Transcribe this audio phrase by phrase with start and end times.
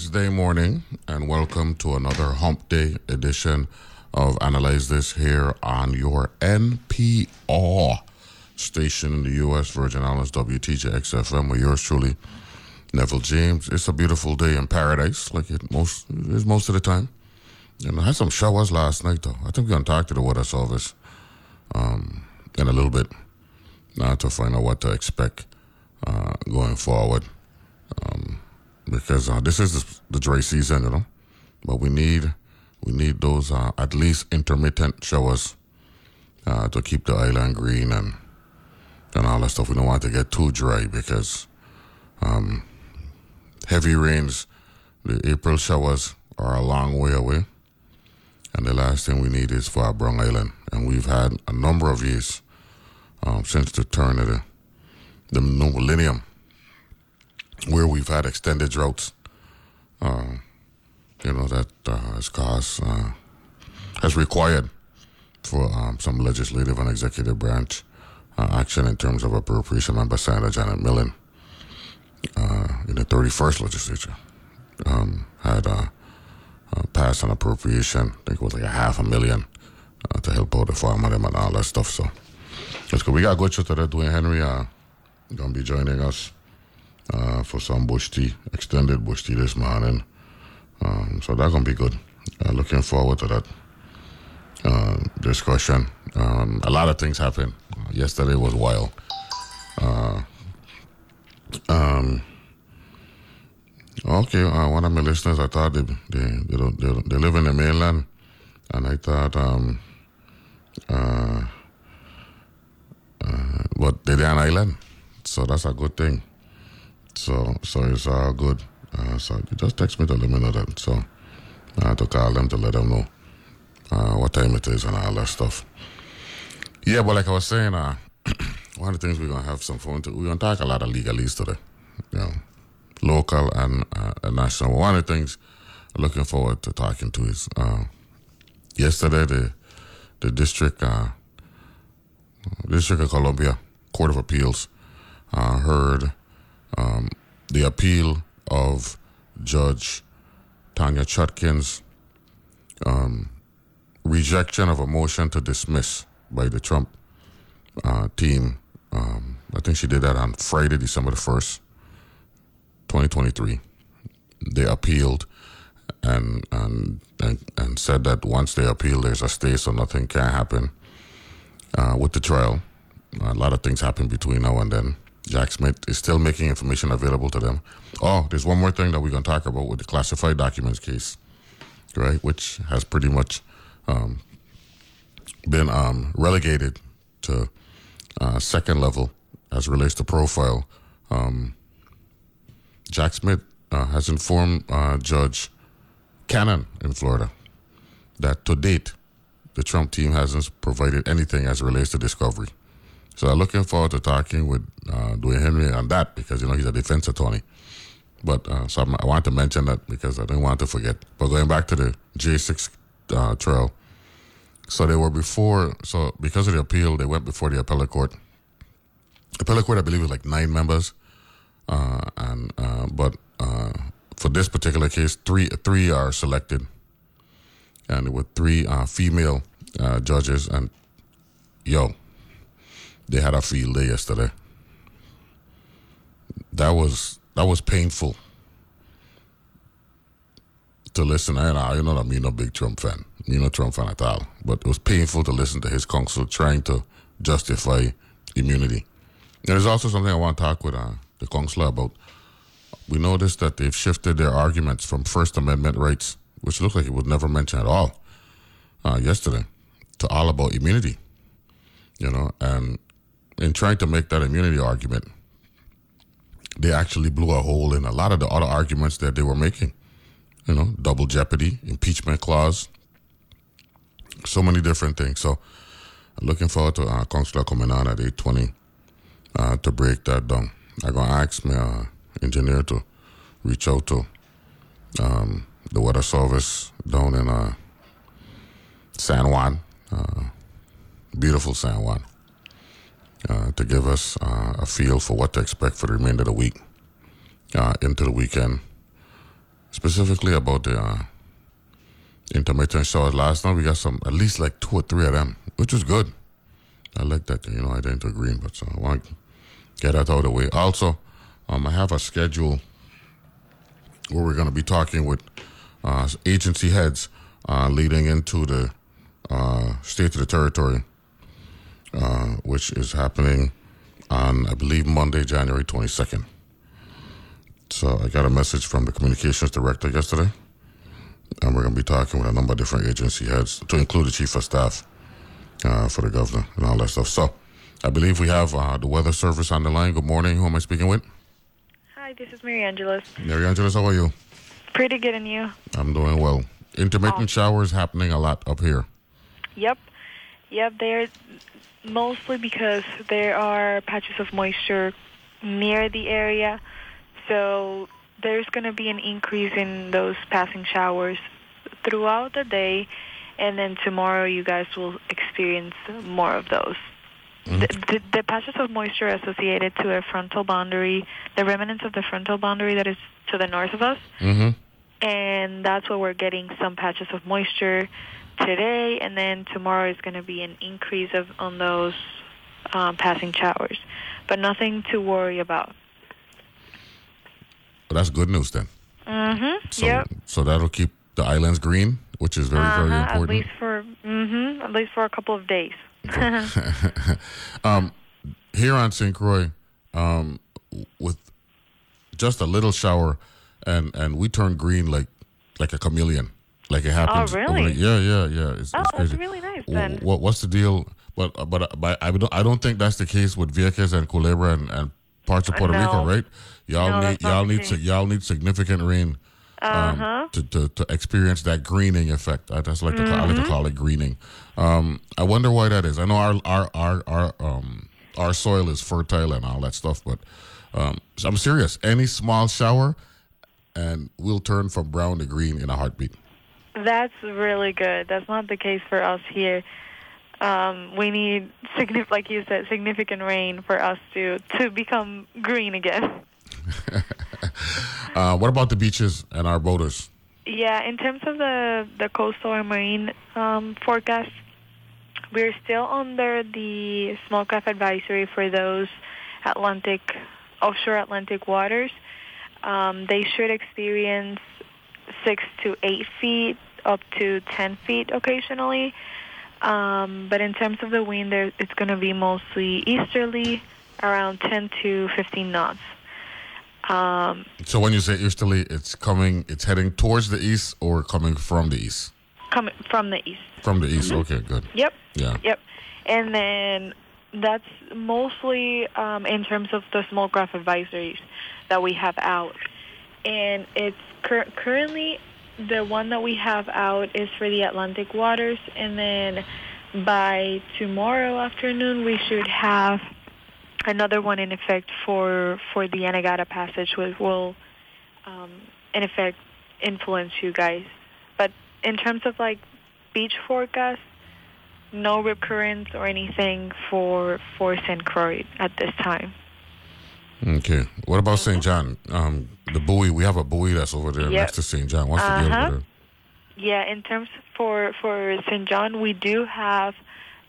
[0.00, 3.68] Wednesday morning, and welcome to another Hump Day edition
[4.14, 7.98] of Analyze This here on your NPR
[8.56, 9.68] station in the U.S.
[9.72, 12.16] Virgin Islands, WTJX FM, with yours truly,
[12.94, 13.68] Neville James.
[13.68, 17.10] It's a beautiful day in paradise, like it most is most of the time.
[17.86, 19.36] And I had some showers last night, though.
[19.44, 20.94] I think we're going to talk to the weather service
[21.74, 22.24] um,
[22.56, 23.08] in a little bit
[24.00, 25.44] uh, to find out what to expect
[26.06, 27.24] uh, going forward
[28.90, 31.06] because uh, this is the, dry season, you know.
[31.64, 32.34] But we need
[32.84, 35.56] we need those uh, at least intermittent showers
[36.46, 38.14] uh, to keep the island green and
[39.14, 39.68] and all that stuff.
[39.68, 41.46] We don't want to get too dry because
[42.22, 42.62] um,
[43.66, 44.46] heavy rains,
[45.04, 47.44] the April showers are a long way away,
[48.54, 50.52] and the last thing we need is for our Brown Island.
[50.72, 52.42] And we've had a number of years
[53.22, 54.42] um, since the turn of the
[55.32, 56.24] the new millennium
[57.68, 59.12] where we've had extended droughts.
[60.00, 60.36] Uh,
[61.24, 63.10] you know that uh, has caused uh,
[64.00, 64.70] has required
[65.42, 67.82] for um, some legislative and executive branch
[68.38, 69.94] uh, action in terms of appropriation.
[69.94, 71.12] Member Senator Janet Millen
[72.36, 74.16] uh, in the 31st legislature
[74.86, 75.86] um, had uh,
[76.92, 78.08] passed an appropriation.
[78.08, 79.44] I think it was like a half a million
[80.22, 81.88] to help out the farmer and all that stuff.
[81.90, 82.10] So
[82.90, 83.12] let's go.
[83.12, 83.82] We got good show today.
[83.82, 84.64] Dwayne Henry uh,
[85.34, 86.32] gonna be joining us
[87.12, 90.02] uh, for some bush tea, extended bush tea this morning.
[90.82, 91.98] Um, so that's gonna be good.
[92.44, 93.46] Uh, looking forward to that
[94.64, 95.86] uh, discussion.
[96.14, 97.52] Um, a lot of things happened.
[97.92, 98.90] yesterday was wild.
[99.78, 100.22] Uh,
[101.68, 102.22] um,
[104.06, 107.44] okay, uh, one of my listeners, I thought they they, they, they, they live in
[107.44, 108.04] the mainland,
[108.72, 109.80] and I thought, um,
[110.88, 111.42] uh,
[113.22, 114.76] uh, but they're an island,
[115.24, 116.22] so that's a good thing.
[117.14, 118.62] So so it's all good.
[118.96, 120.78] Uh, so you just text me to let me know that.
[120.78, 121.02] So
[121.82, 123.04] I had to call them to let them know
[123.90, 125.64] uh, what time it is and all that stuff.
[126.86, 127.94] Yeah, but like I was saying, uh,
[128.78, 130.82] one of the things we're gonna have some fun to we're gonna talk a lot
[130.82, 131.58] of legalese today.
[132.12, 132.32] You know,
[133.02, 134.76] local and, uh, and national.
[134.78, 135.38] One of the things
[135.94, 137.84] I'm looking forward to talking to is uh,
[138.76, 139.52] yesterday the
[140.20, 141.08] the district uh,
[142.68, 143.58] District of Columbia
[143.92, 144.68] Court of Appeals
[145.32, 146.12] heard
[146.76, 147.08] um,
[147.48, 148.98] the appeal of
[149.42, 150.02] Judge
[150.74, 151.82] Tanya Chutkin's
[152.86, 153.30] um,
[154.04, 156.88] rejection of a motion to dismiss by the Trump
[157.84, 158.58] uh, team.
[158.92, 161.60] Um, I think she did that on Friday, December the 1st,
[162.88, 163.60] 2023.
[164.52, 165.26] They appealed
[166.02, 170.30] and, and, and, and said that once they appeal, there's a stay, so nothing can
[170.30, 170.70] happen
[171.76, 172.62] uh, with the trial.
[173.20, 174.96] A lot of things happen between now and then.
[175.30, 177.62] Jack Smith is still making information available to them.
[178.02, 180.80] Oh, there's one more thing that we're going to talk about with the classified documents
[180.80, 181.16] case,
[181.96, 182.22] right?
[182.24, 183.40] Which has pretty much
[183.86, 184.22] um,
[185.48, 186.80] been um, relegated
[187.22, 187.48] to
[188.20, 189.12] uh, second level
[189.52, 190.66] as relates to profile.
[191.12, 191.54] Um,
[192.90, 193.40] Jack Smith
[193.70, 195.48] uh, has informed uh, Judge
[196.26, 197.30] Cannon in Florida
[198.18, 198.94] that to date,
[199.54, 202.48] the Trump team hasn't provided anything as relates to discovery.
[203.20, 206.54] So I'm looking forward to talking with uh, Dwayne Henry on that because you know
[206.54, 207.42] he's a defense attorney.
[208.24, 211.04] But uh, so I'm, i want to mention that because I didn't want to forget.
[211.18, 212.70] But going back to the J6
[213.10, 213.72] uh, trial,
[214.68, 215.76] so they were before.
[215.84, 218.14] So because of the appeal, they went before the appellate court.
[219.38, 220.94] Appellate court, I believe, was like nine members,
[221.68, 223.72] uh, and uh, but uh,
[224.16, 226.66] for this particular case, three three are selected,
[227.86, 229.42] and with three female
[230.04, 230.70] judges, and
[231.66, 231.94] yo,
[233.10, 234.30] they had a field day yesterday.
[236.52, 238.16] That was that was painful
[240.94, 241.36] to listen.
[241.36, 243.04] And I, you know, I'm not a big Trump fan.
[243.26, 244.26] You know, Trump fan at all.
[244.44, 246.84] But it was painful to listen to his counsel trying to
[247.20, 247.86] justify
[248.36, 248.86] immunity.
[249.44, 251.92] There's also something I want to talk with uh, the counselor about.
[252.88, 256.92] We noticed that they've shifted their arguments from First Amendment rights, which looked like it
[256.92, 258.00] was never mentioned at all
[258.84, 259.44] uh, yesterday,
[259.98, 260.98] to all about immunity.
[261.98, 262.78] You know, and
[263.40, 265.06] in trying to make that immunity argument,
[266.58, 269.36] they actually blew a hole in a lot of the other arguments that they were
[269.36, 269.72] making.
[270.46, 272.68] you know, double jeopardy, impeachment clause,
[274.26, 275.20] so many different things.
[275.20, 275.38] So,
[276.22, 278.52] looking forward to uh, Councillor coming on at eight twenty
[279.38, 280.50] uh, to break that down.
[280.84, 281.84] I'm gonna ask my uh,
[282.22, 282.82] engineer to
[283.44, 284.06] reach out to
[285.00, 287.54] um, the weather service down in uh,
[288.98, 289.60] San Juan,
[289.92, 290.24] uh,
[291.18, 292.04] beautiful San Juan,
[293.28, 296.26] uh, to give us uh, a feel for what to expect for the remainder of
[296.26, 296.60] the week
[297.54, 298.60] uh, into the weekend.
[299.70, 300.98] Specifically about the uh,
[302.34, 303.14] intermittent showers.
[303.14, 305.84] Last night we got some, at least like two or three of them, which was
[305.84, 306.12] good.
[306.96, 307.46] I like that.
[307.46, 309.14] You know, I didn't agree, but so I want to
[309.80, 310.48] get that out of the way.
[310.52, 310.98] Also,
[311.48, 312.60] um, I have a schedule
[314.10, 315.22] where we're going to be talking with
[315.84, 317.08] uh, agency heads
[317.48, 318.70] uh, leading into the
[319.30, 320.82] uh, State of the Territory,
[321.94, 323.52] uh, which is happening
[324.10, 326.24] on, I believe, Monday, January 22nd.
[327.70, 330.30] So I got a message from the communications director yesterday,
[331.42, 334.06] and we're going to be talking with a number of different agency heads, to include
[334.06, 334.84] the chief of staff
[335.64, 337.06] uh, for the governor and all that stuff.
[337.06, 337.32] So
[337.84, 339.92] I believe we have uh, the weather service on the line.
[339.92, 340.36] Good morning.
[340.36, 341.02] Who am I speaking with?
[341.94, 343.04] Hi, this is Mary Angeles.
[343.24, 344.12] Mary Angeles, how are you?
[344.74, 345.48] Pretty good, and you?
[345.76, 346.42] I'm doing well.
[346.76, 347.26] Intermittent Oh.
[347.26, 348.84] showers happening a lot up here.
[349.54, 349.78] Yep.
[350.50, 351.06] Yep, they're
[351.84, 354.92] mostly because there are patches of moisture
[355.42, 356.60] near the area.
[357.28, 357.88] So
[358.22, 361.18] there's going to be an increase in those passing showers
[361.84, 362.88] throughout the day.
[363.38, 365.74] And then tomorrow, you guys will experience
[366.04, 366.76] more of those.
[367.46, 371.06] The, the, the patches of moisture associated to a frontal boundary,
[371.36, 372.98] the remnants of the frontal boundary that is
[373.32, 374.50] to the north of us, Mm-hmm.
[375.08, 377.88] and that's where we're getting some patches of moisture
[378.40, 381.94] today, and then tomorrow is going to be an increase of on those
[382.72, 383.78] um, passing showers,
[384.28, 385.74] but nothing to worry about.
[387.88, 388.68] But that's good news then.
[389.06, 389.66] Mm-hmm.
[389.70, 390.08] So, yep.
[390.26, 393.38] so that'll keep the islands green, which is very, very Uh-huh, At important.
[393.38, 395.72] least for mm-hmm, at least for a couple of days.
[397.64, 397.92] um,
[398.52, 399.14] here on St.
[399.14, 399.50] Croix,
[399.94, 400.38] um,
[400.98, 401.16] with
[402.16, 403.18] just a little shower,
[403.66, 405.08] and and we turn green like
[405.58, 406.30] like a chameleon,
[406.70, 407.32] like it happens.
[407.34, 407.72] Oh, really?
[407.72, 408.50] Yeah, yeah, yeah.
[408.60, 409.16] It's, oh, it's that's crazy.
[409.16, 409.98] really nice then.
[410.02, 410.86] What what's the deal?
[411.16, 414.54] But but but I don't I don't think that's the case with Vieques and Culebra
[414.54, 414.90] and, and
[415.26, 415.80] parts of Puerto no.
[415.80, 416.24] Rico, right?
[416.66, 419.16] Y'all No, need y'all need si- y'all need significant rain
[419.62, 419.70] um,
[420.00, 420.28] Uh-huh.
[420.32, 422.50] to, to to experience that greening effect.
[422.50, 423.42] I just like to call, I like Mm-hmm.
[423.42, 424.16] to call it greening.
[424.56, 425.98] Um, I wonder why that is.
[425.98, 430.02] I know our our our our um our soil is fertile and all that stuff,
[430.04, 430.20] but
[430.72, 431.78] um, so I'm serious.
[431.82, 432.94] Any small shower,
[433.74, 436.14] and we'll turn from brown to green in a heartbeat.
[436.84, 438.08] That's really good.
[438.08, 439.62] That's not the case for us here.
[440.40, 441.52] Um, we need,
[442.10, 446.22] like you said, significant rain for us to to become green again.
[448.14, 450.10] Uh, what about the beaches and our boaters?
[450.44, 454.32] Yeah, in terms of the the coastal and marine um, forecast,
[455.32, 458.88] we're still under the small craft advisory for those
[459.44, 460.00] Atlantic
[460.60, 461.92] offshore Atlantic waters.
[462.62, 464.40] Um, they should experience
[465.24, 468.94] six to eight feet, up to ten feet occasionally.
[469.62, 473.62] Um, but in terms of the wind, there, it's going to be mostly easterly,
[474.02, 475.78] around 10 to 15 knots.
[476.88, 481.36] Um, So when you say easterly, it's coming, it's heading towards the east or coming
[481.36, 482.12] from the east?
[482.50, 483.40] coming from the east.
[483.62, 484.10] From the east.
[484.10, 484.32] Mm-hmm.
[484.32, 484.64] Okay, good.
[484.74, 484.92] Yep.
[485.14, 485.36] Yeah.
[485.44, 485.60] Yep.
[486.06, 486.94] And then
[487.34, 487.62] that's
[487.94, 491.18] mostly um, in terms of the small craft advisories
[491.68, 492.56] that we have out.
[493.24, 495.18] And it's cur- currently
[495.68, 498.58] the one that we have out is for the Atlantic waters.
[498.76, 499.44] And then
[500.04, 503.00] by tomorrow afternoon, we should have
[503.86, 507.54] another one in effect for, for the Anegada Passage, which will,
[508.26, 508.50] um,
[508.94, 509.36] in effect,
[509.82, 510.84] influence you guys.
[511.38, 511.52] But
[511.82, 512.58] in terms of like
[513.14, 514.00] beach forecast,
[514.92, 518.04] no recurrence or anything for for St.
[518.04, 519.32] Croix at this time.
[520.46, 520.84] Okay.
[521.04, 521.62] What about St.
[521.62, 521.96] John?
[522.10, 524.32] Um, the buoy, we have a buoy that's over there Yep.
[524.32, 524.88] next to St.
[524.88, 525.08] John.
[525.08, 525.80] What's the deal Uh-huh.
[526.56, 528.68] Yeah, in terms for for St.
[528.68, 529.94] John, we do have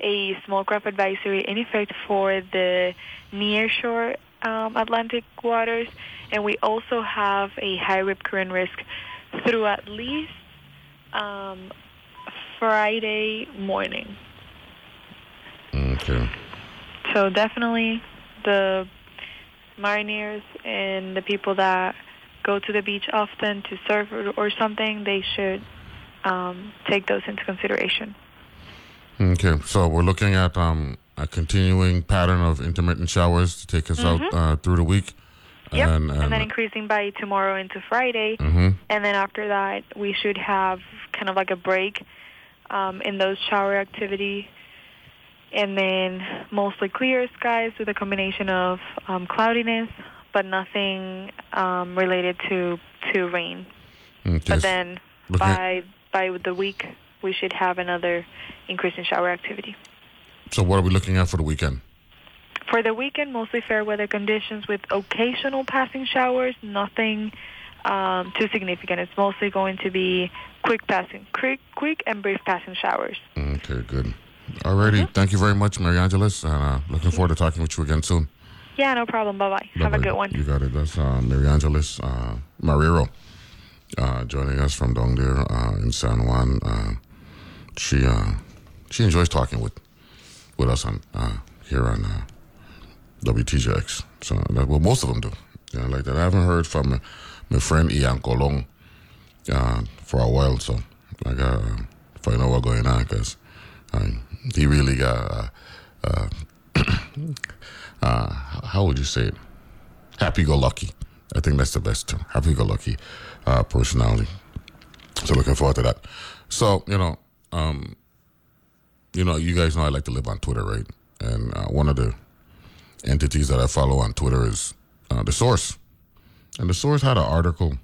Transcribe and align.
a 0.02 0.36
small 0.46 0.64
craft 0.64 0.86
advisory 0.86 1.42
in 1.42 1.58
effect 1.58 1.94
for 2.08 2.42
the 2.52 2.94
nearshore 3.32 4.16
um, 4.42 4.76
Atlantic 4.76 5.24
waters, 5.44 5.88
and 6.32 6.44
we 6.44 6.58
also 6.64 7.02
have 7.02 7.52
a 7.60 7.78
high 7.78 8.00
rip 8.00 8.24
current 8.24 8.52
risk 8.52 8.78
through 9.46 9.66
at 9.68 9.88
least 9.88 10.32
um, 11.14 11.72
Friday 12.60 13.48
morning. 13.58 14.16
Okay. 15.74 16.30
So 17.14 17.30
definitely 17.30 18.02
the 18.44 18.88
mariners 19.82 20.44
and 20.64 21.16
the 21.18 21.22
people 21.22 21.56
that 21.56 21.96
go 22.44 22.60
to 22.60 22.72
the 22.74 22.82
beach 22.82 23.06
often 23.12 23.62
to 23.64 23.78
surf 23.88 24.12
or, 24.12 24.30
or 24.38 24.50
something, 24.52 25.04
they 25.04 25.24
should 25.36 25.62
um, 26.24 26.72
take 26.90 27.08
those 27.08 27.22
into 27.28 27.44
consideration. 27.46 28.16
Okay. 29.20 29.60
So 29.66 29.88
we're 29.88 30.04
looking 30.04 30.34
at 30.34 30.58
um, 30.58 30.98
a 31.18 31.28
continuing 31.28 32.02
pattern 32.02 32.42
of 32.42 32.60
intermittent 32.62 33.10
showers 33.10 33.60
to 33.62 33.68
take 33.68 33.92
us 33.92 34.00
Mm-hmm. 34.00 34.24
out 34.24 34.34
uh, 34.34 34.56
through 34.58 34.78
the 34.78 34.84
week. 34.84 35.14
Yep. 35.72 35.88
And, 35.90 36.12
And, 36.12 36.24
and, 36.24 36.34
then 36.34 36.42
increasing 36.42 36.88
by 36.88 37.12
tomorrow 37.12 37.56
into 37.60 37.82
Friday. 37.88 38.36
Mhm. 38.38 38.76
And 38.90 39.06
then 39.06 39.16
after 39.16 39.48
that, 39.50 39.84
we 39.96 40.14
should 40.14 40.38
have 40.38 40.80
kind 41.14 41.30
of 41.30 41.36
like 41.36 41.50
a 41.52 41.56
break 41.56 42.04
um, 42.70 43.02
in 43.02 43.18
those 43.20 43.38
shower 43.50 43.76
activity. 43.78 44.50
And 45.54 45.78
then 45.78 46.26
mostly 46.50 46.88
clear 46.88 47.28
skies 47.38 47.72
with 47.78 47.90
a 47.90 47.94
combination 47.94 48.50
of 48.50 48.80
um, 49.08 49.28
cloudiness, 49.28 49.90
but 50.34 50.46
nothing 50.46 51.32
um, 51.52 51.98
related 51.98 52.38
to 52.50 52.80
to 53.14 53.28
rain. 53.28 53.66
Okay. 54.26 54.40
But 54.48 54.62
then 54.62 55.00
by 55.30 55.84
by 56.12 56.38
the 56.44 56.54
week, 56.54 56.86
we 57.22 57.34
should 57.34 57.54
have 57.54 57.80
another 57.80 58.26
increase 58.68 58.94
in 58.98 59.04
shower 59.04 59.30
activity. 59.30 59.76
So 60.52 60.64
what 60.64 60.80
are 60.80 60.82
we 60.82 60.90
looking 60.90 61.18
at 61.18 61.28
for 61.28 61.38
the 61.38 61.44
weekend? 61.44 61.82
For 62.70 62.82
the 62.82 62.94
weekend, 62.94 63.34
mostly 63.34 63.62
fair 63.62 63.84
weather 63.84 64.08
conditions 64.08 64.68
with 64.68 64.82
occasional 64.92 65.66
passing 65.66 66.06
showers, 66.06 66.56
nothing 66.62 67.34
um, 67.86 68.32
too 68.38 68.48
significant. 68.50 69.00
It's 69.00 69.18
mostly 69.18 69.50
going 69.50 69.78
to 69.78 69.90
be 69.90 70.32
quick 70.64 70.86
passing, 70.88 71.26
quick, 71.34 71.60
quick 71.76 72.04
and 72.06 72.22
brief 72.22 72.40
passing 72.46 72.76
showers. 72.76 73.18
Okay, 73.38 73.82
good. 73.88 74.14
Alrighty. 74.60 75.14
Thank 75.14 75.32
you 75.32 75.38
very 75.38 75.56
much, 75.56 75.80
Mary 75.80 75.98
Angeles. 75.98 76.44
And 76.44 76.54
uh, 76.54 76.80
looking 76.90 77.12
forward 77.12 77.30
to 77.30 77.36
talking 77.36 77.62
with 77.62 77.78
you 77.78 77.84
again 77.84 78.04
soon. 78.04 78.28
Yeah, 78.78 78.94
no 78.94 79.06
problem. 79.06 79.38
Bye 79.38 79.50
bye. 79.50 79.70
Have 79.76 79.94
a 79.94 80.00
good 80.00 80.14
one. 80.14 80.32
You 80.32 80.44
got 80.44 80.62
it. 80.62 80.74
That's 80.74 80.98
uh, 80.98 81.22
Mary 81.22 81.48
Angeles 81.48 82.00
uh, 82.00 82.36
Marrero 82.62 83.10
uh, 83.98 84.24
joining 84.26 84.60
us 84.60 84.74
from 84.74 84.94
down 84.94 85.16
there 85.16 85.40
uh, 85.52 85.76
in 85.78 85.92
San 85.92 86.26
Juan. 86.26 86.60
Uh, 86.64 86.94
she 87.78 88.06
uh, 88.06 88.34
she 88.90 89.04
enjoys 89.04 89.30
talking 89.30 89.60
with 89.60 89.74
with 90.58 90.70
us 90.70 90.86
on 90.86 91.02
uh, 91.14 91.38
here 91.66 91.86
on 91.86 92.06
uh, 92.06 92.22
WTJX. 93.26 94.04
So 94.22 94.36
that, 94.52 94.68
well, 94.68 94.80
most 94.80 95.04
of 95.04 95.10
them 95.10 95.22
do. 95.22 95.32
Yeah, 95.74 95.88
like 95.88 96.04
that. 96.04 96.16
I 96.16 96.22
haven't 96.22 96.46
heard 96.46 96.68
from 96.68 96.90
my, 96.90 97.00
my 97.50 97.60
friend 97.60 97.92
Ian 97.92 98.20
Colong 98.20 98.66
uh, 99.52 99.82
for 100.04 100.20
a 100.20 100.28
while, 100.28 100.58
so 100.60 100.80
I 101.26 101.34
got 101.34 101.62
to 101.62 101.86
find 102.22 102.42
out 102.42 102.50
what's 102.50 102.66
going 102.66 102.86
on 102.86 103.04
because 103.04 103.38
he 104.56 104.66
really 104.66 104.96
got. 104.96 105.32
Uh, 105.32 105.48
uh, 106.04 106.28
uh, 108.02 108.34
how 108.64 108.86
would 108.86 108.98
you 108.98 109.06
say 109.06 109.24
it? 109.24 109.36
happy-go-lucky. 110.22 110.92
I 111.36 111.40
think 111.40 111.58
that's 111.58 111.74
the 111.74 111.80
best 111.80 112.10
term. 112.10 112.24
Happy-go-lucky 112.30 112.96
uh, 113.48 113.64
personality. 113.64 114.28
So 115.24 115.34
looking 115.34 115.56
forward 115.56 115.76
to 115.78 115.82
that. 115.82 116.06
So 116.50 116.84
you 116.88 116.98
know, 116.98 117.18
um, 117.52 117.96
you 119.14 119.26
know, 119.26 119.38
you 119.38 119.56
guys 119.56 119.76
know 119.76 119.84
I 119.84 119.90
like 119.90 120.06
to 120.06 120.12
live 120.12 120.28
on 120.28 120.38
Twitter, 120.40 120.64
right? 120.64 120.86
And 121.20 121.56
uh, 121.58 121.66
one 121.66 121.90
of 121.90 121.96
the 121.96 122.14
entities 123.04 123.48
that 123.48 123.60
I 123.60 123.68
follow 123.68 123.98
on 123.98 124.14
Twitter 124.14 124.46
is 124.46 124.74
the 125.10 125.32
Source, 125.32 125.78
and 126.60 126.70
the 126.70 126.74
Source 126.74 127.02
had 127.02 127.18
an 127.18 127.24
article 127.24 127.78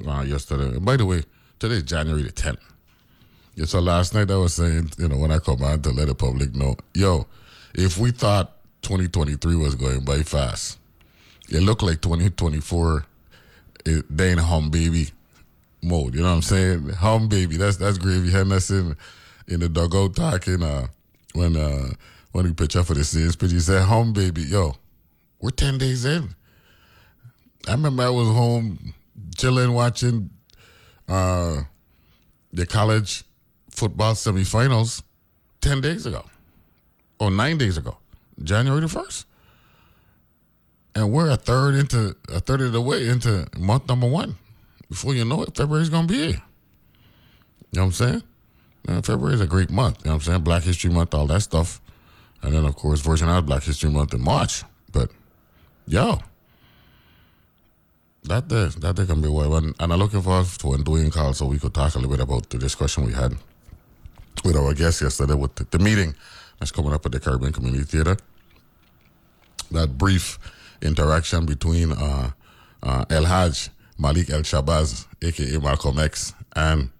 yesterday. 0.00 0.76
And 0.76 0.84
by 0.84 0.96
the 0.96 1.06
way, 1.06 1.22
today 1.58 1.76
is 1.76 1.82
January 1.84 2.22
the 2.22 2.32
tenth. 2.32 2.71
Yeah, 3.54 3.66
so 3.66 3.80
last 3.80 4.14
night 4.14 4.30
I 4.30 4.36
was 4.36 4.54
saying, 4.54 4.92
you 4.98 5.08
know, 5.08 5.18
when 5.18 5.30
I 5.30 5.38
come 5.38 5.62
on 5.62 5.82
to 5.82 5.90
let 5.90 6.08
the 6.08 6.14
public 6.14 6.54
know, 6.54 6.76
yo, 6.94 7.26
if 7.74 7.98
we 7.98 8.10
thought 8.10 8.56
2023 8.82 9.56
was 9.56 9.74
going 9.74 10.04
by 10.04 10.22
fast, 10.22 10.78
it 11.48 11.60
looked 11.60 11.82
like 11.82 12.00
2024 12.00 13.04
it, 13.84 14.04
they 14.16 14.32
in 14.32 14.38
home 14.38 14.70
baby 14.70 15.08
mode. 15.82 16.14
You 16.14 16.22
know 16.22 16.28
what 16.28 16.36
I'm 16.36 16.42
saying? 16.42 16.88
Home 16.90 17.28
baby. 17.28 17.56
That's 17.56 17.76
that's 17.76 17.98
Gravy 17.98 18.30
Henderson 18.30 18.96
in 19.48 19.60
the 19.60 19.68
dugout 19.68 20.16
talking 20.16 20.62
uh, 20.62 20.86
when 21.34 21.56
uh, 21.56 21.90
when 22.32 22.46
he 22.46 22.52
pitched 22.52 22.76
up 22.76 22.86
for 22.86 22.94
the 22.94 23.04
Saints 23.04 23.36
pitch. 23.36 23.52
He 23.52 23.60
said, 23.60 23.82
"Home 23.82 24.12
baby, 24.12 24.42
yo, 24.42 24.76
we're 25.40 25.50
ten 25.50 25.78
days 25.78 26.04
in." 26.04 26.34
I 27.68 27.72
remember 27.72 28.02
I 28.02 28.10
was 28.10 28.28
home 28.28 28.94
chilling 29.36 29.72
watching 29.72 30.30
uh, 31.08 31.62
the 32.52 32.66
college 32.66 33.24
football 33.72 34.14
semifinals 34.14 35.02
ten 35.60 35.80
days 35.80 36.06
ago, 36.06 36.24
or 37.18 37.30
nine 37.30 37.58
days 37.58 37.76
ago, 37.76 37.96
January 38.42 38.80
the 38.80 38.88
first 38.88 39.26
and 40.94 41.12
we're 41.12 41.30
a 41.30 41.36
third 41.36 41.74
into 41.74 42.16
a 42.28 42.40
third 42.40 42.60
of 42.60 42.72
the 42.72 42.80
way 42.80 43.08
into 43.08 43.46
month 43.56 43.88
number 43.88 44.08
one. 44.08 44.36
Before 44.88 45.14
you 45.14 45.24
know 45.24 45.42
it, 45.42 45.56
February's 45.56 45.88
gonna 45.88 46.06
be 46.06 46.14
here. 46.14 46.42
You 47.72 47.80
know 47.80 47.86
what 47.86 47.86
I'm 47.86 47.92
saying? 47.92 48.22
February 49.02 49.34
is 49.34 49.40
a 49.40 49.46
great 49.46 49.70
month. 49.70 50.00
You 50.00 50.10
know 50.10 50.16
what 50.16 50.26
I'm 50.26 50.32
saying? 50.32 50.42
Black 50.42 50.64
History 50.64 50.90
Month, 50.90 51.14
all 51.14 51.26
that 51.28 51.40
stuff, 51.40 51.80
and 52.42 52.54
then 52.54 52.64
of 52.64 52.76
course 52.76 53.00
Virgin 53.00 53.28
Islands 53.28 53.46
Black 53.46 53.62
History 53.62 53.90
Month 53.90 54.12
in 54.12 54.22
March. 54.22 54.64
But 54.92 55.10
yo, 55.86 56.18
that 58.24 58.48
day, 58.48 58.66
that 58.66 58.96
day 58.96 59.06
can 59.06 59.22
be 59.22 59.28
well. 59.28 59.56
And, 59.56 59.74
and 59.80 59.92
I'm 59.92 59.98
looking 59.98 60.20
forward 60.20 60.46
to 60.46 60.66
Dwayne 60.66 61.12
calls 61.12 61.38
so 61.38 61.46
we 61.46 61.58
could 61.58 61.72
talk 61.72 61.94
a 61.94 61.98
little 61.98 62.10
bit 62.10 62.20
about 62.20 62.50
the 62.50 62.58
discussion 62.58 63.06
we 63.06 63.12
had 63.12 63.34
with 64.44 64.56
our 64.56 64.74
guest 64.74 65.02
yesterday 65.02 65.34
with 65.34 65.54
the, 65.54 65.64
the 65.70 65.78
meeting 65.78 66.14
that's 66.58 66.72
coming 66.72 66.92
up 66.92 67.04
at 67.06 67.12
the 67.12 67.20
Caribbean 67.20 67.52
Community 67.52 67.84
Theater. 67.84 68.16
That 69.70 69.98
brief 69.98 70.38
interaction 70.82 71.46
between 71.46 71.92
uh, 71.92 72.30
uh, 72.82 73.04
El 73.08 73.24
Haj 73.24 73.70
Malik 73.98 74.30
El 74.30 74.40
Shabazz, 74.40 75.06
aka 75.22 75.58
Malcolm 75.58 75.98
X, 75.98 76.34
and 76.56 76.90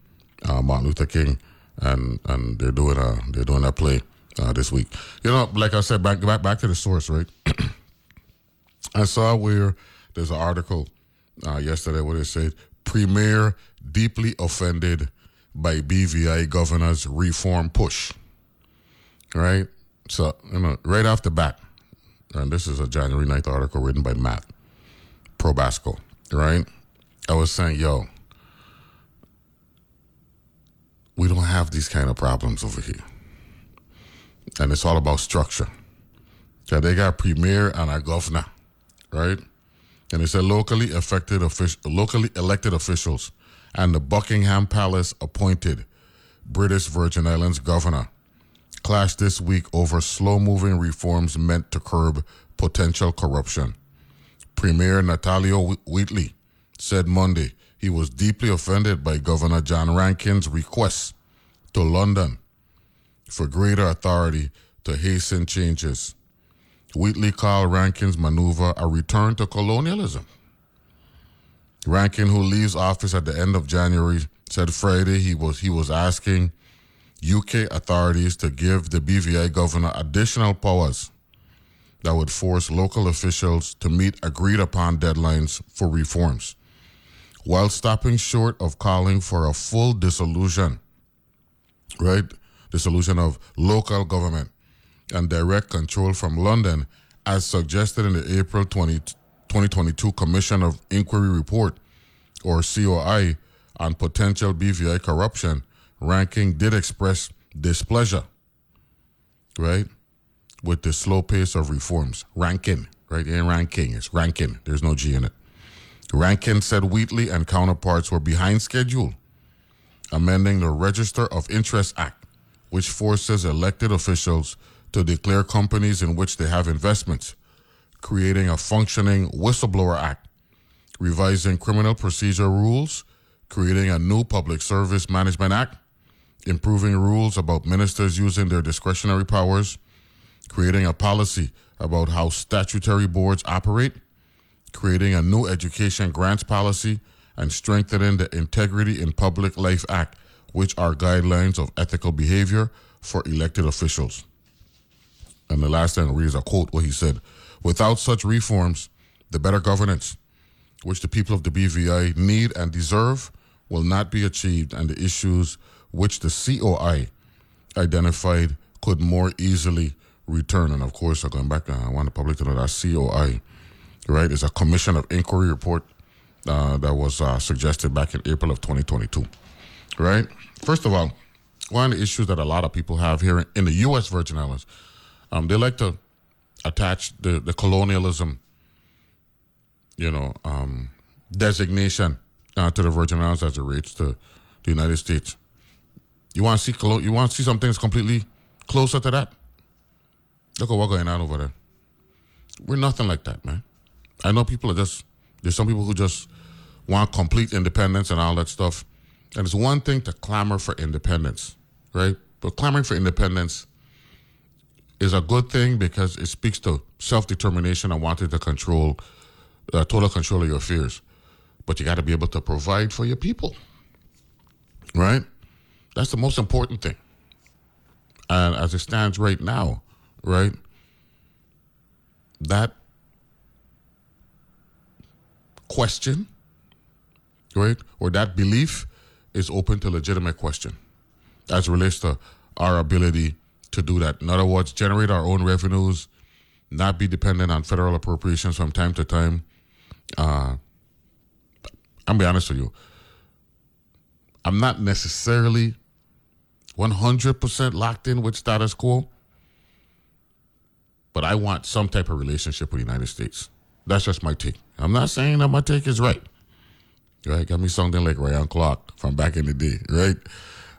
uh, 0.48 0.62
Martin 0.62 0.86
Luther 0.86 1.06
King, 1.06 1.38
and 1.78 2.20
and 2.26 2.58
they're 2.58 2.72
doing 2.72 2.96
a 2.96 3.18
they're 3.32 3.44
doing 3.44 3.64
a 3.64 3.72
play 3.72 4.00
uh, 4.38 4.52
this 4.52 4.70
week. 4.72 4.88
You 5.22 5.30
know, 5.30 5.50
like 5.54 5.74
I 5.74 5.80
said, 5.80 6.02
back 6.02 6.20
back 6.20 6.42
back 6.42 6.58
to 6.60 6.68
the 6.68 6.74
source, 6.74 7.10
right? 7.10 7.26
I 8.94 9.04
saw 9.04 9.34
where 9.34 9.74
there's 10.14 10.30
an 10.30 10.36
article 10.36 10.88
uh, 11.46 11.58
yesterday 11.58 12.00
where 12.00 12.18
it 12.18 12.26
said 12.26 12.54
Premier 12.84 13.56
deeply 13.90 14.34
offended 14.38 15.08
by 15.54 15.80
BVI 15.80 16.49
governor's 16.49 17.06
reform 17.06 17.71
push. 17.71 18.12
Right? 19.35 19.66
So, 20.09 20.35
you 20.52 20.59
know, 20.59 20.76
right 20.85 21.06
off 21.06 21.23
the 21.23 21.30
bat, 21.30 21.59
and 22.35 22.50
this 22.50 22.66
is 22.66 22.80
a 22.80 22.88
January 22.88 23.26
9th 23.26 23.49
article 23.49 23.80
written 23.80 24.02
by 24.02 24.14
Matt 24.14 24.44
Probasco, 25.38 25.99
right? 26.32 26.64
I 27.28 27.35
was 27.35 27.50
saying, 27.50 27.78
yo, 27.78 28.06
we 31.16 31.28
don't 31.28 31.44
have 31.44 31.71
these 31.71 31.88
kind 31.88 32.09
of 32.11 32.16
problems 32.16 32.64
over 32.64 32.80
here. 32.80 33.02
And 34.61 34.73
it's 34.73 34.85
all 34.85 34.97
about 34.97 35.21
structure. 35.21 35.68
So 36.64 36.80
they 36.80 36.94
got 36.94 37.18
premier 37.18 37.71
and 37.71 37.90
a 37.90 38.00
governor, 38.00 38.44
right? 39.12 39.38
And 40.12 40.23
it 40.23 40.28
said 40.28 40.44
locally 40.44 40.92
affected 40.92 41.42
locally 41.85 42.30
elected 42.37 42.73
officials 42.73 43.32
and 43.74 43.94
the 43.94 44.00
Buckingham 44.00 44.66
Palace 44.66 45.14
appointed 45.20 45.84
British 46.44 46.86
Virgin 46.86 47.26
Islands 47.26 47.58
governor 47.58 48.08
clashed 48.82 49.18
this 49.18 49.40
week 49.40 49.66
over 49.72 50.00
slow 50.00 50.38
moving 50.38 50.78
reforms 50.78 51.38
meant 51.38 51.70
to 51.70 51.80
curb 51.80 52.24
potential 52.56 53.12
corruption. 53.12 53.74
Premier 54.56 55.02
Natalio 55.02 55.76
Wheatley 55.86 56.34
said 56.78 57.06
Monday 57.06 57.52
he 57.78 57.88
was 57.88 58.10
deeply 58.10 58.48
offended 58.48 59.02
by 59.02 59.18
Governor 59.18 59.60
John 59.60 59.94
Rankin's 59.94 60.48
request 60.48 61.14
to 61.72 61.82
London 61.82 62.38
for 63.28 63.46
greater 63.46 63.86
authority 63.86 64.50
to 64.84 64.96
hasten 64.96 65.46
changes. 65.46 66.14
Wheatley 66.94 67.32
called 67.32 67.72
Rankin's 67.72 68.18
maneuver 68.18 68.74
a 68.76 68.86
return 68.86 69.34
to 69.36 69.46
colonialism. 69.46 70.26
Rankin, 71.86 72.28
who 72.28 72.38
leaves 72.38 72.76
office 72.76 73.14
at 73.14 73.24
the 73.24 73.38
end 73.38 73.56
of 73.56 73.66
January, 73.66 74.20
said 74.48 74.72
Friday 74.72 75.18
he 75.18 75.34
was 75.34 75.60
he 75.60 75.70
was 75.70 75.90
asking 75.90 76.52
UK 77.24 77.70
authorities 77.70 78.36
to 78.36 78.50
give 78.50 78.90
the 78.90 79.00
BVI 79.00 79.52
governor 79.52 79.92
additional 79.94 80.54
powers 80.54 81.10
that 82.04 82.14
would 82.14 82.30
force 82.30 82.70
local 82.70 83.08
officials 83.08 83.74
to 83.74 83.88
meet 83.88 84.18
agreed 84.22 84.60
upon 84.60 84.98
deadlines 84.98 85.62
for 85.68 85.88
reforms, 85.88 86.56
while 87.44 87.68
stopping 87.68 88.16
short 88.16 88.60
of 88.60 88.78
calling 88.78 89.20
for 89.20 89.48
a 89.48 89.52
full 89.52 89.92
dissolution, 89.92 90.80
right? 92.00 92.24
Dissolution 92.70 93.18
of 93.18 93.38
local 93.56 94.04
government 94.04 94.50
and 95.12 95.28
direct 95.28 95.70
control 95.70 96.12
from 96.12 96.36
London, 96.36 96.86
as 97.26 97.44
suggested 97.44 98.04
in 98.04 98.14
the 98.14 98.38
April 98.38 98.64
20, 98.64 99.00
2022 99.52 100.12
Commission 100.12 100.62
of 100.62 100.80
Inquiry 100.90 101.28
Report, 101.28 101.76
or 102.42 102.62
COI, 102.62 103.37
on 103.78 103.92
potential 103.92 104.54
BVI 104.54 105.02
corruption. 105.02 105.62
Ranking 106.00 106.54
did 106.54 106.73
express 106.73 107.28
displeasure, 107.61 108.25
right, 109.59 109.85
with 110.64 110.80
the 110.80 110.92
slow 110.94 111.21
pace 111.21 111.54
of 111.54 111.68
reforms. 111.68 112.25
Rankin, 112.35 112.88
right? 113.11 113.26
In 113.26 113.47
ranking, 113.47 113.92
it's 113.92 114.14
ranking. 114.14 114.59
There's 114.64 114.82
no 114.82 114.94
G 114.94 115.14
in 115.14 115.25
it. 115.25 115.32
Rankin 116.14 116.62
said 116.62 116.85
Wheatley 116.85 117.28
and 117.28 117.47
counterparts 117.47 118.11
were 118.11 118.21
behind 118.21 118.62
schedule, 118.62 119.12
amending 120.11 120.61
the 120.61 120.71
Register 120.71 121.26
of 121.26 121.50
Interest 121.50 121.92
Act, 121.99 122.25
which 122.71 122.88
forces 122.88 123.44
elected 123.44 123.92
officials 123.92 124.56
to 124.92 125.04
declare 125.04 125.44
companies 125.44 126.00
in 126.00 126.16
which 126.16 126.38
they 126.38 126.49
have 126.49 126.68
investments, 126.68 127.35
creating 128.02 128.50
a 128.50 128.56
functioning 128.59 129.30
Whistleblower 129.30 129.97
Act 129.97 130.28
revising 131.02 131.59
criminal 131.59 131.97
procedure 131.97 132.49
rules, 132.49 133.04
creating 133.49 133.90
a 133.90 133.99
new 133.99 134.23
Public 134.23 134.62
Service 134.62 135.11
Management 135.11 135.52
Act, 135.52 135.76
improving 136.47 136.97
rules 136.97 137.37
about 137.37 137.66
ministers 137.66 138.16
using 138.16 138.49
their 138.49 138.62
discretionary 138.62 139.26
powers, 139.26 139.78
creating 140.49 140.87
a 140.87 140.92
policy 140.92 141.50
about 141.80 142.09
how 142.09 142.28
statutory 142.28 143.09
boards 143.09 143.42
operate, 143.47 143.94
creating 144.73 145.12
a 145.12 145.21
new 145.21 145.47
education 145.47 146.12
grants 146.12 146.44
policy, 146.44 147.00
and 147.37 147.52
strengthening 147.52 148.18
the 148.18 148.32
Integrity 148.37 149.02
in 149.02 149.11
Public 149.11 149.56
Life 149.56 149.85
Act, 149.88 150.16
which 150.52 150.73
are 150.78 150.94
guidelines 150.94 151.59
of 151.59 151.73
ethical 151.76 152.12
behavior 152.12 152.71
for 153.00 153.25
elected 153.26 153.64
officials. 153.64 154.25
And 155.50 155.61
the 155.61 155.68
last 155.68 155.97
thing 155.97 156.14
reads 156.14 156.37
a 156.37 156.42
quote 156.42 156.73
what 156.73 156.85
he 156.85 156.92
said 156.92 157.21
Without 157.62 157.99
such 157.99 158.25
reforms, 158.25 158.88
the 159.31 159.38
better 159.38 159.61
governance 159.61 160.16
which 160.85 161.00
the 161.00 161.09
people 161.09 161.35
of 161.35 161.45
the 161.45 161.50
BVI 161.50 162.16
need 162.16 162.57
and 162.57 162.73
deserve 162.73 163.31
will 163.69 163.83
not 163.83 164.11
be 164.11 164.25
achieved, 164.25 164.75
and 164.75 164.90
the 164.90 165.02
issues 165.02 165.57
which 165.92 166.21
the 166.21 166.28
COI 166.28 167.09
identified 167.76 168.57
could 168.83 169.00
more 169.00 169.33
easily 169.38 169.95
return. 170.26 170.73
And 170.73 170.83
of 170.83 170.92
course, 170.92 171.25
I'm 171.25 171.31
going 171.31 171.49
back, 171.49 171.71
uh, 171.71 171.76
I 171.87 171.90
want 171.90 172.07
the 172.07 172.11
public 172.11 172.37
to 172.38 172.45
know 172.45 172.54
that 172.54 172.69
COI, 172.83 173.40
right, 174.09 174.31
is 174.31 174.42
a 174.42 174.50
Commission 174.50 174.97
of 174.97 175.07
Inquiry 175.11 175.49
report 175.49 175.85
uh, 176.47 176.76
that 176.78 176.95
was 176.95 177.21
uh, 177.21 177.38
suggested 177.38 177.95
back 177.95 178.14
in 178.14 178.23
April 178.26 178.50
of 178.50 178.61
2022, 178.61 179.25
right? 179.99 180.26
First 180.62 180.85
of 180.85 180.92
all, 180.92 181.12
one 181.71 181.92
of 181.92 181.97
the 181.97 182.02
issues 182.02 182.26
that 182.26 182.38
a 182.38 182.45
lot 182.45 182.64
of 182.64 182.73
people 182.73 182.97
have 182.97 183.21
here 183.21 183.47
in 183.54 183.64
the 183.64 183.73
U.S. 183.73 184.09
Virgin 184.09 184.37
Islands, 184.37 184.66
um, 185.31 185.47
they 185.47 185.54
like 185.57 185.78
to 185.78 185.97
attach 186.64 187.16
the, 187.19 187.40
the 187.40 187.52
colonialism, 187.52 188.40
you 189.97 190.11
know, 190.11 190.35
um, 190.45 190.90
designation 191.31 192.19
uh, 192.57 192.71
to 192.71 192.83
the 192.83 192.90
Virgin 192.90 193.21
Islands 193.21 193.42
as 193.42 193.59
it 193.59 193.62
relates 193.62 193.95
to 193.95 194.16
the 194.64 194.71
United 194.71 194.97
States. 194.97 195.37
You 196.35 196.42
want 196.42 196.61
to 196.61 196.64
see 196.64 196.73
colo- 196.73 196.99
you 196.99 197.12
want 197.12 197.31
to 197.31 197.37
see 197.37 197.42
some 197.42 197.59
things 197.59 197.78
completely 197.78 198.25
closer 198.66 199.00
to 199.00 199.11
that? 199.11 199.33
Look 200.61 200.71
at 200.71 200.76
what's 200.76 200.92
going 200.92 201.09
on 201.09 201.21
over 201.21 201.37
there. 201.37 201.52
We're 202.66 202.76
nothing 202.76 203.09
like 203.09 203.25
that, 203.25 203.45
man. 203.45 203.62
I 204.25 204.33
know 204.33 204.45
people 204.45 204.71
are 204.71 204.75
just 204.75 205.04
there's 205.42 205.57
some 205.57 205.66
people 205.66 205.85
who 205.85 205.95
just 205.95 206.28
want 206.87 207.12
complete 207.12 207.52
independence 207.52 208.11
and 208.11 208.21
all 208.21 208.35
that 208.37 208.49
stuff. 208.49 208.85
And 209.37 209.47
it's 209.47 209.54
one 209.54 209.81
thing 209.81 210.02
to 210.02 210.12
clamor 210.12 210.59
for 210.59 210.75
independence, 210.75 211.57
right? 211.95 212.16
But 212.40 212.57
clamoring 212.57 212.85
for 212.85 212.95
independence 212.95 213.66
is 215.02 215.12
a 215.12 215.21
good 215.21 215.50
thing 215.50 215.78
because 215.78 216.16
it 216.16 216.26
speaks 216.26 216.61
to 216.61 216.80
self 217.00 217.26
determination 217.26 217.90
and 217.90 218.00
wanting 218.00 218.28
to 218.28 218.38
control, 218.38 218.97
uh, 219.73 219.85
total 219.85 220.09
control 220.09 220.42
of 220.42 220.49
your 220.49 220.59
affairs. 220.59 221.02
But 221.66 221.80
you 221.80 221.85
got 221.85 221.97
to 221.97 222.02
be 222.02 222.12
able 222.12 222.28
to 222.28 222.40
provide 222.40 222.92
for 222.92 223.04
your 223.04 223.16
people, 223.16 223.56
right? 224.94 225.23
That's 225.97 226.12
the 226.12 226.16
most 226.16 226.38
important 226.38 226.82
thing. 226.82 226.97
And 228.30 228.54
as 228.54 228.75
it 228.75 228.78
stands 228.78 229.18
right 229.18 229.40
now, 229.40 229.82
right, 230.23 230.52
that 232.40 232.73
question, 235.68 236.28
right, 237.56 237.76
or 237.99 238.11
that 238.11 238.37
belief 238.37 238.87
is 239.35 239.50
open 239.50 239.80
to 239.80 239.90
legitimate 239.90 240.37
question 240.37 240.76
as 241.50 241.68
relates 241.68 241.99
to 242.00 242.18
our 242.56 242.78
ability 242.78 243.35
to 243.72 243.82
do 243.82 243.98
that. 243.98 244.22
In 244.22 244.30
other 244.30 244.44
words, 244.44 244.72
generate 244.72 245.10
our 245.10 245.24
own 245.24 245.42
revenues, 245.42 246.08
not 246.70 246.98
be 246.98 247.08
dependent 247.08 247.50
on 247.50 247.62
federal 247.62 247.94
appropriations 247.94 248.56
from 248.56 248.72
time 248.72 248.94
to 248.94 249.04
time. 249.04 249.44
Uh, 250.16 250.56
I'm 252.06 252.18
be 252.18 252.24
honest 252.24 252.48
with 252.48 252.58
you. 252.58 252.72
I'm 254.44 254.58
not 254.58 254.80
necessarily 254.80 255.74
100% 256.76 257.74
locked 257.74 258.08
in 258.08 258.22
with 258.22 258.34
status 258.34 258.74
quo, 258.74 259.08
but 261.12 261.24
I 261.24 261.35
want 261.35 261.66
some 261.66 261.88
type 261.88 262.08
of 262.08 262.18
relationship 262.18 262.72
with 262.72 262.80
the 262.80 262.87
United 262.87 263.06
States. 263.06 263.50
That's 263.87 264.04
just 264.04 264.22
my 264.22 264.35
take. 264.35 264.56
I'm 264.78 264.92
not 264.92 265.11
saying 265.11 265.38
that 265.38 265.48
my 265.48 265.61
take 265.61 265.87
is 265.87 266.00
right. 266.00 266.22
Right? 267.26 267.46
Got 267.46 267.61
me 267.61 267.68
something 267.68 268.02
like 268.04 268.18
Ryan 268.18 268.48
Clark 268.48 268.98
from 268.98 269.14
back 269.14 269.37
in 269.37 269.46
the 269.46 269.54
day, 269.54 269.78
right? 269.88 270.16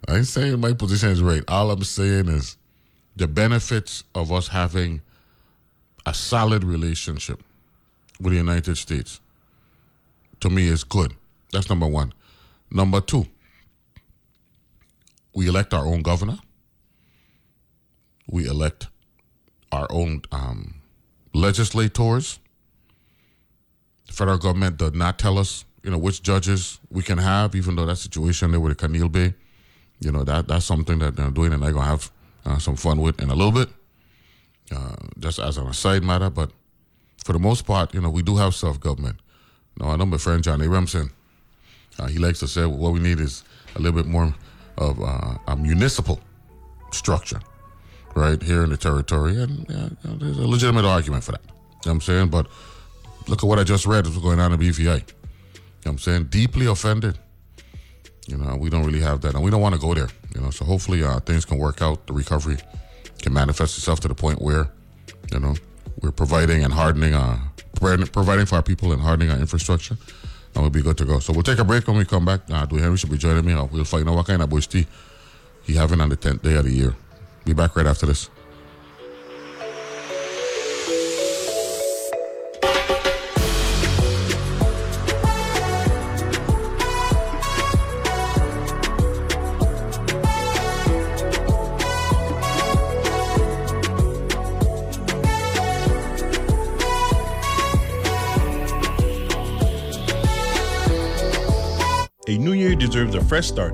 I 0.08 0.17
ain't 0.17 0.27
saying 0.27 0.60
my 0.60 0.73
position 0.73 1.10
is 1.10 1.21
right. 1.21 1.43
All 1.47 1.71
I'm 1.71 1.84
saying 1.84 2.27
is 2.27 2.58
the 3.15 3.28
benefits 3.28 4.04
of 4.15 4.32
us 4.32 4.47
having 4.47 5.02
a 6.06 6.13
solid 6.13 6.63
relationship 6.63 7.41
with 8.19 8.34
the 8.34 8.38
United 8.38 8.78
States 8.78 9.19
to 10.39 10.49
me 10.49 10.67
is 10.67 10.84
good. 10.84 11.13
That's 11.52 11.69
number 11.69 11.88
one. 11.88 12.13
Number 12.71 12.99
two, 12.99 13.26
we 15.34 15.47
elect 15.47 15.73
our 15.73 15.86
own 15.86 16.02
governor. 16.02 16.38
We 18.28 18.47
elect 18.47 18.88
our 19.71 19.88
own 19.89 20.23
um, 20.32 20.76
legislators. 21.34 22.39
The 24.08 24.13
federal 24.13 24.38
government 24.38 24.78
does 24.78 24.93
not 24.93 25.17
tell 25.19 25.38
us, 25.38 25.65
you 25.84 25.91
know, 25.91 25.97
which 25.97 26.21
judges 26.21 26.80
we 26.89 27.04
can 27.04 27.17
have, 27.17 27.56
even 27.56 27.76
though 27.76 27.86
that 27.86 27.97
situation 27.97 28.52
there 28.52 28.60
with 28.60 28.78
Canil 28.78 29.12
Bay, 29.12 29.34
you 29.99 30.12
know, 30.12 30.23
that 30.23 30.47
that's 30.47 30.65
something 30.65 30.99
that 30.99 31.15
they're 31.15 31.32
doing 31.32 31.54
and 31.54 31.63
they're 31.63 31.73
to 31.73 31.82
have 31.82 32.12
uh, 32.45 32.58
some 32.60 32.75
fun 32.75 32.99
with 33.01 33.21
in 33.21 33.29
a 33.29 33.36
little 33.36 33.51
bit, 33.51 33.69
uh, 34.71 34.95
just 35.19 35.39
as 35.39 35.58
an 35.58 35.67
aside 35.67 36.03
matter. 36.03 36.29
But 36.29 36.51
for 37.23 37.34
the 37.34 37.39
most 37.39 37.65
part, 37.65 37.93
you 37.93 38.01
know, 38.01 38.10
we 38.10 38.21
do 38.21 38.38
have 38.38 38.56
self 38.56 38.79
government. 38.79 39.17
Now, 39.79 39.89
I 39.89 39.95
know 39.95 40.06
my 40.06 40.17
friend 40.17 40.43
Johnny 40.43 40.67
Remsen, 40.67 41.10
uh, 41.99 42.08
he 42.08 42.19
likes 42.19 42.39
to 42.39 42.47
say 42.47 42.65
what 42.65 42.93
we 42.93 42.99
need 42.99 43.19
is 43.19 43.43
a 43.75 43.79
little 43.79 43.99
bit 44.01 44.10
more 44.10 44.34
of 44.77 45.01
uh, 45.01 45.38
a 45.47 45.56
municipal 45.56 46.19
structure 46.91 47.39
right 48.15 48.41
here 48.41 48.63
in 48.63 48.69
the 48.69 48.77
territory. 48.77 49.41
And 49.41 49.65
there's 50.03 50.38
a 50.38 50.47
legitimate 50.47 50.86
argument 50.86 51.23
for 51.23 51.34
that. 51.34 51.41
You 51.43 51.49
know 51.49 51.56
what 51.84 51.91
I'm 51.91 52.01
saying? 52.01 52.27
But 52.29 52.47
look 53.27 53.43
at 53.43 53.47
what 53.47 53.60
I 53.60 53.63
just 53.63 53.86
read 53.86 54.06
what's 54.06 54.17
going 54.19 54.39
on 54.39 54.53
in 54.53 54.60
BVI. 54.60 54.84
You 54.84 54.91
know 54.91 55.91
I'm 55.91 55.97
saying? 55.97 56.25
Deeply 56.25 56.65
offended. 56.65 57.17
You 58.27 58.38
know, 58.38 58.55
we 58.55 58.69
don't 58.69 58.86
really 58.86 59.01
have 59.01 59.21
that. 59.21 59.36
And 59.36 59.43
we 59.43 59.51
don't 59.51 59.62
want 59.62 59.75
to 59.75 59.81
go 59.81 59.93
there. 59.93 60.07
You 60.36 60.41
know, 60.41 60.49
so 60.49 60.65
hopefully 60.65 61.03
uh, 61.03 61.19
things 61.19 61.45
can 61.45 61.57
work 61.57 61.81
out. 61.81 62.07
The 62.07 62.13
recovery 62.13 62.57
can 63.21 63.33
manifest 63.33 63.77
itself 63.77 63.99
to 64.01 64.07
the 64.07 64.15
point 64.15 64.41
where, 64.41 64.69
you 65.31 65.39
know, 65.39 65.55
we're 66.01 66.12
providing 66.12 66.63
and 66.63 66.73
hardening, 66.73 67.13
uh, 67.13 67.39
providing 67.75 68.45
for 68.45 68.55
our 68.55 68.63
people 68.63 68.91
and 68.91 69.01
hardening 69.01 69.31
our 69.31 69.38
infrastructure. 69.38 69.97
And 70.55 70.63
we'll 70.63 70.69
be 70.69 70.81
good 70.81 70.97
to 70.97 71.05
go. 71.05 71.19
So 71.19 71.33
we'll 71.33 71.43
take 71.43 71.59
a 71.59 71.63
break 71.63 71.88
when 71.88 71.97
we 71.97 72.05
come 72.05 72.25
back. 72.25 72.41
Uh, 72.49 72.65
Dwayne 72.65 72.81
Henry 72.81 72.97
should 72.97 73.12
be 73.12 73.17
joining 73.17 73.45
me. 73.45 73.53
Uh, 73.53 73.65
we'll 73.65 73.83
find 73.83 74.07
out 74.07 74.15
what 74.15 74.27
kind 74.27 74.41
of 74.41 74.49
bush 74.49 74.67
he 74.71 75.73
having 75.73 76.01
on 76.01 76.09
the 76.09 76.17
10th 76.17 76.41
day 76.41 76.55
of 76.55 76.65
the 76.65 76.71
year. 76.71 76.95
Be 77.45 77.53
back 77.53 77.75
right 77.75 77.86
after 77.86 78.05
this. 78.05 78.29
Fresh 103.34 103.48
start. 103.48 103.74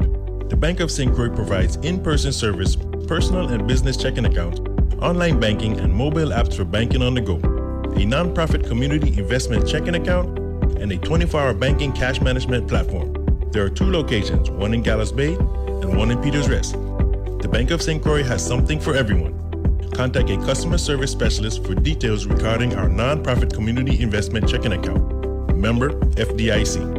The 0.49 0.55
Bank 0.55 0.79
of 0.79 0.89
St. 0.89 1.13
Croix 1.13 1.29
provides 1.29 1.75
in 1.83 2.01
person 2.01 2.31
service, 2.31 2.77
personal 3.09 3.49
and 3.49 3.67
business 3.67 3.97
checking 3.97 4.23
accounts, 4.23 4.61
online 5.01 5.37
banking, 5.37 5.77
and 5.81 5.93
mobile 5.93 6.29
apps 6.29 6.55
for 6.55 6.63
banking 6.63 7.01
on 7.01 7.13
the 7.13 7.19
go, 7.19 7.35
a 7.35 8.05
nonprofit 8.05 8.65
community 8.65 9.17
investment 9.17 9.67
checking 9.67 9.95
account, 9.95 10.39
and 10.79 10.89
a 10.93 10.97
24 10.99 11.41
hour 11.41 11.53
banking 11.53 11.91
cash 11.91 12.21
management 12.21 12.69
platform. 12.69 13.11
There 13.51 13.65
are 13.65 13.69
two 13.69 13.91
locations, 13.91 14.49
one 14.49 14.73
in 14.73 14.81
Gallows 14.81 15.11
Bay 15.11 15.33
and 15.33 15.97
one 15.97 16.09
in 16.09 16.21
Peters 16.21 16.47
Rest. 16.47 16.75
The 17.41 17.49
Bank 17.51 17.71
of 17.71 17.81
St. 17.81 18.01
Croix 18.01 18.23
has 18.23 18.41
something 18.41 18.79
for 18.79 18.95
everyone. 18.95 19.35
Contact 19.91 20.29
a 20.29 20.37
customer 20.37 20.77
service 20.77 21.11
specialist 21.11 21.65
for 21.65 21.75
details 21.75 22.25
regarding 22.25 22.75
our 22.75 22.87
nonprofit 22.87 23.53
community 23.53 24.01
investment 24.01 24.47
checking 24.47 24.71
account. 24.71 25.57
Member 25.57 25.89
FDIC. 26.15 26.98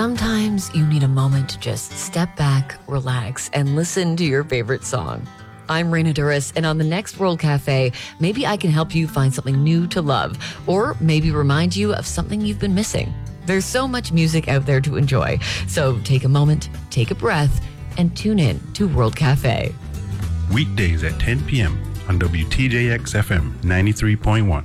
Sometimes 0.00 0.74
you 0.74 0.86
need 0.86 1.02
a 1.02 1.08
moment 1.08 1.50
to 1.50 1.58
just 1.58 1.92
step 1.92 2.34
back, 2.34 2.80
relax, 2.86 3.50
and 3.52 3.76
listen 3.76 4.16
to 4.16 4.24
your 4.24 4.44
favorite 4.44 4.82
song. 4.82 5.28
I'm 5.68 5.90
Raina 5.90 6.14
Douris, 6.14 6.54
and 6.56 6.64
on 6.64 6.78
the 6.78 6.84
next 6.84 7.18
World 7.18 7.38
Cafe, 7.38 7.92
maybe 8.18 8.46
I 8.46 8.56
can 8.56 8.70
help 8.70 8.94
you 8.94 9.06
find 9.06 9.34
something 9.34 9.62
new 9.62 9.86
to 9.88 10.00
love, 10.00 10.38
or 10.66 10.96
maybe 11.00 11.30
remind 11.30 11.76
you 11.76 11.92
of 11.92 12.06
something 12.06 12.40
you've 12.40 12.58
been 12.58 12.74
missing. 12.74 13.12
There's 13.44 13.66
so 13.66 13.86
much 13.86 14.10
music 14.10 14.48
out 14.48 14.64
there 14.64 14.80
to 14.80 14.96
enjoy, 14.96 15.38
so 15.68 15.98
take 15.98 16.24
a 16.24 16.30
moment, 16.30 16.70
take 16.88 17.10
a 17.10 17.14
breath, 17.14 17.62
and 17.98 18.16
tune 18.16 18.38
in 18.38 18.58
to 18.72 18.88
World 18.88 19.14
Cafe. 19.14 19.74
Weekdays 20.50 21.04
at 21.04 21.20
10 21.20 21.44
p.m. 21.44 21.78
on 22.08 22.18
WTJX 22.18 23.02
FM 23.22 23.52
93.1. 23.60 24.64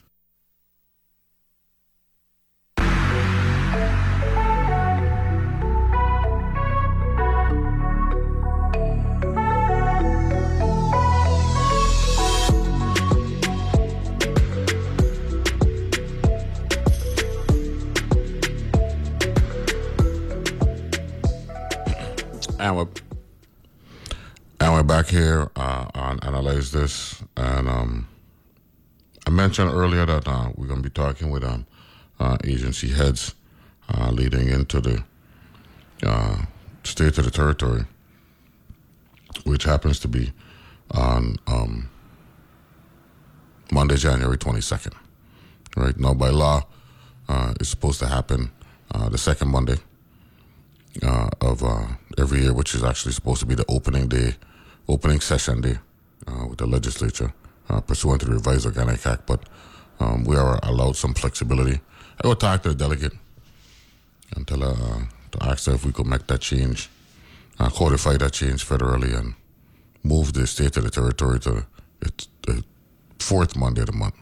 And 22.71 22.77
we're, 22.77 22.87
and 24.61 24.87
back 24.87 25.07
here 25.07 25.51
uh, 25.57 25.87
on 25.93 26.21
Analyze 26.21 26.71
This. 26.71 27.21
And 27.35 27.67
um, 27.67 28.07
I 29.27 29.29
mentioned 29.29 29.71
earlier 29.71 30.05
that 30.05 30.25
uh, 30.25 30.51
we're 30.55 30.67
going 30.67 30.81
to 30.81 30.89
be 30.89 30.93
talking 30.93 31.31
with 31.31 31.43
um, 31.43 31.67
uh, 32.17 32.37
agency 32.45 32.87
heads 32.87 33.35
uh, 33.93 34.09
leading 34.11 34.47
into 34.47 34.79
the 34.79 35.03
uh, 36.03 36.43
State 36.85 37.17
of 37.17 37.25
the 37.25 37.31
Territory, 37.31 37.83
which 39.43 39.65
happens 39.65 39.99
to 39.99 40.07
be 40.07 40.31
on 40.91 41.35
um, 41.47 41.89
Monday, 43.69 43.97
January 43.97 44.37
22nd. 44.37 44.93
Right 45.75 45.99
now, 45.99 46.13
by 46.13 46.29
law, 46.29 46.61
uh, 47.27 47.53
it's 47.59 47.67
supposed 47.67 47.99
to 47.99 48.07
happen 48.07 48.49
the 49.09 49.17
second 49.17 49.49
Monday 49.49 49.75
of 51.41 51.61
every 52.17 52.41
year, 52.41 52.53
which 52.53 52.75
is 52.75 52.83
actually 52.83 53.13
supposed 53.13 53.39
to 53.41 53.45
be 53.45 53.55
the 53.55 53.65
opening 53.67 54.07
day, 54.07 54.35
opening 54.87 55.19
session 55.19 55.61
day 55.61 55.77
uh, 56.27 56.47
with 56.47 56.59
the 56.59 56.65
legislature, 56.65 57.33
uh, 57.69 57.81
pursuant 57.81 58.21
to 58.21 58.27
the 58.27 58.33
revised 58.33 58.65
Organic 58.65 59.05
Act. 59.05 59.25
But 59.25 59.43
um, 59.99 60.23
we 60.23 60.35
are 60.35 60.59
allowed 60.63 60.95
some 60.95 61.13
flexibility. 61.13 61.79
I 62.23 62.27
will 62.27 62.35
talk 62.35 62.63
to 62.63 62.69
the 62.69 62.75
delegate 62.75 63.13
and 64.35 64.47
tell 64.47 64.59
her 64.59 64.71
uh, 64.71 65.01
to 65.31 65.43
ask 65.43 65.67
her 65.67 65.73
if 65.73 65.85
we 65.85 65.91
could 65.91 66.07
make 66.07 66.27
that 66.27 66.41
change, 66.41 66.89
uh, 67.59 67.69
codify 67.69 68.17
that 68.17 68.33
change 68.33 68.67
federally, 68.67 69.17
and 69.17 69.35
move 70.03 70.33
the 70.33 70.47
state 70.47 70.77
of 70.77 70.83
the 70.83 70.89
territory 70.89 71.39
to 71.39 71.65
its, 72.01 72.27
the 72.47 72.63
fourth 73.19 73.55
Monday 73.55 73.81
of 73.81 73.87
the 73.87 73.93
month. 73.93 74.15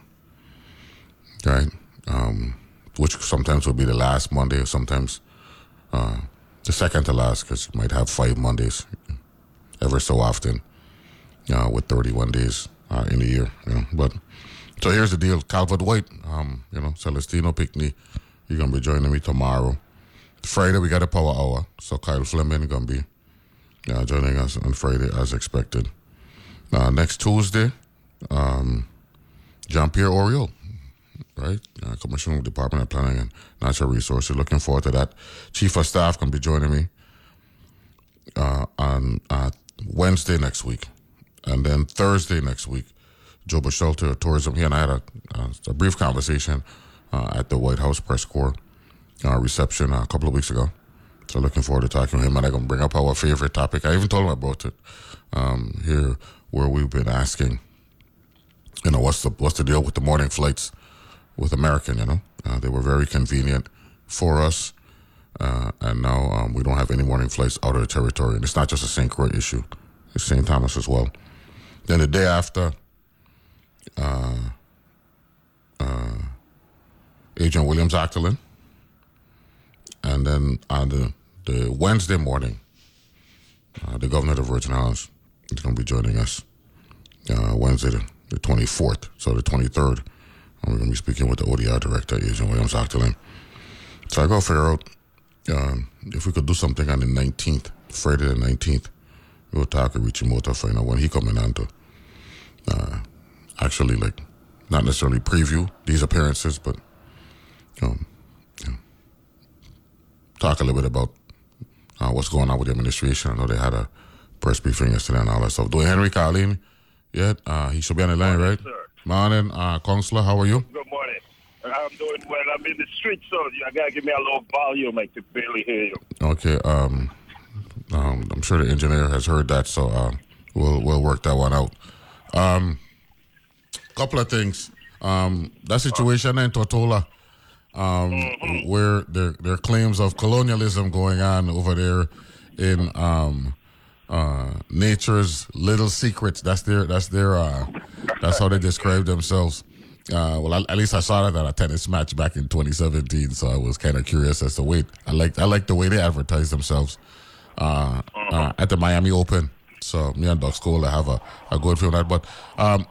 Right? 1.46 1.68
Um, 2.06 2.54
which 2.96 3.16
sometimes 3.16 3.66
will 3.66 3.74
be 3.74 3.84
the 3.84 3.94
last 3.94 4.30
Monday, 4.32 4.60
or 4.60 4.66
sometimes 4.66 5.20
uh, 5.92 6.18
the 6.64 6.72
second 6.72 7.04
to 7.04 7.12
last 7.12 7.44
because 7.44 7.68
you 7.72 7.78
might 7.78 7.92
have 7.92 8.08
five 8.10 8.36
Mondays 8.36 8.86
ever 9.80 10.00
so 10.00 10.20
often 10.20 10.60
uh, 11.52 11.68
with 11.72 11.86
31 11.86 12.30
days 12.30 12.68
uh, 12.90 13.04
in 13.10 13.22
a 13.22 13.24
year. 13.24 13.50
You 13.66 13.74
know? 13.74 13.84
But 13.92 14.12
so 14.82 14.90
here's 14.90 15.10
the 15.10 15.16
deal: 15.16 15.40
Calvert 15.42 15.82
White, 15.82 16.06
um, 16.24 16.64
you 16.72 16.80
know, 16.80 16.92
Celestino 16.96 17.52
Pickney, 17.52 17.94
you're 18.48 18.58
gonna 18.58 18.72
be 18.72 18.80
joining 18.80 19.10
me 19.10 19.20
tomorrow. 19.20 19.76
Friday 20.42 20.78
we 20.78 20.88
got 20.88 21.02
a 21.02 21.06
power 21.06 21.34
hour, 21.36 21.66
so 21.78 21.98
Kyle 21.98 22.24
Fleming 22.24 22.66
gonna 22.66 22.86
be 22.86 23.04
uh, 23.92 24.04
joining 24.04 24.36
us 24.38 24.56
on 24.56 24.72
Friday 24.72 25.08
as 25.18 25.32
expected. 25.32 25.88
Uh, 26.72 26.90
next 26.90 27.20
Tuesday, 27.20 27.72
um, 28.30 28.86
Jean 29.68 29.90
Pierre 29.90 30.08
Oriol 30.08 30.50
right? 31.36 31.60
Uh, 31.82 31.94
Commissioner 31.96 32.40
Department 32.40 32.82
of 32.82 32.88
Planning 32.88 33.18
and 33.18 33.32
Natural 33.60 33.90
Resources. 33.90 34.36
Looking 34.36 34.58
forward 34.58 34.84
to 34.84 34.90
that. 34.92 35.12
Chief 35.52 35.76
of 35.76 35.86
Staff 35.86 36.18
can 36.18 36.30
be 36.30 36.38
joining 36.38 36.70
me 36.70 36.88
uh, 38.36 38.66
on 38.78 39.20
uh, 39.30 39.50
Wednesday 39.86 40.38
next 40.38 40.64
week, 40.64 40.86
and 41.44 41.64
then 41.64 41.84
Thursday 41.84 42.40
next 42.40 42.66
week, 42.66 42.86
Joe 43.46 43.60
Shelter 43.70 44.14
Tourism. 44.14 44.54
He 44.54 44.62
and 44.62 44.74
I 44.74 44.80
had 44.80 44.90
a, 44.90 45.02
a 45.68 45.74
brief 45.74 45.96
conversation 45.96 46.62
uh, 47.12 47.30
at 47.34 47.48
the 47.48 47.58
White 47.58 47.78
House 47.78 48.00
press 48.00 48.24
corps 48.24 48.54
uh, 49.24 49.38
reception 49.38 49.92
a 49.92 50.06
couple 50.06 50.28
of 50.28 50.34
weeks 50.34 50.50
ago. 50.50 50.70
So 51.28 51.38
looking 51.38 51.62
forward 51.62 51.82
to 51.82 51.88
talking 51.88 52.18
to 52.18 52.26
him, 52.26 52.36
and 52.36 52.46
I'm 52.46 52.52
gonna 52.52 52.64
bring 52.64 52.80
up 52.80 52.94
our 52.96 53.14
favorite 53.14 53.54
topic. 53.54 53.84
I 53.84 53.94
even 53.94 54.08
told 54.08 54.24
him 54.24 54.30
about 54.30 54.64
it 54.64 54.74
um, 55.32 55.80
here, 55.84 56.16
where 56.50 56.68
we've 56.68 56.90
been 56.90 57.08
asking, 57.08 57.60
you 58.84 58.90
know, 58.90 58.98
what's 59.00 59.22
the 59.22 59.30
what's 59.30 59.56
the 59.56 59.64
deal 59.64 59.82
with 59.82 59.94
the 59.94 60.00
morning 60.00 60.28
flights? 60.28 60.72
With 61.40 61.54
American. 61.54 61.98
You 61.98 62.06
know, 62.06 62.20
uh, 62.44 62.58
they 62.60 62.68
were 62.68 62.82
very 62.82 63.06
convenient 63.06 63.68
for 64.06 64.42
us, 64.42 64.74
uh, 65.40 65.72
and 65.80 66.02
now 66.02 66.30
um, 66.30 66.52
we 66.52 66.62
don't 66.62 66.76
have 66.76 66.90
any 66.90 67.02
morning 67.02 67.30
flights 67.30 67.58
out 67.62 67.74
of 67.74 67.80
the 67.80 67.86
territory. 67.86 68.34
And 68.34 68.44
it's 68.44 68.54
not 68.54 68.68
just 68.68 68.84
a 68.84 68.86
St. 68.86 69.10
Croix 69.10 69.30
issue; 69.34 69.64
it's 70.14 70.24
St. 70.24 70.46
Thomas 70.46 70.76
as 70.76 70.86
well. 70.86 71.08
Then 71.86 72.00
the 72.00 72.06
day 72.06 72.26
after, 72.26 72.72
uh, 73.96 74.36
uh 75.80 76.18
Adrienne 77.40 77.66
Williams 77.66 77.94
Octalien, 77.94 78.36
and 80.04 80.26
then 80.26 80.60
on 80.68 80.90
the 80.90 81.12
the 81.46 81.70
Wednesday 81.72 82.18
morning, 82.18 82.60
uh, 83.86 83.96
the 83.96 84.08
governor 84.08 84.32
of 84.32 84.46
Virgin 84.46 84.74
Islands 84.74 85.10
is 85.50 85.60
going 85.60 85.74
to 85.74 85.80
be 85.80 85.84
joining 85.84 86.18
us. 86.18 86.42
Uh, 87.28 87.54
Wednesday, 87.56 87.90
the 88.30 88.40
24th, 88.40 89.08
so 89.18 89.32
the 89.32 89.42
23rd 89.42 90.02
we're 90.66 90.74
going 90.74 90.86
to 90.86 90.90
be 90.90 90.96
speaking 90.96 91.28
with 91.28 91.38
the 91.38 91.44
ODR 91.44 91.80
director, 91.80 92.16
Adrienne 92.16 92.50
Williams 92.50 92.74
Octalien. 92.74 93.16
So 94.08 94.22
I 94.22 94.26
got 94.26 94.42
to 94.42 94.46
figure 94.46 94.66
out 94.66 94.84
um, 95.52 95.90
if 96.06 96.26
we 96.26 96.32
could 96.32 96.46
do 96.46 96.54
something 96.54 96.88
on 96.88 97.00
the 97.00 97.06
19th, 97.06 97.70
Friday 97.88 98.26
the 98.26 98.34
19th. 98.34 98.86
We'll 99.52 99.64
talk 99.64 99.94
with 99.94 100.04
Richie 100.04 100.26
Motta 100.26 100.54
find 100.56 100.78
out 100.78 100.84
when 100.84 100.98
he 100.98 101.08
coming 101.08 101.36
on 101.36 101.54
to 101.54 101.68
uh, 102.70 102.98
actually, 103.58 103.96
like, 103.96 104.20
not 104.68 104.84
necessarily 104.84 105.18
preview 105.18 105.68
these 105.86 106.02
appearances, 106.02 106.58
but 106.58 106.76
um, 107.82 108.06
you 108.64 108.72
know, 108.72 108.78
talk 110.38 110.60
a 110.60 110.64
little 110.64 110.80
bit 110.80 110.86
about 110.86 111.10
uh, 111.98 112.10
what's 112.10 112.28
going 112.28 112.48
on 112.48 112.58
with 112.58 112.66
the 112.66 112.72
administration. 112.72 113.32
I 113.32 113.34
know 113.34 113.46
they 113.46 113.56
had 113.56 113.74
a 113.74 113.88
press 114.40 114.60
briefing 114.60 114.92
yesterday 114.92 115.20
and 115.20 115.28
all 115.28 115.40
that 115.40 115.50
stuff. 115.50 115.70
Do 115.70 115.80
Henry 115.80 116.10
Carlin 116.10 116.60
yet? 117.12 117.40
Uh, 117.44 117.70
he 117.70 117.80
should 117.80 117.96
be 117.96 118.04
on 118.04 118.10
the 118.10 118.16
line, 118.16 118.38
right? 118.38 118.60
Sir. 118.60 118.79
Morning, 119.04 119.50
uh, 119.52 119.78
Counselor. 119.80 120.22
How 120.22 120.38
are 120.38 120.46
you? 120.46 120.60
Good 120.72 120.86
morning. 120.90 121.20
I'm 121.64 121.96
doing 121.96 122.22
well. 122.28 122.40
I'm 122.54 122.64
in 122.66 122.76
the 122.76 122.86
street, 122.96 123.20
so 123.30 123.36
you 123.46 123.64
gotta 123.74 123.90
give 123.90 124.04
me 124.04 124.12
a 124.12 124.18
little 124.18 124.44
volume. 124.50 124.98
I 124.98 125.06
can 125.06 125.24
barely 125.32 125.62
hear 125.62 125.84
you. 125.84 125.94
Okay. 126.20 126.58
Um, 126.64 127.10
um, 127.92 128.28
I'm 128.30 128.42
sure 128.42 128.62
the 128.62 128.70
engineer 128.70 129.08
has 129.08 129.26
heard 129.26 129.48
that, 129.48 129.66
so 129.66 129.88
uh, 129.88 130.12
we'll 130.54 130.82
we'll 130.82 131.02
work 131.02 131.22
that 131.22 131.34
one 131.34 131.52
out. 131.54 131.72
Um, 132.34 132.78
couple 133.94 134.18
of 134.18 134.28
things. 134.28 134.70
Um, 135.00 135.50
that 135.64 135.80
situation 135.80 136.36
in 136.36 136.50
Tortola, 136.50 137.06
um, 137.74 138.10
mm-hmm. 138.12 138.68
where 138.68 139.02
there 139.02 139.32
there 139.40 139.54
are 139.54 139.58
claims 139.58 139.98
of 139.98 140.18
colonialism 140.18 140.90
going 140.90 141.20
on 141.22 141.48
over 141.48 141.74
there 141.74 142.08
in 142.58 142.90
um, 142.94 143.54
uh, 144.10 144.52
nature's 144.70 145.46
little 145.54 145.88
secrets. 145.88 146.42
That's 146.42 146.62
their 146.62 146.84
that's 146.84 147.08
their 147.08 147.36
uh, 147.36 147.66
that's 148.20 148.38
how 148.38 148.48
they 148.48 148.58
describe 148.58 149.06
themselves. 149.06 149.64
Uh, 150.12 150.40
well, 150.42 150.54
at 150.54 150.76
least 150.76 150.94
I 150.94 151.00
saw 151.00 151.30
that 151.30 151.38
at 151.38 151.48
a 151.48 151.52
tennis 151.52 151.86
match 151.86 152.16
back 152.16 152.34
in 152.34 152.48
2017, 152.48 153.30
so 153.30 153.48
I 153.48 153.56
was 153.56 153.78
kind 153.78 153.96
of 153.96 154.04
curious 154.04 154.42
as 154.42 154.56
to 154.56 154.62
wait. 154.64 154.86
I 155.06 155.12
like 155.12 155.38
I 155.38 155.44
like 155.44 155.68
the 155.68 155.76
way 155.76 155.88
they 155.88 156.00
advertise 156.00 156.50
themselves 156.50 156.98
uh, 157.58 158.02
uh, 158.14 158.52
at 158.58 158.68
the 158.68 158.76
Miami 158.76 159.12
Open. 159.12 159.48
So 159.80 160.12
me 160.14 160.26
and 160.26 160.40
Doc 160.40 160.54
School 160.54 160.82
have 160.82 161.08
a, 161.08 161.20
a 161.52 161.58
good 161.58 161.78
feel 161.78 161.92
that. 161.92 162.08
But 162.08 162.26
um, 162.58 162.86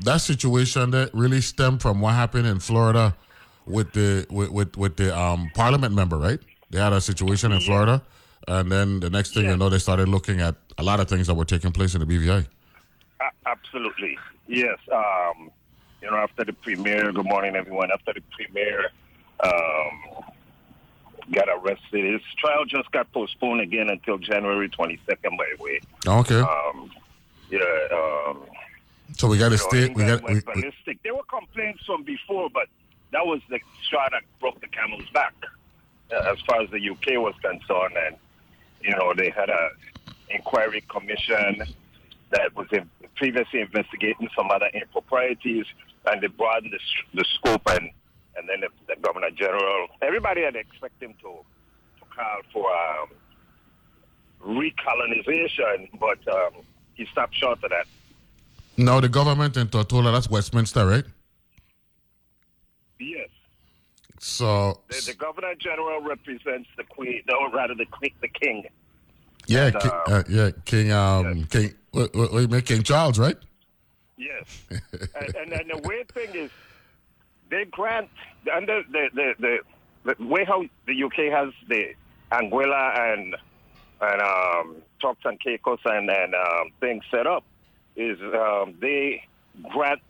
that 0.00 0.18
situation 0.18 0.90
that 0.90 1.14
really 1.14 1.40
stemmed 1.40 1.80
from 1.80 2.00
what 2.00 2.14
happened 2.14 2.46
in 2.46 2.60
Florida 2.60 3.16
with 3.64 3.92
the 3.92 4.26
with 4.28 4.50
with, 4.50 4.76
with 4.76 4.96
the 4.96 5.16
um, 5.18 5.50
parliament 5.54 5.94
member, 5.94 6.18
right? 6.18 6.40
They 6.70 6.78
had 6.78 6.92
a 6.92 7.00
situation 7.00 7.52
in. 7.52 7.60
Florida, 7.60 8.02
and 8.48 8.70
then 8.70 9.00
the 9.00 9.10
next 9.10 9.34
thing 9.34 9.44
Yeah. 9.44 9.50
you 9.52 9.56
know, 9.56 9.68
they 9.68 9.78
started 9.78 10.08
looking 10.08 10.40
at 10.40 10.54
a 10.78 10.82
lot 10.82 11.00
of 11.00 11.08
things 11.08 11.26
that 11.26 11.34
were 11.34 11.44
taking 11.44 11.72
place 11.72 11.94
in 11.94 12.00
the 12.00 12.06
BVI. 12.06 12.46
A- 13.20 13.48
absolutely. 13.48 14.18
Yes. 14.48 14.78
Um, 14.90 15.50
you 16.00 16.10
know, 16.10 16.16
after 16.16 16.44
the 16.44 16.52
premiere, 16.52 17.12
good 17.12 17.24
morning, 17.26 17.54
everyone. 17.56 17.90
After 17.92 18.12
the 18.14 18.22
premiere, 18.32 18.90
um, 19.44 20.24
got 21.30 21.48
arrested. 21.48 22.12
His 22.12 22.20
trial 22.38 22.64
just 22.64 22.90
got 22.90 23.10
postponed 23.12 23.60
again 23.60 23.88
until 23.88 24.18
January 24.18 24.68
22nd, 24.68 25.36
by 25.38 25.46
the 25.56 25.62
way. 25.62 25.80
Okay, 26.06 26.40
Um, 26.40 26.90
yeah. 27.50 27.60
Um, 27.92 28.42
so 29.16 29.28
we 29.28 29.38
got 29.38 29.50
to 29.50 29.50
know, 29.50 29.56
stay. 29.56 29.88
We 29.90 30.04
got. 30.04 30.22
We, 30.24 30.34
went 30.34 30.46
we- 30.56 30.98
There 31.04 31.14
were 31.14 31.22
complaints 31.24 31.84
from 31.84 32.02
before, 32.02 32.48
but 32.50 32.66
that 33.12 33.24
was 33.24 33.40
the 33.50 33.60
straw 33.84 34.08
that 34.10 34.22
broke 34.40 34.60
the 34.60 34.66
camel's 34.68 35.08
back 35.10 35.34
uh, 36.12 36.32
as 36.32 36.40
far 36.40 36.62
as 36.62 36.70
the 36.70 36.80
UK 36.90 37.20
was 37.22 37.34
concerned. 37.42 37.94
And, 38.06 38.16
you 38.82 38.90
know, 38.90 39.12
they 39.14 39.30
had 39.30 39.48
a 39.48 39.70
inquiry 40.30 40.82
commission 40.88 41.62
that 42.30 42.54
was 42.56 42.66
in, 42.72 42.88
previously 43.16 43.60
investigating 43.60 44.28
some 44.36 44.50
other 44.50 44.70
improprieties, 44.74 45.66
and 46.06 46.22
they 46.22 46.26
broadened 46.26 46.72
the, 46.72 46.78
the 47.18 47.24
scope, 47.34 47.62
and, 47.68 47.90
and 48.36 48.48
then 48.48 48.60
the, 48.60 48.68
the 48.88 49.00
Governor 49.00 49.30
General, 49.30 49.88
everybody 50.00 50.42
had 50.42 50.56
expected 50.56 51.10
him 51.10 51.14
to, 51.20 51.44
to 51.98 52.04
call 52.14 52.40
for 52.52 52.70
um, 52.72 53.08
recolonization, 54.44 55.88
but 56.00 56.26
um, 56.28 56.52
he 56.94 57.06
stopped 57.06 57.34
short 57.36 57.62
of 57.62 57.70
that. 57.70 57.86
Now, 58.76 59.00
the 59.00 59.08
government 59.08 59.56
in 59.56 59.68
Tortola, 59.68 60.12
that's 60.12 60.30
Westminster, 60.30 60.86
right? 60.86 61.04
Yes. 62.98 63.28
So 64.22 64.80
The, 64.88 65.02
the 65.08 65.14
governor 65.14 65.52
general 65.56 66.00
represents 66.00 66.68
the 66.76 66.84
queen, 66.84 67.22
no, 67.28 67.50
rather 67.52 67.74
the 67.74 67.86
queen, 67.86 68.12
the 68.20 68.28
king. 68.28 68.68
yeah, 69.48 69.66
and, 69.66 69.80
King, 69.80 69.90
uh, 69.90 70.02
uh, 70.06 70.22
yeah, 70.28 70.50
King, 70.64 70.92
um, 70.92 71.44
King, 71.46 71.74
wait, 71.92 72.14
wait, 72.14 72.32
wait, 72.32 72.50
wait, 72.50 72.64
King 72.64 72.84
Charles, 72.84 73.18
right? 73.18 73.36
Yes. 74.16 74.62
and, 74.70 75.34
and 75.34 75.52
and 75.52 75.70
the 75.70 75.80
weird 75.82 76.08
thing 76.12 76.28
is, 76.36 76.52
they 77.50 77.64
grant 77.64 78.10
under 78.54 78.84
the 78.92 79.08
the, 79.12 79.34
the, 79.40 80.14
the 80.16 80.24
way 80.24 80.44
how 80.44 80.64
the 80.86 81.02
UK 81.02 81.32
has 81.32 81.52
the 81.68 81.92
Anguilla 82.30 83.12
and 83.12 83.34
and 84.00 84.22
um, 84.22 84.76
Turks 85.00 85.22
and 85.24 85.40
Caicos 85.40 85.80
and 85.84 86.08
and 86.08 86.32
um, 86.36 86.70
things 86.78 87.02
set 87.10 87.26
up 87.26 87.42
is 87.96 88.20
um, 88.20 88.74
they 88.80 89.24
grant 89.68 90.00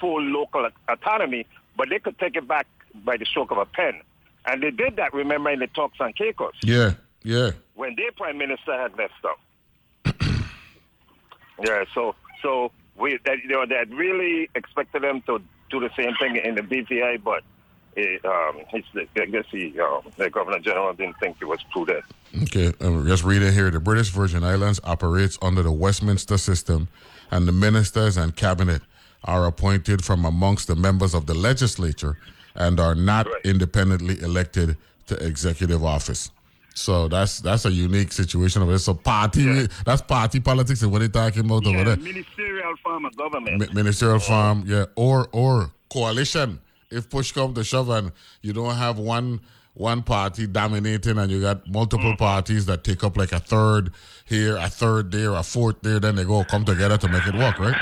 full 0.00 0.22
local 0.22 0.68
autonomy, 0.88 1.46
but 1.76 1.88
they 1.90 1.98
could 1.98 2.16
take 2.20 2.36
it 2.36 2.46
back 2.46 2.68
by 3.04 3.16
the 3.16 3.24
stroke 3.24 3.50
of 3.50 3.58
a 3.58 3.66
pen. 3.66 4.00
And 4.46 4.62
they 4.62 4.70
did 4.70 4.96
that, 4.96 5.14
remember, 5.14 5.50
in 5.50 5.60
the 5.60 5.66
Turks 5.68 5.96
and 6.00 6.14
Caicos. 6.14 6.54
Yeah, 6.62 6.94
yeah. 7.22 7.52
when 7.74 7.96
their 7.96 8.12
prime 8.12 8.38
minister 8.38 8.78
had 8.78 8.96
messed 8.96 9.12
up. 9.24 9.40
yeah, 11.64 11.84
so 11.94 12.14
so 12.42 12.70
we 12.96 13.18
that 13.24 13.38
you 13.42 13.48
know 13.48 13.64
that 13.66 13.88
really 13.90 14.50
expected 14.54 15.02
them 15.02 15.22
to 15.22 15.40
do 15.70 15.80
the 15.80 15.90
same 15.96 16.14
thing 16.16 16.36
in 16.36 16.54
the 16.54 16.60
BVI, 16.60 17.22
but 17.24 17.42
it, 17.96 18.24
um, 18.24 18.60
the, 18.92 19.06
I 19.22 19.26
guess 19.26 19.44
he, 19.50 19.78
uh, 19.80 20.00
the 20.16 20.28
governor 20.28 20.58
general 20.58 20.92
didn't 20.92 21.18
think 21.18 21.36
it 21.40 21.44
was 21.46 21.62
prudent. 21.72 22.04
Okay, 22.42 22.72
um, 22.80 23.06
just 23.06 23.24
reading 23.24 23.52
here. 23.52 23.70
The 23.70 23.80
British 23.80 24.10
Virgin 24.10 24.44
Islands 24.44 24.80
operates 24.84 25.38
under 25.40 25.62
the 25.62 25.72
Westminster 25.72 26.36
system, 26.36 26.88
and 27.30 27.46
the 27.48 27.52
ministers 27.52 28.16
and 28.16 28.34
cabinet 28.36 28.82
are 29.24 29.46
appointed 29.46 30.04
from 30.04 30.24
amongst 30.24 30.66
the 30.68 30.76
members 30.76 31.14
of 31.14 31.26
the 31.26 31.34
legislature 31.34 32.18
and 32.54 32.78
are 32.80 32.94
not 32.94 33.26
Right. 33.26 33.40
independently 33.44 34.20
elected 34.20 34.76
to 35.06 35.14
executive 35.16 35.84
office. 35.84 36.30
So 36.74 37.06
that's 37.08 37.38
that's 37.40 37.64
a 37.64 37.72
unique 37.72 38.12
situation 38.12 38.62
over 38.62 38.72
there. 38.72 38.78
So 38.78 38.94
party, 38.94 39.68
that's 39.86 40.02
party 40.02 40.40
politics, 40.40 40.82
and 40.82 40.90
what 40.90 41.00
they 41.00 41.08
talking 41.08 41.44
about 41.44 41.66
over 41.66 41.84
there. 41.84 41.96
ministerial 41.96 42.74
form 42.82 43.04
of 43.04 43.16
government. 43.16 43.60
Mi- 43.60 43.68
ministerial 43.72 44.16
oh. 44.16 44.20
farm, 44.20 44.64
yeah, 44.66 44.86
or 44.96 45.28
or 45.32 45.70
coalition. 45.92 46.60
If 46.90 47.08
push 47.08 47.32
come 47.32 47.54
to 47.54 47.64
shove 47.64 47.88
and 47.90 48.12
you 48.42 48.52
don't 48.52 48.74
have 48.74 48.98
one 48.98 49.40
one 49.74 50.02
party 50.02 50.46
dominating 50.46 51.18
and 51.18 51.30
you 51.30 51.40
got 51.40 51.68
multiple 51.68 52.12
mm. 52.12 52.18
parties 52.18 52.66
that 52.66 52.84
take 52.84 53.02
up 53.02 53.16
like 53.16 53.32
a 53.32 53.40
third 53.40 53.92
here, 54.24 54.56
a 54.56 54.68
third 54.68 55.10
there, 55.10 55.32
a 55.34 55.42
fourth 55.42 55.76
there, 55.82 55.98
then 55.98 56.14
they 56.14 56.24
go 56.24 56.44
come 56.44 56.64
together 56.64 56.96
to 56.96 57.08
make 57.08 57.26
it 57.26 57.34
work, 57.34 57.58
right? 57.58 57.76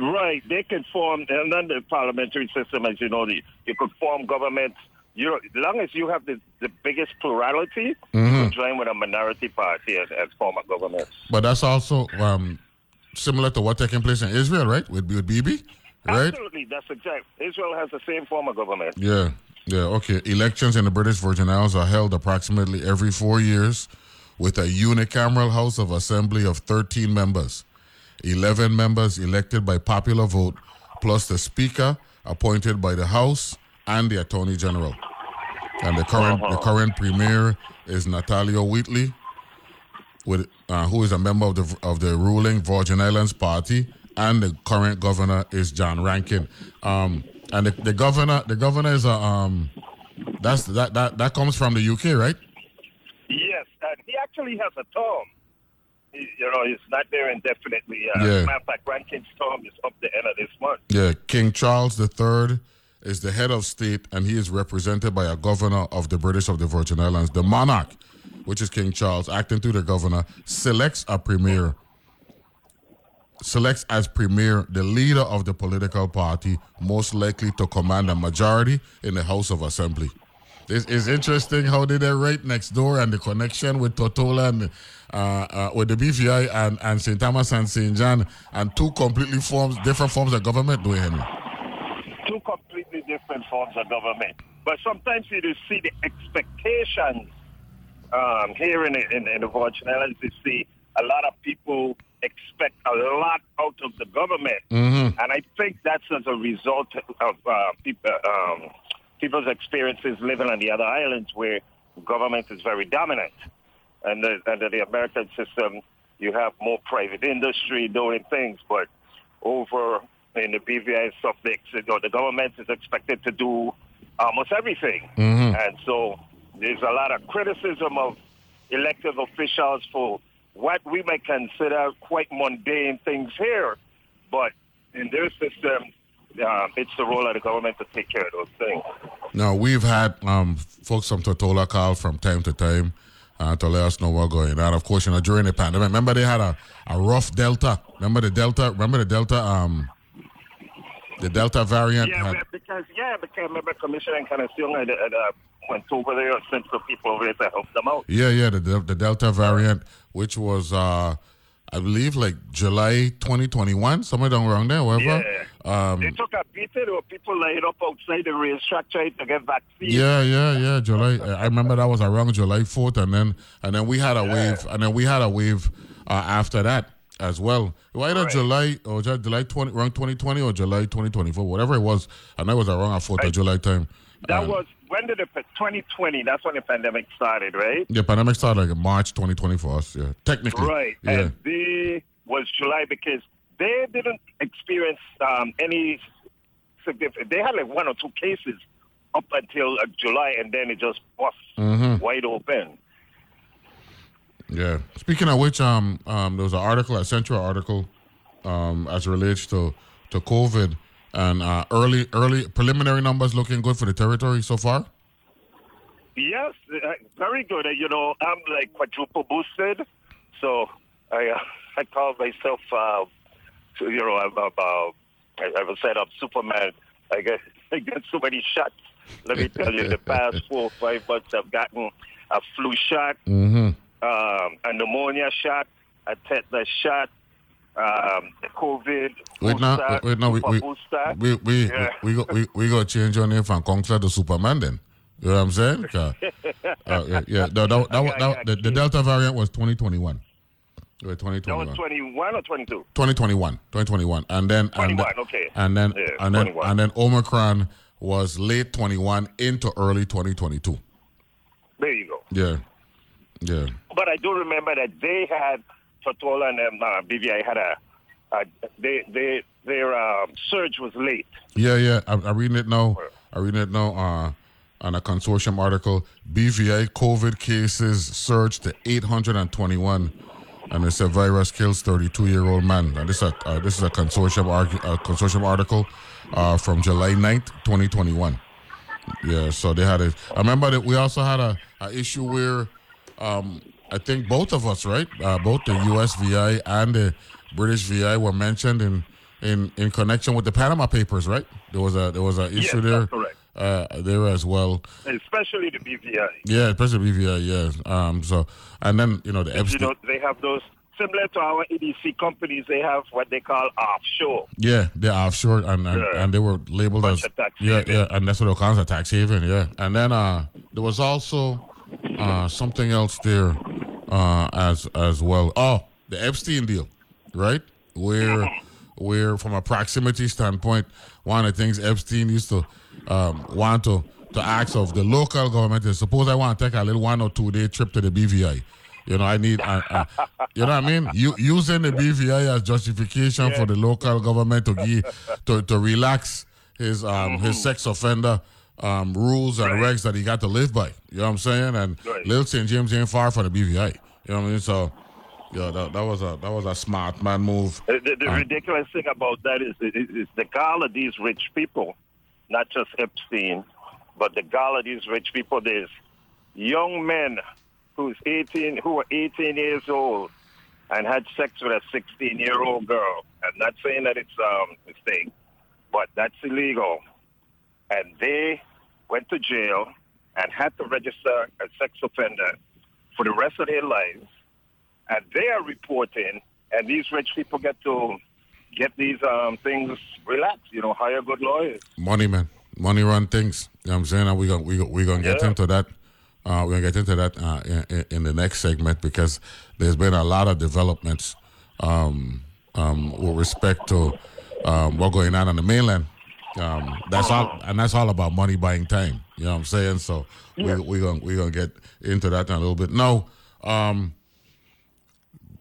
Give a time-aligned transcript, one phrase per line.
[0.00, 3.90] Right, they can form, and then the parliamentary system, as you know, the, you could
[3.98, 4.78] form governments.
[5.14, 8.86] You know, as long as you have the, the biggest plurality, you can join with
[8.86, 11.08] a minority party as, as form a government.
[11.30, 12.58] But that's also um,
[13.16, 14.88] similar to what taking place in Israel, right?
[14.88, 15.62] With with Bibi,
[16.06, 16.28] right?
[16.28, 17.26] Absolutely, that's exact.
[17.40, 18.94] Israel has the same form of government.
[18.96, 19.30] Yeah,
[19.66, 20.20] yeah, okay.
[20.24, 23.88] Elections in the British Virgin Islands are held approximately every four years
[24.38, 27.64] with a unicameral House of Assembly of 13 members.
[28.24, 30.54] 11 members elected by popular vote,
[31.00, 34.94] plus the Speaker appointed by the House and the Attorney General.
[35.82, 39.14] And the current the current Premier is Natalio Wheatley,
[40.26, 44.42] with uh, who is a member of the of the ruling Virgin Islands Party, and
[44.42, 46.48] the current governor is John Rankin.
[46.82, 49.70] Um, and the, the governor the governor is a um,
[50.42, 52.36] that's that that that comes from the UK, right?
[53.28, 55.26] Yes, and he actually has a term.
[56.12, 58.06] You know, he's not there indefinitely.
[58.14, 58.44] Uh, Yeah.
[58.44, 60.80] Matter of fact, Rankin's term is up the end of this month.
[60.88, 62.58] Yeah, King Charles III
[63.02, 66.48] is the head of state, and he is represented by a governor of the British
[66.48, 67.30] of the Virgin Islands.
[67.30, 67.88] The monarch,
[68.44, 71.74] which is King Charles, acting through the governor, selects a premier,
[73.42, 78.80] selects as premier the leader of the political party most likely to command a majority
[79.04, 80.08] in the House of Assembly.
[80.68, 84.70] This is interesting how they are right next door and the connection with Tortola and
[85.14, 87.18] uh, uh, with the BVI and, and St.
[87.18, 87.96] Thomas and St.
[87.96, 91.22] John and two completely forms different forms of government Henry.
[92.28, 94.36] two completely different forms of government.
[94.66, 97.30] But sometimes you see the expectations
[98.12, 100.18] um, here in, the- in, in the Virgin Islands.
[100.22, 100.66] You see
[101.00, 104.60] a lot of people expect a lot out of the government,
[105.18, 106.88] and I think that's as a result
[107.20, 107.52] of uh,
[107.84, 108.68] people, um,
[109.20, 111.60] people's experiences living on the other islands where
[112.04, 113.32] government is very dominant.
[114.04, 115.80] And the, under the American system,
[116.18, 118.88] you have more private industry doing things, but
[119.42, 120.00] over
[120.36, 123.72] in the BVI and stuff, they, you know, the government is expected to do
[124.18, 125.08] almost everything.
[125.16, 125.54] Mm-hmm.
[125.54, 126.18] And so
[126.58, 128.16] there's a lot of criticism of
[128.70, 130.20] elected officials for
[130.54, 133.76] what we may consider quite mundane things here.
[134.30, 134.52] But
[134.94, 135.92] in their system,
[136.42, 138.82] um, it's the role of the government to take care of those things.
[139.34, 142.92] Now we've had um, folks from Tortola call from time to time
[143.40, 144.74] uh, to let us know what's going on.
[144.74, 148.20] Of course, you know during the pandemic, remember they had a, a rough Delta Remember
[148.20, 148.70] the Delta?
[148.72, 149.36] Remember the Delta?
[149.42, 149.88] Um,
[151.20, 152.36] the Delta variant Yeah, had.
[152.52, 155.32] because yeah, because I remember Commissioner Encarnacion had, had uh,
[155.68, 158.04] went over there and sent some people over there to help them out.
[158.06, 161.16] Yeah, yeah, the the Delta variant, which was uh,
[161.72, 165.22] I believe like July 2021, somewhere down around there, whatever.
[165.22, 165.44] Yeah.
[165.64, 166.68] Um, they took a beating.
[166.74, 169.94] There were people lined up outside the racetrack trying to get vaccines.
[169.94, 170.80] Yeah, yeah, yeah.
[170.80, 171.18] July.
[171.18, 174.66] I remember that was around July fourth, and then and then we had a wave,
[174.70, 175.70] and then we had a wave
[176.06, 177.74] uh, after that as well.
[177.94, 181.80] Either July or July twenty, around twenty twenty or July twenty twenty four, whatever it
[181.80, 182.08] was.
[182.38, 183.88] I know it was around a fourth of July time.
[184.26, 185.28] That Um, was when did it?
[185.34, 186.22] 2020?
[186.24, 187.86] That's when the pandemic started, right?
[187.88, 189.94] the pandemic started like March twenty twenty for us.
[189.94, 190.66] Yeah, technically.
[190.66, 190.96] Right.
[191.02, 191.10] Yeah.
[191.20, 193.22] And they was July because
[193.58, 196.00] they didn't experience um, any
[196.84, 197.30] significant.
[197.30, 198.60] They had like one or two cases
[199.14, 202.00] up until uh, July, and then it just bust Mhm.
[202.00, 202.76] wide open.
[204.50, 204.78] Yeah.
[204.96, 207.88] Speaking of which, um, um, there was an article, a central article,
[208.44, 209.74] um, as it relates to
[210.10, 210.76] to COVID
[211.14, 214.86] and uh, early early preliminary numbers looking good for the territory so far.
[216.16, 217.66] Yes, uh, very good.
[217.66, 219.86] Uh, you know, I'm like quadruple boosted,
[220.40, 220.68] so
[221.12, 221.38] I uh,
[221.76, 223.04] I call myself, uh,
[223.78, 224.90] so, you know, I'm, I'm, uh,
[225.38, 226.72] I, I say I'm Superman.
[227.12, 227.40] I get
[227.72, 228.74] I get so many shots.
[229.26, 231.90] Let me tell you, the past four or five months, I've gotten
[232.30, 233.68] a flu shot, Mm-hmm.
[234.02, 235.66] um, a pneumonia shot,
[236.06, 237.08] a tetanus shot,
[237.78, 239.10] um, COVID
[239.40, 241.14] Wait now, booster, wait now, we we booster.
[241.18, 241.90] we we Yeah.
[242.02, 244.80] we go we, we go change your name from Counselor to Superman then.
[245.20, 245.84] You know what I'm saying?
[245.94, 246.12] uh,
[246.86, 247.46] yeah, yeah.
[247.52, 250.14] No, that, that, that, that, the, the Delta variant was 2021.
[250.14, 251.74] Yeah, That was 2021.
[251.76, 252.74] 21 or 22?
[252.94, 255.50] 2021, 2021, and then and 21, then, okay.
[255.56, 256.70] and then Yeah, and then 21.
[256.70, 257.68] and then Omicron
[258.00, 260.78] was late 21 into early 2022.
[261.80, 262.22] There you go.
[262.30, 262.56] Yeah,
[263.40, 265.62] yeah, But I do remember that they had
[266.04, 267.76] Tortola and uh, BVI had a,
[268.32, 268.44] a
[268.78, 271.26] they they their um, surge was late.
[271.54, 272.00] yeah, yeah.
[272.06, 272.96] I'm, I'm reading it now.
[273.32, 273.94] I'm reading it now.
[273.94, 274.32] Uh,
[274.80, 280.12] on a consortium article, BVI COVID cases surged to 821,
[280.70, 282.96] and it said virus kills 32-year-old man.
[282.96, 285.84] And this is a uh, this is a consortium argu- uh, consortium article
[286.32, 288.38] uh, from July 9th, 2021.
[289.24, 290.14] Yeah, so they had it.
[290.34, 292.68] I remember that we also had a, a issue where
[293.18, 296.14] um, I think both of us, right, uh, both the U.S.
[296.16, 297.14] VI and the
[297.56, 299.04] British VI were mentioned in,
[299.42, 301.46] in, in connection with the Panama Papers, right?
[301.72, 303.36] There was a there was an issue Yes, there, correct.
[303.56, 304.82] uh, there as well.
[305.06, 306.28] Especially the BVI.
[306.44, 307.92] Yeah, especially BVI, yeah.
[308.08, 308.46] Um, so
[308.82, 310.60] and then you know the You know, they have those
[310.98, 312.64] similar to our EDC companies.
[312.68, 314.48] They have what they call offshore.
[314.58, 316.22] yeah, they're offshore and and, Yeah.
[316.24, 317.94] and they were labeled as of tax yeah, haven.
[317.94, 319.66] yeah, and that's what they call as a tax haven, yeah.
[319.78, 321.67] And then uh, there was also
[322.18, 323.56] uh, something else there
[324.10, 325.52] uh, as as well.
[325.56, 326.88] Oh, the Epstein deal,
[327.34, 327.62] right?
[327.94, 328.48] Where
[328.96, 330.86] where from a proximity standpoint,
[331.24, 332.66] one of the things Epstein used to
[333.08, 336.74] um, want to to ask of the local government is suppose I want to take
[336.74, 338.62] a little one or two day trip to the BVI.
[339.06, 340.04] You know, I need, uh, uh,
[340.54, 341.08] you know what I mean?
[341.14, 346.44] You, using the BVI as justification for the local government to give, to, to relax
[346.76, 348.40] his um his sex offender
[348.80, 350.92] um rules and regs that he got to live by.
[351.10, 351.74] You know what I'm saying?
[351.74, 352.26] And Right.
[352.26, 352.68] Little St.
[352.68, 353.94] James ain't far from the BVI.
[354.26, 354.60] You know what I mean?
[354.60, 354.92] So,
[355.52, 357.80] yeah, that, that was a that was a smart man move.
[357.86, 361.50] The, the, the ridiculous thing about that is, is, is the gall of these rich
[361.54, 361.96] people,
[362.50, 363.64] not just Epstein,
[364.18, 365.60] but the gall of these rich people.
[365.62, 365.88] There's
[366.54, 367.38] young men
[367.96, 370.30] who's 18, who are 18 years old
[370.90, 373.24] and had sex with a 16 year old girl.
[373.42, 375.32] I'm not saying that it's um mistake,
[375.92, 376.98] but that's illegal.
[377.90, 378.60] And they
[379.10, 379.86] went to jail
[380.36, 382.52] and had to register as sex offender
[383.16, 384.26] for the rest of their lives
[385.10, 386.40] and they are reporting,
[386.70, 388.18] and these rich people get to
[388.76, 390.70] get these um, things relaxed.
[390.70, 391.80] You know, hire good lawyers.
[391.96, 392.48] money, man.
[392.76, 393.70] Money run things.
[393.84, 394.28] You know what I'm saying?
[394.28, 395.48] And we're going we we gonna get Yeah.
[395.48, 395.86] into that.
[396.44, 399.40] Uh, we're going to get into that uh, in, in- in the next segment because
[399.78, 401.36] there's been a lot of developments
[401.80, 402.42] um,
[402.74, 404.16] um, with respect to
[404.64, 406.06] um, what's going on on the mainland.
[406.58, 409.20] Um, that's all, and that's all about money buying time.
[409.36, 409.98] You know what I'm saying?
[409.98, 412.90] So we we gonna we gonna get into that in a little bit.
[412.90, 413.26] No,
[413.62, 414.14] um,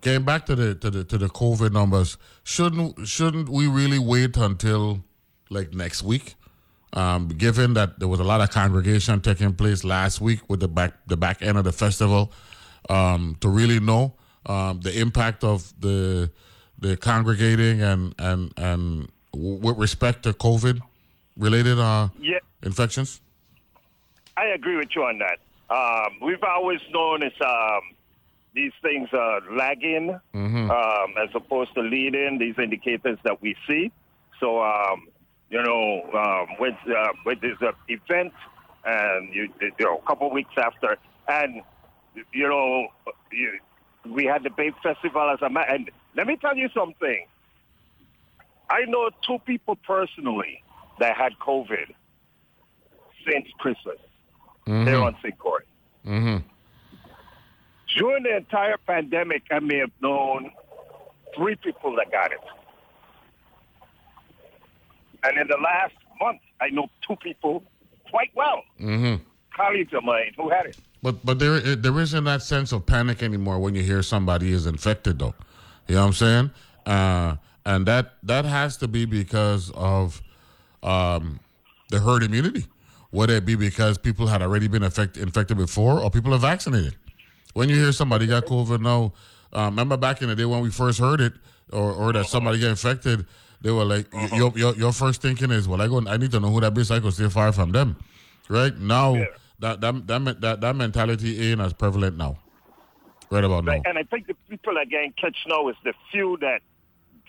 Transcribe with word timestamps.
getting 0.02 0.26
back 0.26 0.46
to 0.48 0.56
the 0.56 0.76
to 0.76 0.90
the 0.90 1.04
to 1.04 1.18
the 1.18 1.28
COVID 1.28 1.72
numbers, 1.72 2.18
shouldn't 2.44 3.08
shouldn't 3.08 3.50
we 3.50 3.68
really 3.68 4.00
wait 4.00 4.38
until 4.38 5.04
like 5.50 5.74
next 5.74 6.04
week? 6.04 6.36
Um, 6.94 7.28
given 7.28 7.74
that 7.74 8.00
there 8.00 8.08
was 8.08 8.20
a 8.20 8.24
lot 8.24 8.42
of 8.42 8.50
congregation 8.50 9.22
taking 9.22 9.54
place 9.54 9.84
last 9.84 10.22
week 10.22 10.42
with 10.50 10.62
the 10.62 10.68
back 10.68 10.94
the 11.06 11.18
back 11.18 11.42
end 11.42 11.58
of 11.58 11.64
the 11.64 11.74
festival, 11.74 12.32
um, 12.90 13.38
to 13.42 13.50
really 13.50 13.80
know 13.80 14.16
um, 14.46 14.80
the 14.82 15.00
impact 15.00 15.44
of 15.44 15.74
the 15.80 16.32
the 16.80 16.98
congregating 16.98 17.82
and 17.82 18.16
and 18.18 18.54
and 18.58 19.10
with 19.38 19.78
respect 19.78 20.24
to 20.24 20.34
COVID 20.34 20.82
related 21.38 21.78
uh, 21.80 22.10
Yeah, 22.20 22.40
infections? 22.64 23.22
I 24.36 24.46
agree 24.48 24.76
with 24.78 24.90
you 24.96 25.04
on 25.04 25.20
that. 25.20 25.40
Um, 25.70 26.18
we've 26.22 26.44
always 26.44 26.80
known 26.92 27.24
as 27.24 27.34
um, 27.46 27.82
these 28.54 28.72
things 28.82 29.10
are 29.14 29.42
lagging 29.52 30.20
Mm-hmm. 30.34 30.72
um, 30.72 31.14
as 31.24 31.30
opposed 31.36 31.74
to 31.76 31.82
leading. 31.82 32.38
These 32.40 32.56
indicators 32.58 33.18
that 33.24 33.42
we 33.42 33.56
see. 33.68 33.92
So 34.40 34.62
um, 34.62 35.08
you 35.50 35.62
know, 35.62 36.04
um, 36.14 36.48
with 36.60 36.76
uh, 36.88 37.08
with 37.26 37.42
this 37.42 37.58
uh, 37.62 37.72
event, 37.88 38.34
and 38.86 39.34
you, 39.34 39.50
you 39.62 39.72
know, 39.80 39.98
a 40.04 40.08
couple 40.08 40.30
weeks 40.32 40.54
after, 40.58 40.98
and 41.28 41.62
you 42.34 42.48
know, 42.48 42.88
you, 43.32 43.60
we 44.12 44.26
had 44.26 44.44
the 44.44 44.50
Babe 44.50 44.74
Festival 44.84 45.30
as 45.30 45.40
a 45.42 45.50
ma- 45.50 45.66
and 45.68 45.90
let 46.16 46.28
me 46.28 46.38
tell 46.38 46.56
you 46.56 46.70
something. 46.74 47.26
I 48.70 48.86
know 48.88 49.10
two 49.26 49.38
people 49.46 49.76
personally 49.76 50.64
that 51.00 51.16
had 51.16 51.34
COVID 51.40 51.94
since 53.30 53.48
Christmas. 53.60 53.98
They're 54.66 55.02
on 55.02 55.16
St. 55.24 55.38
Croix. 55.40 55.60
Mm-hmm. 56.06 56.38
During 57.98 58.24
the 58.24 58.36
entire 58.36 58.78
pandemic, 58.86 59.44
I 59.50 59.60
may 59.60 59.78
have 59.78 59.92
known 60.02 60.52
three 61.36 61.56
people 61.56 61.96
that 61.96 62.12
got 62.12 62.32
it. 62.34 62.40
And 65.24 65.38
in 65.38 65.48
the 65.48 65.58
last 65.58 65.94
month, 66.22 66.40
I 66.62 66.70
know 66.70 66.88
two 67.08 67.16
people 67.18 67.64
quite 68.10 68.32
well, 68.36 68.64
Mm-hmm. 68.82 69.24
colleagues 69.56 69.94
of 69.94 70.04
mine 70.04 70.32
who 70.36 70.50
had 70.50 70.66
it. 70.68 70.78
But 71.02 71.26
but 71.26 71.40
there 71.40 71.60
there 71.60 72.00
isn't 72.00 72.24
that 72.26 72.42
sense 72.42 72.72
of 72.72 72.86
panic 72.86 73.22
anymore 73.24 73.60
when 73.60 73.76
you 73.76 73.84
hear 73.84 74.02
somebody 74.04 74.52
is 74.52 74.66
infected 74.66 75.20
though. 75.20 75.36
You 75.88 75.96
know 75.96 76.02
what 76.02 76.08
I'm 76.08 76.14
saying? 76.14 76.52
Uh, 76.86 77.36
and 77.68 77.86
that 77.86 78.14
that 78.24 78.46
has 78.46 78.78
to 78.78 78.88
be 78.88 79.04
because 79.06 79.72
of 79.76 80.22
um, 80.82 81.40
the 81.90 82.00
herd 82.00 82.24
immunity. 82.24 82.66
Would 83.12 83.30
it 83.30 83.46
be 83.46 83.56
because 83.56 83.98
people 83.98 84.28
had 84.28 84.42
already 84.42 84.68
been 84.68 84.84
affect, 84.84 85.18
infected 85.18 85.58
before, 85.58 86.00
or 86.00 86.10
people 86.10 86.34
are 86.34 86.40
vaccinated? 86.40 86.96
When 87.54 87.70
you 87.70 87.76
hear 87.76 87.92
somebody 87.92 88.26
got 88.26 88.46
COVID 88.46 88.82
now, 88.82 89.14
uh, 89.54 89.66
remember 89.66 89.98
back 89.98 90.22
in 90.22 90.30
the 90.30 90.36
day 90.36 90.46
when 90.46 90.62
we 90.62 90.70
first 90.70 91.00
heard 91.00 91.20
it, 91.22 91.34
or, 91.72 91.92
or 91.92 92.14
that 92.14 92.28
somebody 92.28 92.60
got 92.60 92.70
infected, 92.70 93.26
they 93.62 93.72
were 93.72 93.86
like, 93.86 94.14
y- 94.14 94.30
your, 94.34 94.52
your 94.56 94.74
your 94.76 94.94
first 94.94 95.22
thinking 95.22 95.52
is, 95.52 95.68
well, 95.68 95.82
I 95.82 95.88
go, 95.88 96.02
I 96.08 96.18
need 96.18 96.32
to 96.32 96.40
know 96.40 96.50
who 96.50 96.62
that 96.62 96.74
be 96.74 96.84
so 96.86 96.96
I 96.96 97.00
can 97.00 97.12
stay 97.12 97.28
far 97.30 97.52
from 97.52 97.72
them. 97.72 97.98
Right 98.48 98.78
now, 98.78 99.26
that, 99.60 99.82
that 99.82 100.08
that 100.08 100.42
that 100.42 100.62
that 100.62 100.76
mentality 100.76 101.52
ain't 101.52 101.60
as 101.60 101.74
prevalent 101.74 102.18
now. 102.18 102.40
Right 103.30 103.44
about 103.44 103.66
now. 103.66 103.82
And 103.84 103.98
I 103.98 104.04
think 104.04 104.28
the 104.28 104.36
people 104.50 104.76
that 104.76 104.88
getting 104.90 105.14
catch 105.20 105.36
now 105.48 105.68
is 105.68 105.76
the 105.84 105.94
few 106.12 106.38
that 106.40 106.62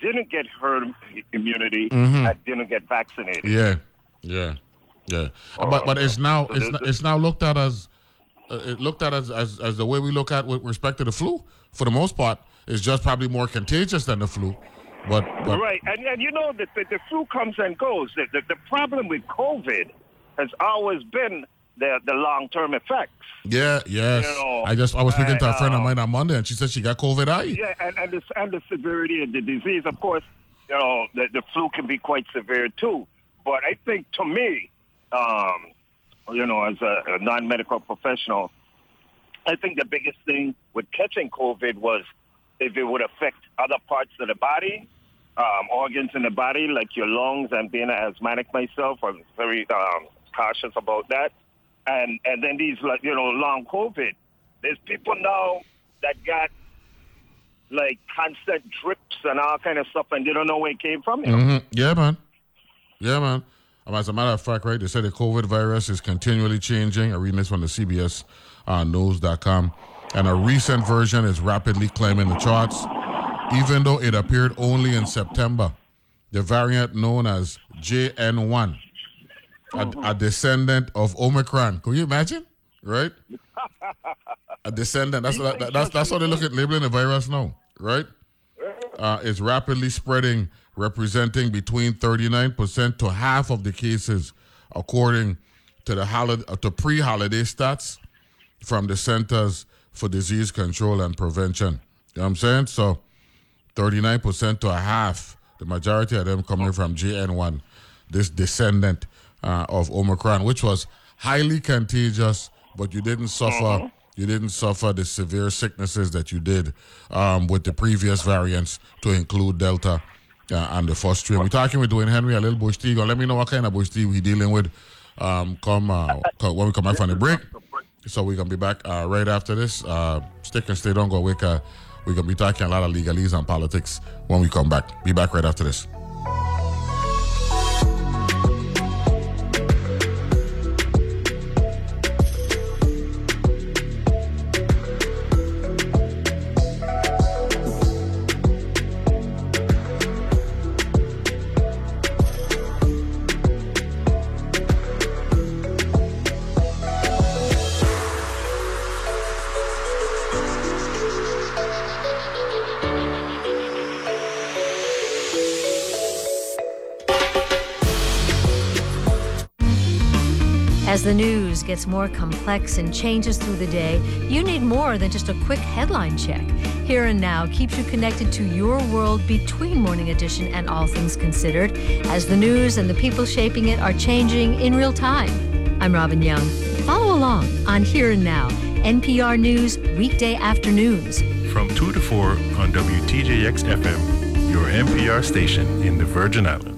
didn't 0.01 0.30
get 0.30 0.46
herd 0.61 0.84
immunity 1.32 1.88
Mhm. 1.90 2.30
and 2.30 2.44
didn't 2.44 2.68
get 2.68 2.88
vaccinated. 2.88 3.44
Yeah, 3.44 3.76
yeah, 4.22 4.55
yeah. 5.07 5.28
but 5.59 5.84
but 5.86 5.99
it's 5.99 6.18
now 6.18 6.46
it's 6.51 6.70
not, 6.70 6.86
it's 6.86 7.03
now 7.03 7.16
looked 7.16 7.42
at 7.42 7.57
as 7.57 7.88
uh, 8.51 8.57
it 8.64 8.80
looked 8.80 9.03
at 9.03 9.12
as, 9.14 9.30
as 9.30 9.61
as 9.61 9.76
the 9.76 9.86
way 9.86 9.99
we 9.99 10.11
look 10.11 10.30
at 10.32 10.46
with 10.46 10.62
respect 10.64 10.99
to 10.99 11.05
the 11.05 11.12
flu. 11.12 11.42
For 11.72 11.84
the 11.84 11.90
most 11.90 12.16
part, 12.16 12.38
it's 12.66 12.80
just 12.80 13.03
probably 13.03 13.28
more 13.28 13.46
contagious 13.46 14.05
than 14.07 14.20
the 14.20 14.26
flu. 14.28 14.57
But 15.09 15.24
but 15.44 15.59
right, 15.61 15.80
and, 15.86 16.05
and 16.07 16.20
you 16.20 16.30
know 16.32 16.53
that 16.59 16.68
the, 16.74 16.84
the 16.90 16.99
flu 17.09 17.24
comes 17.26 17.55
and 17.59 17.76
goes. 17.78 18.12
The, 18.16 18.26
the, 18.32 18.40
the 18.49 18.57
problem 18.68 19.09
with 19.09 19.22
COVID 19.26 19.90
has 20.38 20.49
always 20.61 21.03
been 21.05 21.44
the 21.79 22.01
the 22.05 22.14
long 22.14 22.49
term 22.49 22.74
effects. 22.74 23.12
yeah, 23.45 23.81
yes. 23.87 24.24
You 24.24 24.43
know, 24.43 24.64
I 24.64 24.74
just 24.74 24.95
I 24.95 25.03
was 25.03 25.14
speaking 25.14 25.39
to 25.39 25.51
a 25.51 25.55
friend 25.55 25.74
of 25.74 25.81
uh, 25.81 25.85
mine 25.85 25.99
on 25.99 26.11
Monday, 26.11 26.37
and 26.37 26.47
she 26.47 26.55
said 26.55 26.70
she 26.70 26.81
got 26.81 26.99
COVID. 26.99 27.29
I 27.29 27.43
Yeah, 27.45 27.74
and 27.81 27.99
and 27.99 28.12
the, 28.12 28.22
and 28.37 28.53
the 28.53 28.62
severity 28.68 29.22
of 29.22 29.33
the 29.33 29.41
disease, 29.41 29.83
of 29.85 29.99
course, 30.01 30.24
you 30.68 30.76
know, 30.76 31.07
the, 31.14 31.29
the 31.33 31.43
flu 31.53 31.68
can 31.70 31.87
be 31.87 31.99
quite 31.99 32.26
severe 32.35 32.68
too. 32.68 33.07
But 33.45 33.64
I 33.64 33.76
think 33.85 34.11
to 34.12 34.24
me, 34.24 34.70
um, 35.12 35.72
you 36.33 36.47
know, 36.47 36.64
as 36.64 36.81
a, 36.83 37.03
a 37.07 37.18
non 37.18 37.49
medical 37.49 37.81
professional, 37.81 38.51
I 39.47 39.57
think 39.57 39.79
the 39.79 39.87
biggest 39.87 40.18
thing 40.26 40.55
with 40.74 40.87
catching 40.93 41.31
COVID 41.31 41.76
was 41.76 42.05
if 42.61 42.76
it 42.76 42.85
would 42.85 43.03
affect 43.03 43.39
other 43.59 43.76
parts 43.89 44.11
of 44.20 44.29
the 44.29 44.35
body, 44.35 44.89
um, 45.37 45.68
organs 45.72 46.11
in 46.14 46.22
the 46.22 46.31
body, 46.31 46.66
like 46.66 46.97
your 46.97 47.07
lungs. 47.07 47.51
And 47.53 47.70
being 47.70 47.85
an 47.85 47.91
asthmatic 47.91 48.53
myself, 48.53 48.99
I'm 49.03 49.22
very 49.37 49.66
um, 49.70 50.09
cautious 50.37 50.72
about 50.76 51.09
that. 51.09 51.33
And 51.89 52.20
and 52.24 52.43
then 52.43 52.57
these 52.59 52.76
like 52.82 53.03
you 53.03 53.14
know 53.14 53.24
long 53.24 53.64
COVID. 53.72 54.12
There's 54.62 54.78
people 54.86 55.14
now 55.20 55.61
that 56.03 56.16
got 56.26 56.51
like 57.70 57.99
constant 58.14 58.64
drips 58.82 59.16
and 59.24 59.39
all 59.41 59.59
kind 59.59 59.78
of 59.78 59.86
stuff, 59.89 60.07
and 60.11 60.26
they 60.26 60.32
don't 60.32 60.47
know 60.47 60.59
where 60.59 60.70
it 60.72 60.80
came 60.80 61.03
from. 61.03 61.22
Mhm. 61.24 61.62
Yeah, 61.70 61.95
man. 61.95 62.16
Yeah, 63.01 63.20
man. 63.20 63.43
Um, 63.86 63.95
as 63.95 64.09
a 64.09 64.12
matter 64.12 64.30
of 64.32 64.41
fact, 64.43 64.64
right, 64.64 64.78
they 64.78 64.86
said 64.86 65.05
the 65.05 65.11
COVID 65.11 65.45
virus 65.47 65.89
is 65.89 66.01
continually 66.01 66.59
changing. 66.59 67.12
I'm 67.14 67.20
reading 67.22 67.39
this 67.39 67.49
from 67.49 67.61
the 67.62 67.68
CBS 67.68 68.24
uh, 68.66 68.84
News.com. 68.84 69.72
And 70.14 70.26
a 70.28 70.34
recent 70.34 70.86
version 70.86 71.24
is 71.24 71.41
rapidly 71.41 71.89
climbing 71.89 72.28
the 72.28 72.36
charts, 72.36 72.84
even 73.55 73.82
though 73.82 74.01
it 74.01 74.14
appeared 74.14 74.55
only 74.59 74.95
in 74.97 75.07
September. 75.07 75.72
The 76.32 76.43
variant 76.43 76.95
known 76.95 77.26
as 77.26 77.59
JN1, 77.80 78.78
a, 79.74 79.92
a 80.02 80.14
descendant 80.14 80.90
of 80.94 81.18
Omicron. 81.18 81.80
Can 81.80 81.94
you 81.94 82.04
imagine? 82.04 82.46
Right? 82.82 83.12
A 84.64 84.72
descendant. 84.72 85.22
That's 85.22 85.38
that, 85.38 85.72
that's 85.72 85.90
that's 85.90 86.10
how 86.10 86.18
they 86.18 86.26
look 86.26 86.42
at 86.42 86.52
labeling 86.52 86.82
the 86.82 86.88
virus 86.88 87.28
now, 87.28 87.54
right? 87.80 88.06
Uh, 88.98 89.20
is 89.22 89.40
rapidly 89.40 89.88
spreading, 89.88 90.50
representing 90.76 91.50
between 91.50 91.92
39% 91.94 92.98
to 92.98 93.08
half 93.08 93.50
of 93.50 93.62
the 93.62 93.72
cases, 93.72 94.32
according 94.74 95.38
to 95.84 95.94
the 95.94 96.04
holiday, 96.04 96.42
uh, 96.48 96.56
to 96.56 96.70
pre-holiday 96.70 97.42
stats 97.42 97.98
from 98.62 98.88
the 98.88 98.96
Centers 98.96 99.64
for 99.92 100.08
Disease 100.08 100.50
Control 100.50 101.00
and 101.00 101.16
Prevention. 101.16 101.80
You 102.14 102.20
know 102.20 102.22
what 102.22 102.26
I'm 102.26 102.36
saying? 102.36 102.66
So 102.66 102.98
39% 103.76 104.60
to 104.60 104.68
a 104.68 104.76
half, 104.76 105.36
the 105.58 105.64
majority 105.64 106.16
of 106.16 106.24
them 106.24 106.42
coming 106.42 106.72
from 106.72 106.96
JN1, 106.96 107.60
this 108.10 108.28
descendant 108.28 109.06
uh, 109.43 109.66
of 109.68 109.91
Omicron, 109.91 110.45
which 110.45 110.62
was 110.62 110.86
highly 111.16 111.61
contagious, 111.61 112.51
but 112.76 112.95
you 112.95 113.01
didn't 113.01 113.28
suffer. 113.28 113.91
You 114.16 114.26
didn't 114.26 114.49
suffer 114.49 114.93
the 114.93 115.05
severe 115.05 115.49
sicknesses 115.49 116.11
that 116.11 116.32
you 116.32 116.41
did 116.41 116.74
um, 117.12 117.47
with 117.47 117.62
the 117.62 117.72
previous 117.72 118.22
variants, 118.22 118.80
to 119.03 119.11
include 119.11 119.59
Delta 119.59 120.03
uh, 120.51 120.68
and 120.72 120.89
the 120.89 120.95
first 120.97 121.20
strain. 121.20 121.39
We're 121.39 121.49
talking 121.49 121.78
with 121.78 121.91
Dwayne 121.91 122.09
Henry, 122.09 122.34
a 122.34 122.41
little 122.41 122.59
bush 122.59 122.78
tea. 122.78 122.97
Let 122.97 123.16
me 123.16 123.26
know 123.26 123.36
what 123.36 123.49
kind 123.49 123.64
of 123.64 123.72
bush 123.72 123.91
tea 123.91 124.07
we 124.07 124.20
dealing 124.20 124.51
with. 124.51 124.72
Um, 125.18 125.57
come 125.62 125.91
uh, 125.91 126.16
when 126.41 126.66
we 126.66 126.72
come 126.72 126.84
back 126.84 126.97
from 126.97 127.11
the 127.11 127.16
break. 127.16 127.41
So 128.07 128.22
we're 128.22 128.36
gonna 128.36 128.49
be 128.49 128.57
back 128.57 128.80
uh, 128.89 129.07
right 129.09 129.28
after 129.28 129.55
this. 129.55 129.84
Uh, 129.84 130.20
stick 130.43 130.68
and 130.68 130.78
stay. 130.78 130.93
Don't 130.93 131.11
go 131.11 131.16
away. 131.16 131.34
We're 131.41 132.14
gonna 132.14 132.22
be 132.22 132.34
talking 132.34 132.66
a 132.66 132.68
lot 132.68 132.82
of 132.82 132.93
legalese 132.93 133.36
and 133.36 133.47
politics 133.47 134.01
when 134.28 134.41
we 134.41 134.49
come 134.49 134.68
back. 134.68 135.05
Be 135.05 135.12
back 135.12 135.34
right 135.34 135.45
after 135.45 135.62
this. 135.62 135.86
The 171.09 171.14
news 171.14 171.62
gets 171.62 171.86
more 171.86 172.06
complex 172.06 172.76
and 172.76 172.92
changes 172.92 173.38
through 173.38 173.56
the 173.56 173.66
day, 173.68 173.98
you 174.28 174.42
need 174.42 174.61
more 174.61 174.98
than 174.98 175.11
just 175.11 175.30
a 175.30 175.34
quick 175.46 175.59
headline 175.59 176.18
check. 176.18 176.42
Here 176.84 177.06
and 177.06 177.18
Now 177.18 177.46
keeps 177.46 177.78
you 177.78 177.84
connected 177.84 178.30
to 178.34 178.44
your 178.44 178.76
world 178.88 179.26
between 179.26 179.80
Morning 179.80 180.11
Edition 180.11 180.48
and 180.48 180.68
All 180.68 180.86
Things 180.86 181.16
Considered, 181.16 181.72
as 182.09 182.26
the 182.26 182.36
news 182.36 182.76
and 182.76 182.90
the 182.90 182.94
people 182.94 183.24
shaping 183.24 183.68
it 183.68 183.80
are 183.80 183.94
changing 183.94 184.61
in 184.61 184.74
real 184.74 184.92
time. 184.92 185.30
I'm 185.80 185.94
Robin 185.94 186.20
Young. 186.20 186.46
Follow 186.84 187.14
along 187.14 187.46
on 187.66 187.84
Here 187.84 188.11
and 188.11 188.22
Now, 188.22 188.50
NPR 188.84 189.40
News, 189.40 189.78
weekday 189.78 190.34
afternoons. 190.34 191.22
From 191.50 191.70
2 191.74 191.92
to 191.92 192.00
4 192.00 192.32
on 192.32 192.70
WTJX 192.70 193.64
FM, 193.64 194.52
your 194.52 194.66
NPR 194.66 195.24
station 195.24 195.80
in 195.80 195.96
the 195.96 196.04
Virgin 196.04 196.46
Islands. 196.46 196.78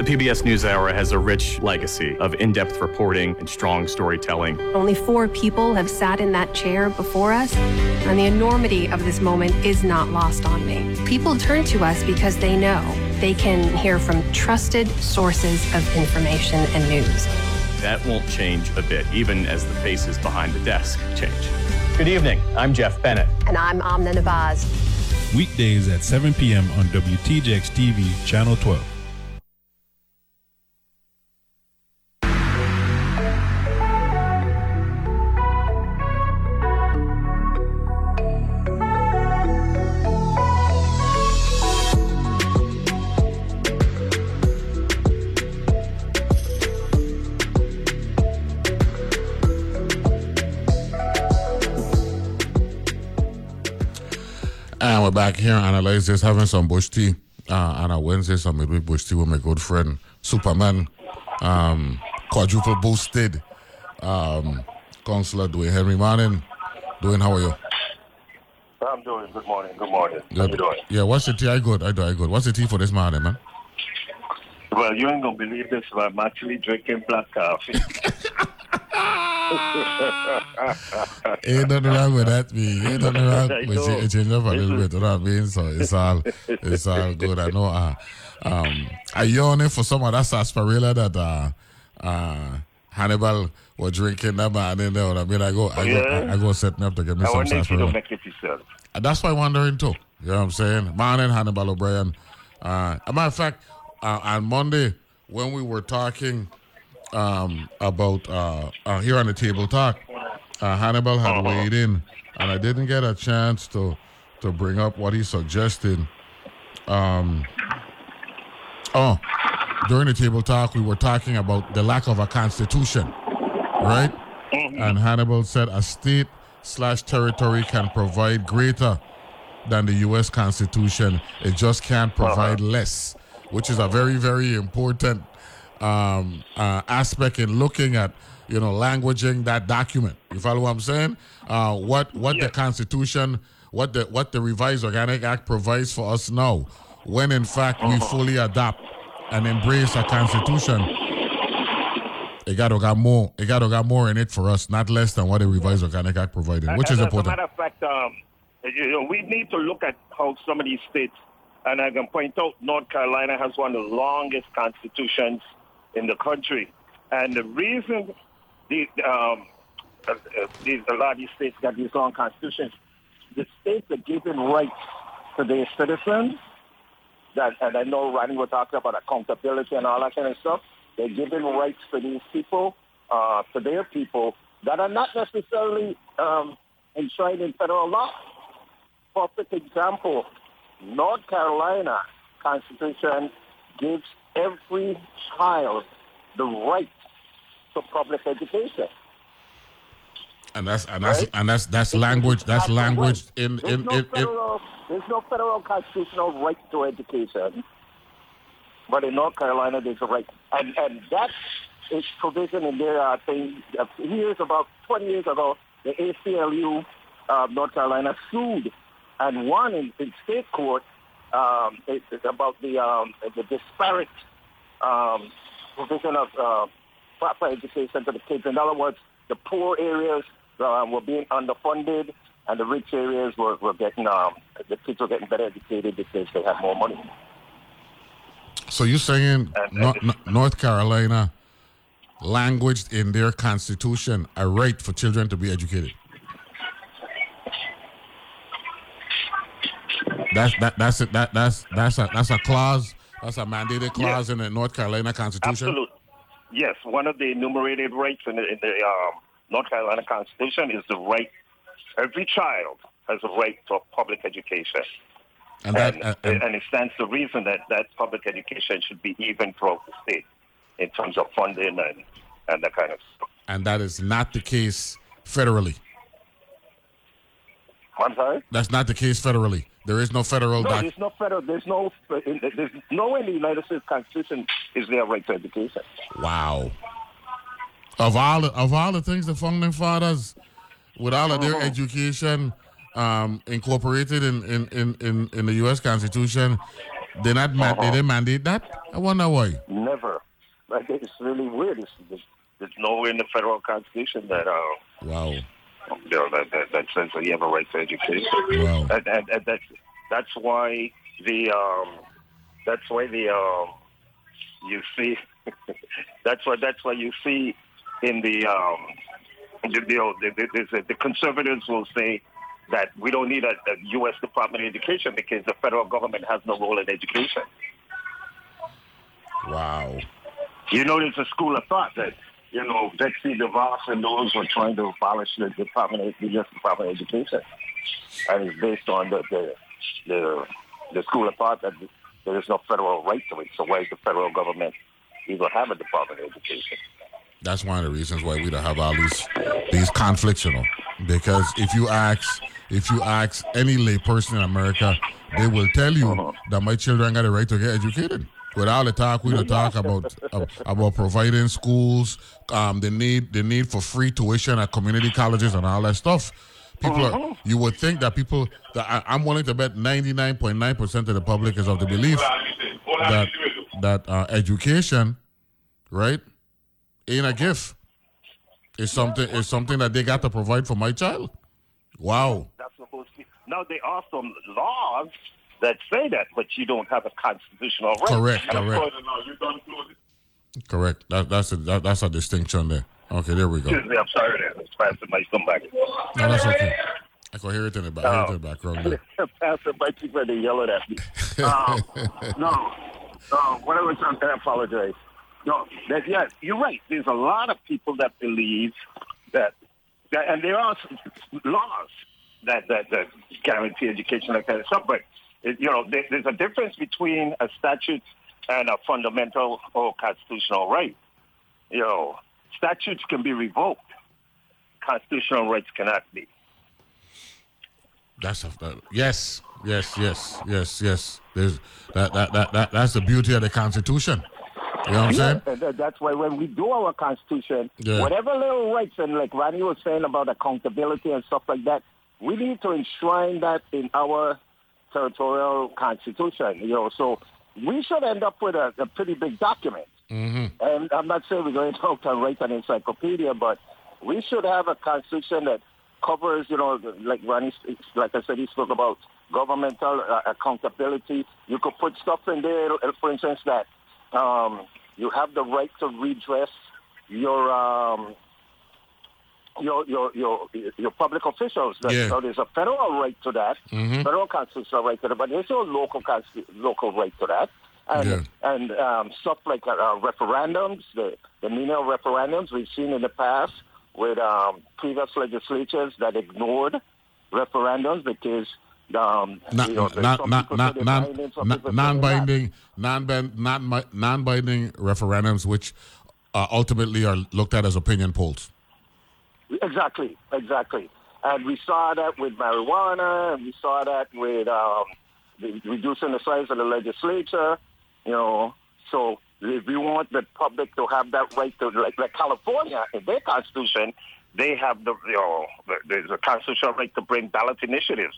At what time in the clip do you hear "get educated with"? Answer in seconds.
357.58-358.68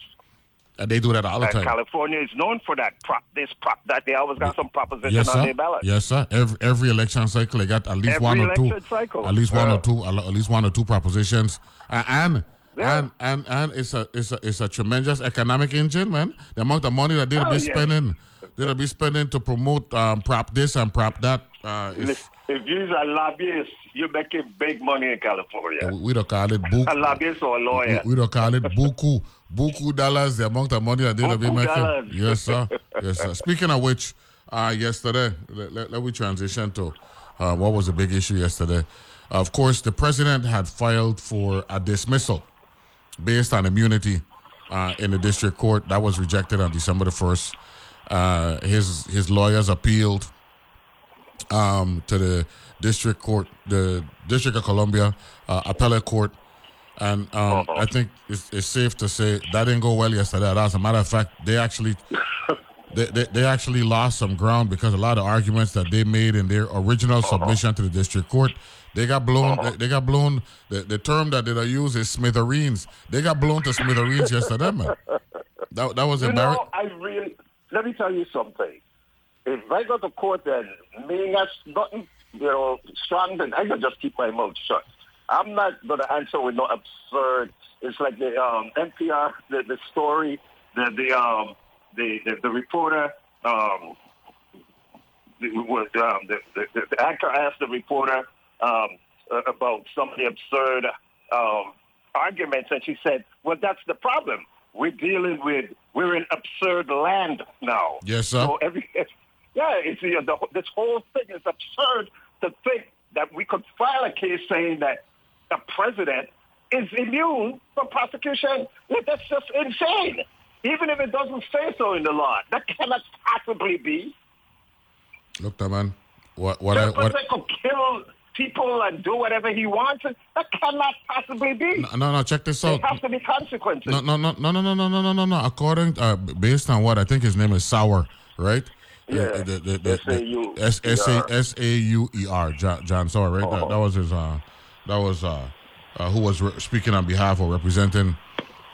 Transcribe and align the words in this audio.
And 0.78 0.90
they 0.90 1.00
do 1.00 1.12
that 1.12 1.24
all 1.24 1.38
the 1.38 1.46
And 1.46 1.52
time. 1.54 1.64
California 1.64 2.18
is 2.20 2.30
known 2.34 2.58
for 2.64 2.74
that. 2.76 2.94
Prop 3.04 3.22
this, 3.34 3.50
prop 3.60 3.78
that. 3.86 4.04
They 4.06 4.14
always 4.14 4.38
got 4.38 4.56
some 4.56 4.70
proposition 4.70 5.14
Yes, 5.14 5.28
on 5.28 5.44
their 5.44 5.54
ballot. 5.54 5.84
Yes, 5.84 6.06
sir. 6.06 6.26
Every 6.30 6.56
every 6.62 6.88
election 6.90 7.28
cycle, 7.28 7.58
they 7.60 7.66
got 7.66 7.86
at 7.86 7.96
least 7.98 8.16
Every 8.16 8.24
one 8.24 8.40
or 8.40 8.54
two, 8.56 8.70
cycle. 8.88 9.28
at 9.28 9.34
least 9.34 9.52
one 9.52 9.68
Yeah. 9.68 9.74
or 9.76 9.80
two, 9.80 10.02
at 10.04 10.14
least 10.32 10.48
one 10.48 10.64
or 10.64 10.70
two 10.70 10.84
propositions, 10.84 11.60
Uh, 11.90 12.02
and 12.08 12.44
Yeah. 12.76 12.98
and 12.98 13.10
and 13.20 13.44
and 13.48 13.72
it's 13.72 13.92
a 13.92 14.08
it's 14.14 14.32
a 14.32 14.38
it's 14.42 14.60
a 14.62 14.68
tremendous 14.68 15.20
economic 15.20 15.74
engine, 15.74 16.10
man. 16.10 16.32
The 16.54 16.62
amount 16.62 16.86
of 16.86 16.92
money 16.94 17.16
that 17.16 17.28
they'll 17.28 17.46
Oh, 17.46 17.50
be 17.50 17.58
yeah. 17.58 17.74
spending, 17.74 18.16
they'll 18.56 18.74
be 18.74 18.86
spending 18.86 19.28
to 19.28 19.40
promote 19.40 19.92
um, 19.92 20.22
prop 20.22 20.54
this 20.54 20.74
and 20.76 20.92
prop 20.92 21.20
that. 21.20 21.42
Uh, 21.62 21.92
is, 21.98 22.28
If 22.48 22.66
you're 22.66 22.94
a 22.96 23.04
lobbyist, 23.04 23.70
you're 23.94 24.10
making 24.10 24.54
big 24.58 24.82
money 24.82 25.12
in 25.12 25.18
California. 25.20 25.90
we 25.94 26.12
don't 26.12 26.28
call 26.28 26.52
it 26.52 26.60
book. 26.70 26.88
A 26.90 26.94
lobbyist 26.94 27.42
or 27.42 27.56
a 27.56 27.60
We, 27.60 27.66
lawyer. 27.66 28.02
we 28.04 28.14
don't 28.14 28.30
call 28.30 28.54
it 28.54 28.62
buku 28.62 29.22
buku 29.54 29.94
dollars. 29.94 30.36
The 30.38 30.46
amount 30.46 30.72
of 30.72 30.82
money 30.82 31.04
that 31.04 31.16
they'll 31.16 31.36
be 31.38 31.50
making. 31.50 31.66
dollars. 31.66 32.08
Yes, 32.12 32.40
sir. 32.42 32.68
Yes, 33.02 33.18
sir. 33.18 33.34
Speaking 33.34 33.70
of 33.70 33.80
which, 33.82 34.14
uh, 34.50 34.74
yesterday, 34.76 35.32
let, 35.48 35.72
let, 35.72 35.90
let 35.92 36.02
me 36.02 36.10
transition 36.12 36.70
to 36.72 36.92
uh, 37.38 37.54
what 37.56 37.72
was 37.72 37.86
the 37.86 37.92
big 37.92 38.12
issue 38.12 38.34
yesterday? 38.34 38.84
Of 39.30 39.52
course, 39.52 39.80
the 39.80 39.92
president 39.92 40.44
had 40.44 40.68
filed 40.68 41.20
for 41.20 41.64
a 41.70 41.80
dismissal 41.80 42.42
based 43.22 43.52
on 43.54 43.66
immunity 43.66 44.20
uh, 44.70 44.94
in 44.98 45.10
the 45.12 45.18
district 45.18 45.56
court. 45.58 45.88
That 45.88 46.02
was 46.02 46.18
rejected 46.18 46.60
on 46.60 46.70
December 46.72 47.04
the 47.06 47.10
first. 47.12 47.54
Uh, 48.10 48.60
his 48.66 49.06
his 49.06 49.30
lawyers 49.30 49.68
appealed 49.68 50.26
um, 51.50 52.02
to 52.06 52.18
the 52.18 52.46
district 52.80 53.20
court, 53.20 53.48
the 53.66 54.04
District 54.28 54.56
of 54.56 54.64
Columbia 54.64 55.14
uh, 55.48 55.62
appellate 55.66 56.04
court, 56.04 56.32
and 56.98 57.32
um, 57.34 57.66
I 57.76 57.86
think 57.86 58.08
it's, 58.28 58.52
it's 58.52 58.66
safe 58.66 58.96
to 58.98 59.08
say 59.08 59.40
that 59.52 59.64
didn't 59.64 59.80
go 59.80 59.94
well 59.94 60.12
yesterday. 60.12 60.56
As 60.56 60.74
a 60.74 60.78
matter 60.78 60.98
of 60.98 61.08
fact, 61.08 61.30
they 61.44 61.56
actually 61.56 61.96
they, 62.94 63.06
they, 63.06 63.24
they 63.32 63.44
actually 63.44 63.82
lost 63.82 64.18
some 64.18 64.36
ground 64.36 64.70
because 64.70 64.94
a 64.94 64.98
lot 64.98 65.18
of 65.18 65.24
arguments 65.24 65.72
that 65.72 65.90
they 65.90 66.04
made 66.04 66.34
in 66.34 66.48
their 66.48 66.66
original 66.72 67.22
submission 67.22 67.74
to 67.74 67.82
the 67.82 67.90
district 67.90 68.28
court 68.28 68.52
they 68.94 69.06
got 69.06 69.24
blown. 69.24 69.58
They, 69.62 69.70
they 69.76 69.88
got 69.88 70.04
blown. 70.06 70.42
The, 70.68 70.82
the 70.82 70.98
term 70.98 71.30
that 71.30 71.44
they 71.44 71.52
use 71.64 71.96
is 71.96 72.10
smithereens. 72.10 72.86
They 73.08 73.22
got 73.22 73.40
blown 73.40 73.62
to 73.62 73.72
smithereens 73.72 74.30
yesterday, 74.30 74.70
man. 74.70 74.94
That, 75.72 75.96
that 75.96 76.04
was 76.04 76.22
You 76.22 76.28
embarrassing. 76.28 76.62
know, 76.62 76.68
I 76.74 76.82
really, 77.02 77.34
let 77.70 77.84
me 77.84 77.94
tell 77.94 78.12
you 78.12 78.26
something. 78.32 78.80
If 79.44 79.70
I 79.70 79.82
go 79.82 79.98
to 79.98 80.10
court 80.10 80.46
and 80.46 80.68
me 81.08 81.34
has 81.36 81.48
nothing, 81.66 82.06
you 82.32 82.40
know, 82.40 82.78
strong, 83.04 83.38
then 83.38 83.52
I 83.54 83.66
can 83.66 83.80
just 83.80 84.00
keep 84.00 84.16
my 84.18 84.30
mouth 84.30 84.54
shut. 84.66 84.84
I'm 85.28 85.54
not 85.54 85.86
going 85.86 86.00
to 86.00 86.12
answer 86.12 86.40
with 86.40 86.54
no 86.54 86.66
absurd. 86.66 87.52
It's 87.80 87.98
like 87.98 88.18
the 88.18 88.36
um, 88.40 88.70
NPR, 88.76 89.32
the, 89.50 89.62
the 89.66 89.78
story, 89.90 90.40
the 90.76 90.90
the 90.96 91.18
um, 91.18 91.56
the, 91.96 92.18
the, 92.24 92.36
the 92.42 92.48
reporter, 92.48 93.12
um, 93.44 93.96
the, 95.40 95.48
was, 95.50 95.88
um, 95.96 96.20
the, 96.28 96.36
the, 96.54 96.82
the 96.90 97.02
actor 97.02 97.28
asked 97.28 97.58
the 97.60 97.66
reporter 97.66 98.22
um, 98.60 98.88
about 99.46 99.84
some 99.94 100.10
of 100.10 100.16
the 100.16 100.26
absurd 100.26 100.86
um, 101.32 101.72
arguments, 102.14 102.68
and 102.70 102.84
she 102.84 102.96
said, 103.02 103.24
"Well, 103.42 103.56
that's 103.60 103.80
the 103.86 103.94
problem. 103.94 104.46
We're 104.74 104.90
dealing 104.90 105.40
with 105.42 105.66
we're 105.94 106.16
in 106.16 106.24
absurd 106.30 106.88
land 106.88 107.42
now. 107.60 107.98
Yes, 108.04 108.28
sir. 108.28 108.44
So 108.46 108.56
every 108.62 108.88
yeah, 109.54 109.74
it's 109.76 110.02
you 110.02 110.20
know, 110.20 110.22
the, 110.22 110.60
this 110.60 110.66
whole 110.74 111.02
thing 111.12 111.34
is 111.34 111.42
absurd 111.44 112.10
to 112.42 112.54
think 112.64 112.88
that 113.14 113.34
we 113.34 113.44
could 113.44 113.62
file 113.76 114.04
a 114.04 114.12
case 114.12 114.40
saying 114.48 114.80
that 114.80 115.04
a 115.50 115.56
president 115.76 116.28
is 116.72 116.88
immune 116.96 117.60
from 117.74 117.88
prosecution. 117.88 118.66
Well, 118.88 119.00
That's 119.06 119.26
just 119.28 119.46
insane. 119.54 120.24
Even 120.64 120.90
if 120.90 121.00
it 121.00 121.10
doesn't 121.10 121.44
say 121.52 121.74
so 121.76 121.94
in 121.94 122.04
the 122.04 122.12
law, 122.12 122.38
that 122.52 122.66
cannot 122.68 123.02
possibly 123.24 123.76
be. 123.78 124.14
Look, 125.40 125.58
that 125.58 125.68
man. 125.68 125.92
What 126.36 126.62
what 126.62 126.78
I 126.78 126.86
the 126.86 126.92
what? 126.92 127.12
president 127.12 127.28
could 127.28 127.44
kill 127.62 128.04
people 128.34 128.82
and 128.82 129.02
do 129.02 129.16
whatever 129.16 129.52
he 129.52 129.66
wants. 129.66 130.04
That 130.04 130.46
cannot 130.62 130.94
possibly 131.08 131.52
be. 131.54 131.84
No, 131.96 132.12
no. 132.12 132.22
Check 132.22 132.44
this 132.44 132.62
There 132.62 132.72
out. 132.74 132.80
has 132.84 133.00
to 133.00 133.08
be 133.08 133.18
consequences. 133.20 133.92
No, 133.92 134.00
no, 134.00 134.16
no, 134.16 134.32
no, 134.38 134.50
no, 134.52 134.62
no, 134.62 134.74
no, 134.74 134.88
no, 134.88 135.02
no, 135.02 135.12
no, 135.12 135.24
no. 135.24 135.40
According, 135.44 135.98
uh, 135.98 136.16
based 136.16 136.70
on 136.70 136.82
what 136.82 136.96
I 136.96 137.04
think 137.04 137.22
his 137.22 137.36
name 137.36 137.52
is 137.52 137.64
Sauer, 137.64 138.06
right? 138.38 138.64
Yeah. 139.12 139.42
The, 139.42 139.58
the, 139.58 139.78
the, 139.78 139.92
S-A-U-E-R. 139.92 140.54
S 140.58 140.80
S 140.84 141.08
A 141.08 141.24
S 141.28 141.54
A 141.58 141.64
U 141.64 142.08
E 142.14 142.26
R. 142.28 142.52
John, 142.52 142.84
John 142.86 143.08
Sauer, 143.08 143.30
right? 143.30 143.50
That, 143.50 143.68
that 143.68 143.78
was 143.78 143.94
his. 143.94 144.12
Uh, 144.12 144.38
that 144.86 144.96
was 144.96 145.22
uh, 145.22 145.48
uh, 145.96 146.10
who 146.10 146.20
was 146.20 146.40
re- 146.40 146.58
speaking 146.58 146.94
on 146.94 147.06
behalf 147.06 147.40
or 147.40 147.50
representing 147.50 148.16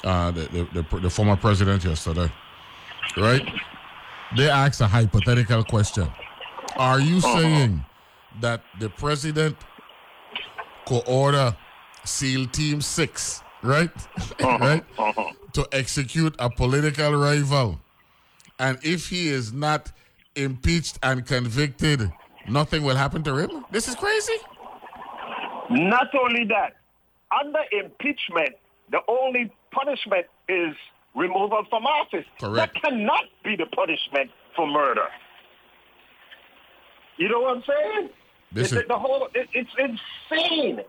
uh, 0.04 0.30
the, 0.30 0.40
the, 0.72 0.82
the 0.82 1.00
the 1.00 1.10
former 1.10 1.36
president 1.36 1.84
yesterday, 1.84 2.30
right? 3.16 3.46
They 4.36 4.48
asked 4.48 4.80
a 4.80 4.86
hypothetical 4.86 5.64
question. 5.64 6.08
Are 6.76 7.00
you 7.00 7.20
saying 7.20 7.84
that 8.40 8.62
the 8.78 8.88
president 8.90 9.56
could 10.86 11.02
order 11.06 11.56
SEAL 12.04 12.46
Team 12.48 12.80
Six, 12.80 13.42
right, 13.62 13.90
right, 14.40 14.84
to 15.52 15.66
execute 15.72 16.34
a 16.38 16.48
political 16.48 17.12
rival, 17.14 17.80
and 18.58 18.78
if 18.82 19.08
he 19.08 19.28
is 19.28 19.52
not 19.52 19.92
impeached 20.38 20.98
and 21.02 21.26
convicted, 21.26 22.12
nothing 22.48 22.82
will 22.82 22.96
happen 22.96 23.22
to 23.24 23.36
him? 23.36 23.64
This 23.70 23.88
is 23.88 23.94
crazy. 23.94 24.34
Not 25.70 26.08
only 26.14 26.44
that, 26.46 26.76
under 27.42 27.60
impeachment, 27.72 28.50
the 28.90 29.00
only 29.08 29.52
punishment 29.70 30.26
is 30.48 30.74
removal 31.14 31.64
from 31.68 31.84
office. 31.84 32.24
Correct. 32.40 32.74
That 32.74 32.82
cannot 32.82 33.24
be 33.44 33.56
the 33.56 33.66
punishment 33.66 34.30
for 34.56 34.66
murder. 34.66 35.06
You 37.18 37.28
know 37.28 37.40
what 37.40 37.56
I'm 37.56 37.64
saying? 37.64 38.10
This 38.52 38.72
It's- 38.72 38.82
is- 38.84 38.88
the 38.88 38.98
whole 38.98 39.28
it, 39.34 39.48
it's 39.52 39.70
insane. 39.78 40.80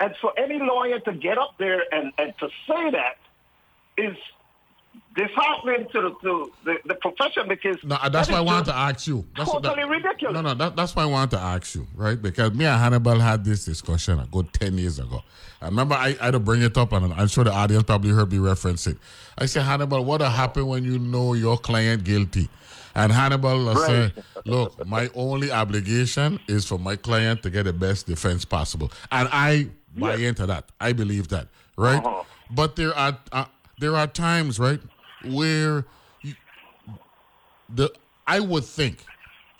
And 0.00 0.14
for 0.20 0.32
any 0.38 0.60
lawyer 0.60 1.00
to 1.00 1.12
get 1.12 1.38
up 1.38 1.54
there 1.58 1.82
and, 1.92 2.12
and 2.18 2.32
to 2.38 2.48
say 2.68 2.90
that 2.92 3.16
is 3.96 4.16
disheartening 5.14 5.88
to 5.92 6.00
the, 6.02 6.10
to 6.22 6.52
the, 6.64 6.76
the 6.86 6.94
profession 6.94 7.48
because 7.48 7.82
No, 7.84 7.96
that's 8.10 8.28
that 8.28 8.32
why 8.32 8.38
I 8.38 8.42
is 8.42 8.46
wanted 8.46 8.64
to 8.66 8.74
ask 8.76 9.06
you. 9.06 9.26
That's 9.36 9.50
totally 9.50 9.82
that- 9.82 9.88
ridiculous. 9.88 10.34
No, 10.34 10.40
no, 10.42 10.54
that, 10.54 10.76
that's 10.76 10.94
why 10.94 11.02
I 11.02 11.06
wanted 11.06 11.30
to 11.32 11.38
ask 11.42 11.74
you, 11.74 11.86
right? 11.94 12.20
Because 12.20 12.52
me 12.54 12.64
and 12.66 12.80
Hannibal 12.80 13.18
had 13.18 13.44
this 13.44 13.64
discussion 13.64 14.18
a 14.20 14.26
good 14.26 14.52
10 14.52 14.78
years 14.78 14.98
ago. 14.98 15.22
I 15.60 15.66
remember 15.66 15.94
I, 15.94 16.16
I 16.20 16.26
had 16.26 16.30
to 16.32 16.40
bring 16.40 16.62
it 16.62 16.76
up, 16.78 16.92
and 16.92 17.12
I'm 17.14 17.26
sure 17.28 17.42
the 17.44 17.52
audience 17.52 17.82
probably 17.82 18.10
heard 18.10 18.30
me 18.30 18.38
reference 18.38 18.86
it. 18.86 18.96
I 19.36 19.46
said, 19.46 19.62
Hannibal, 19.64 20.04
what 20.04 20.20
will 20.20 20.28
happen 20.28 20.66
when 20.66 20.84
you 20.84 20.98
know 20.98 21.34
your 21.34 21.58
client 21.58 22.04
guilty? 22.04 22.48
And 22.94 23.12
Hannibal 23.12 23.64
will 23.64 23.76
say, 23.76 24.12
look, 24.44 24.84
my 24.86 25.08
only 25.14 25.50
obligation 25.52 26.40
is 26.48 26.64
for 26.64 26.78
my 26.78 26.96
client 26.96 27.42
to 27.42 27.50
get 27.50 27.64
the 27.64 27.72
best 27.72 28.06
defense 28.06 28.44
possible. 28.44 28.90
And 29.12 29.28
I 29.30 29.68
buy 29.96 30.16
into 30.16 30.46
that. 30.46 30.64
I 30.80 30.92
believe 30.92 31.28
that, 31.28 31.48
right? 31.76 32.04
Uh-huh. 32.04 32.22
But 32.50 32.76
there 32.76 32.94
are 32.96 33.16
uh, 33.30 33.44
there 33.78 33.96
are 33.96 34.06
times, 34.06 34.58
right, 34.58 34.80
where 35.20 35.86
you, 36.22 36.34
the 37.68 37.92
I 38.26 38.40
would 38.40 38.64
think, 38.64 39.10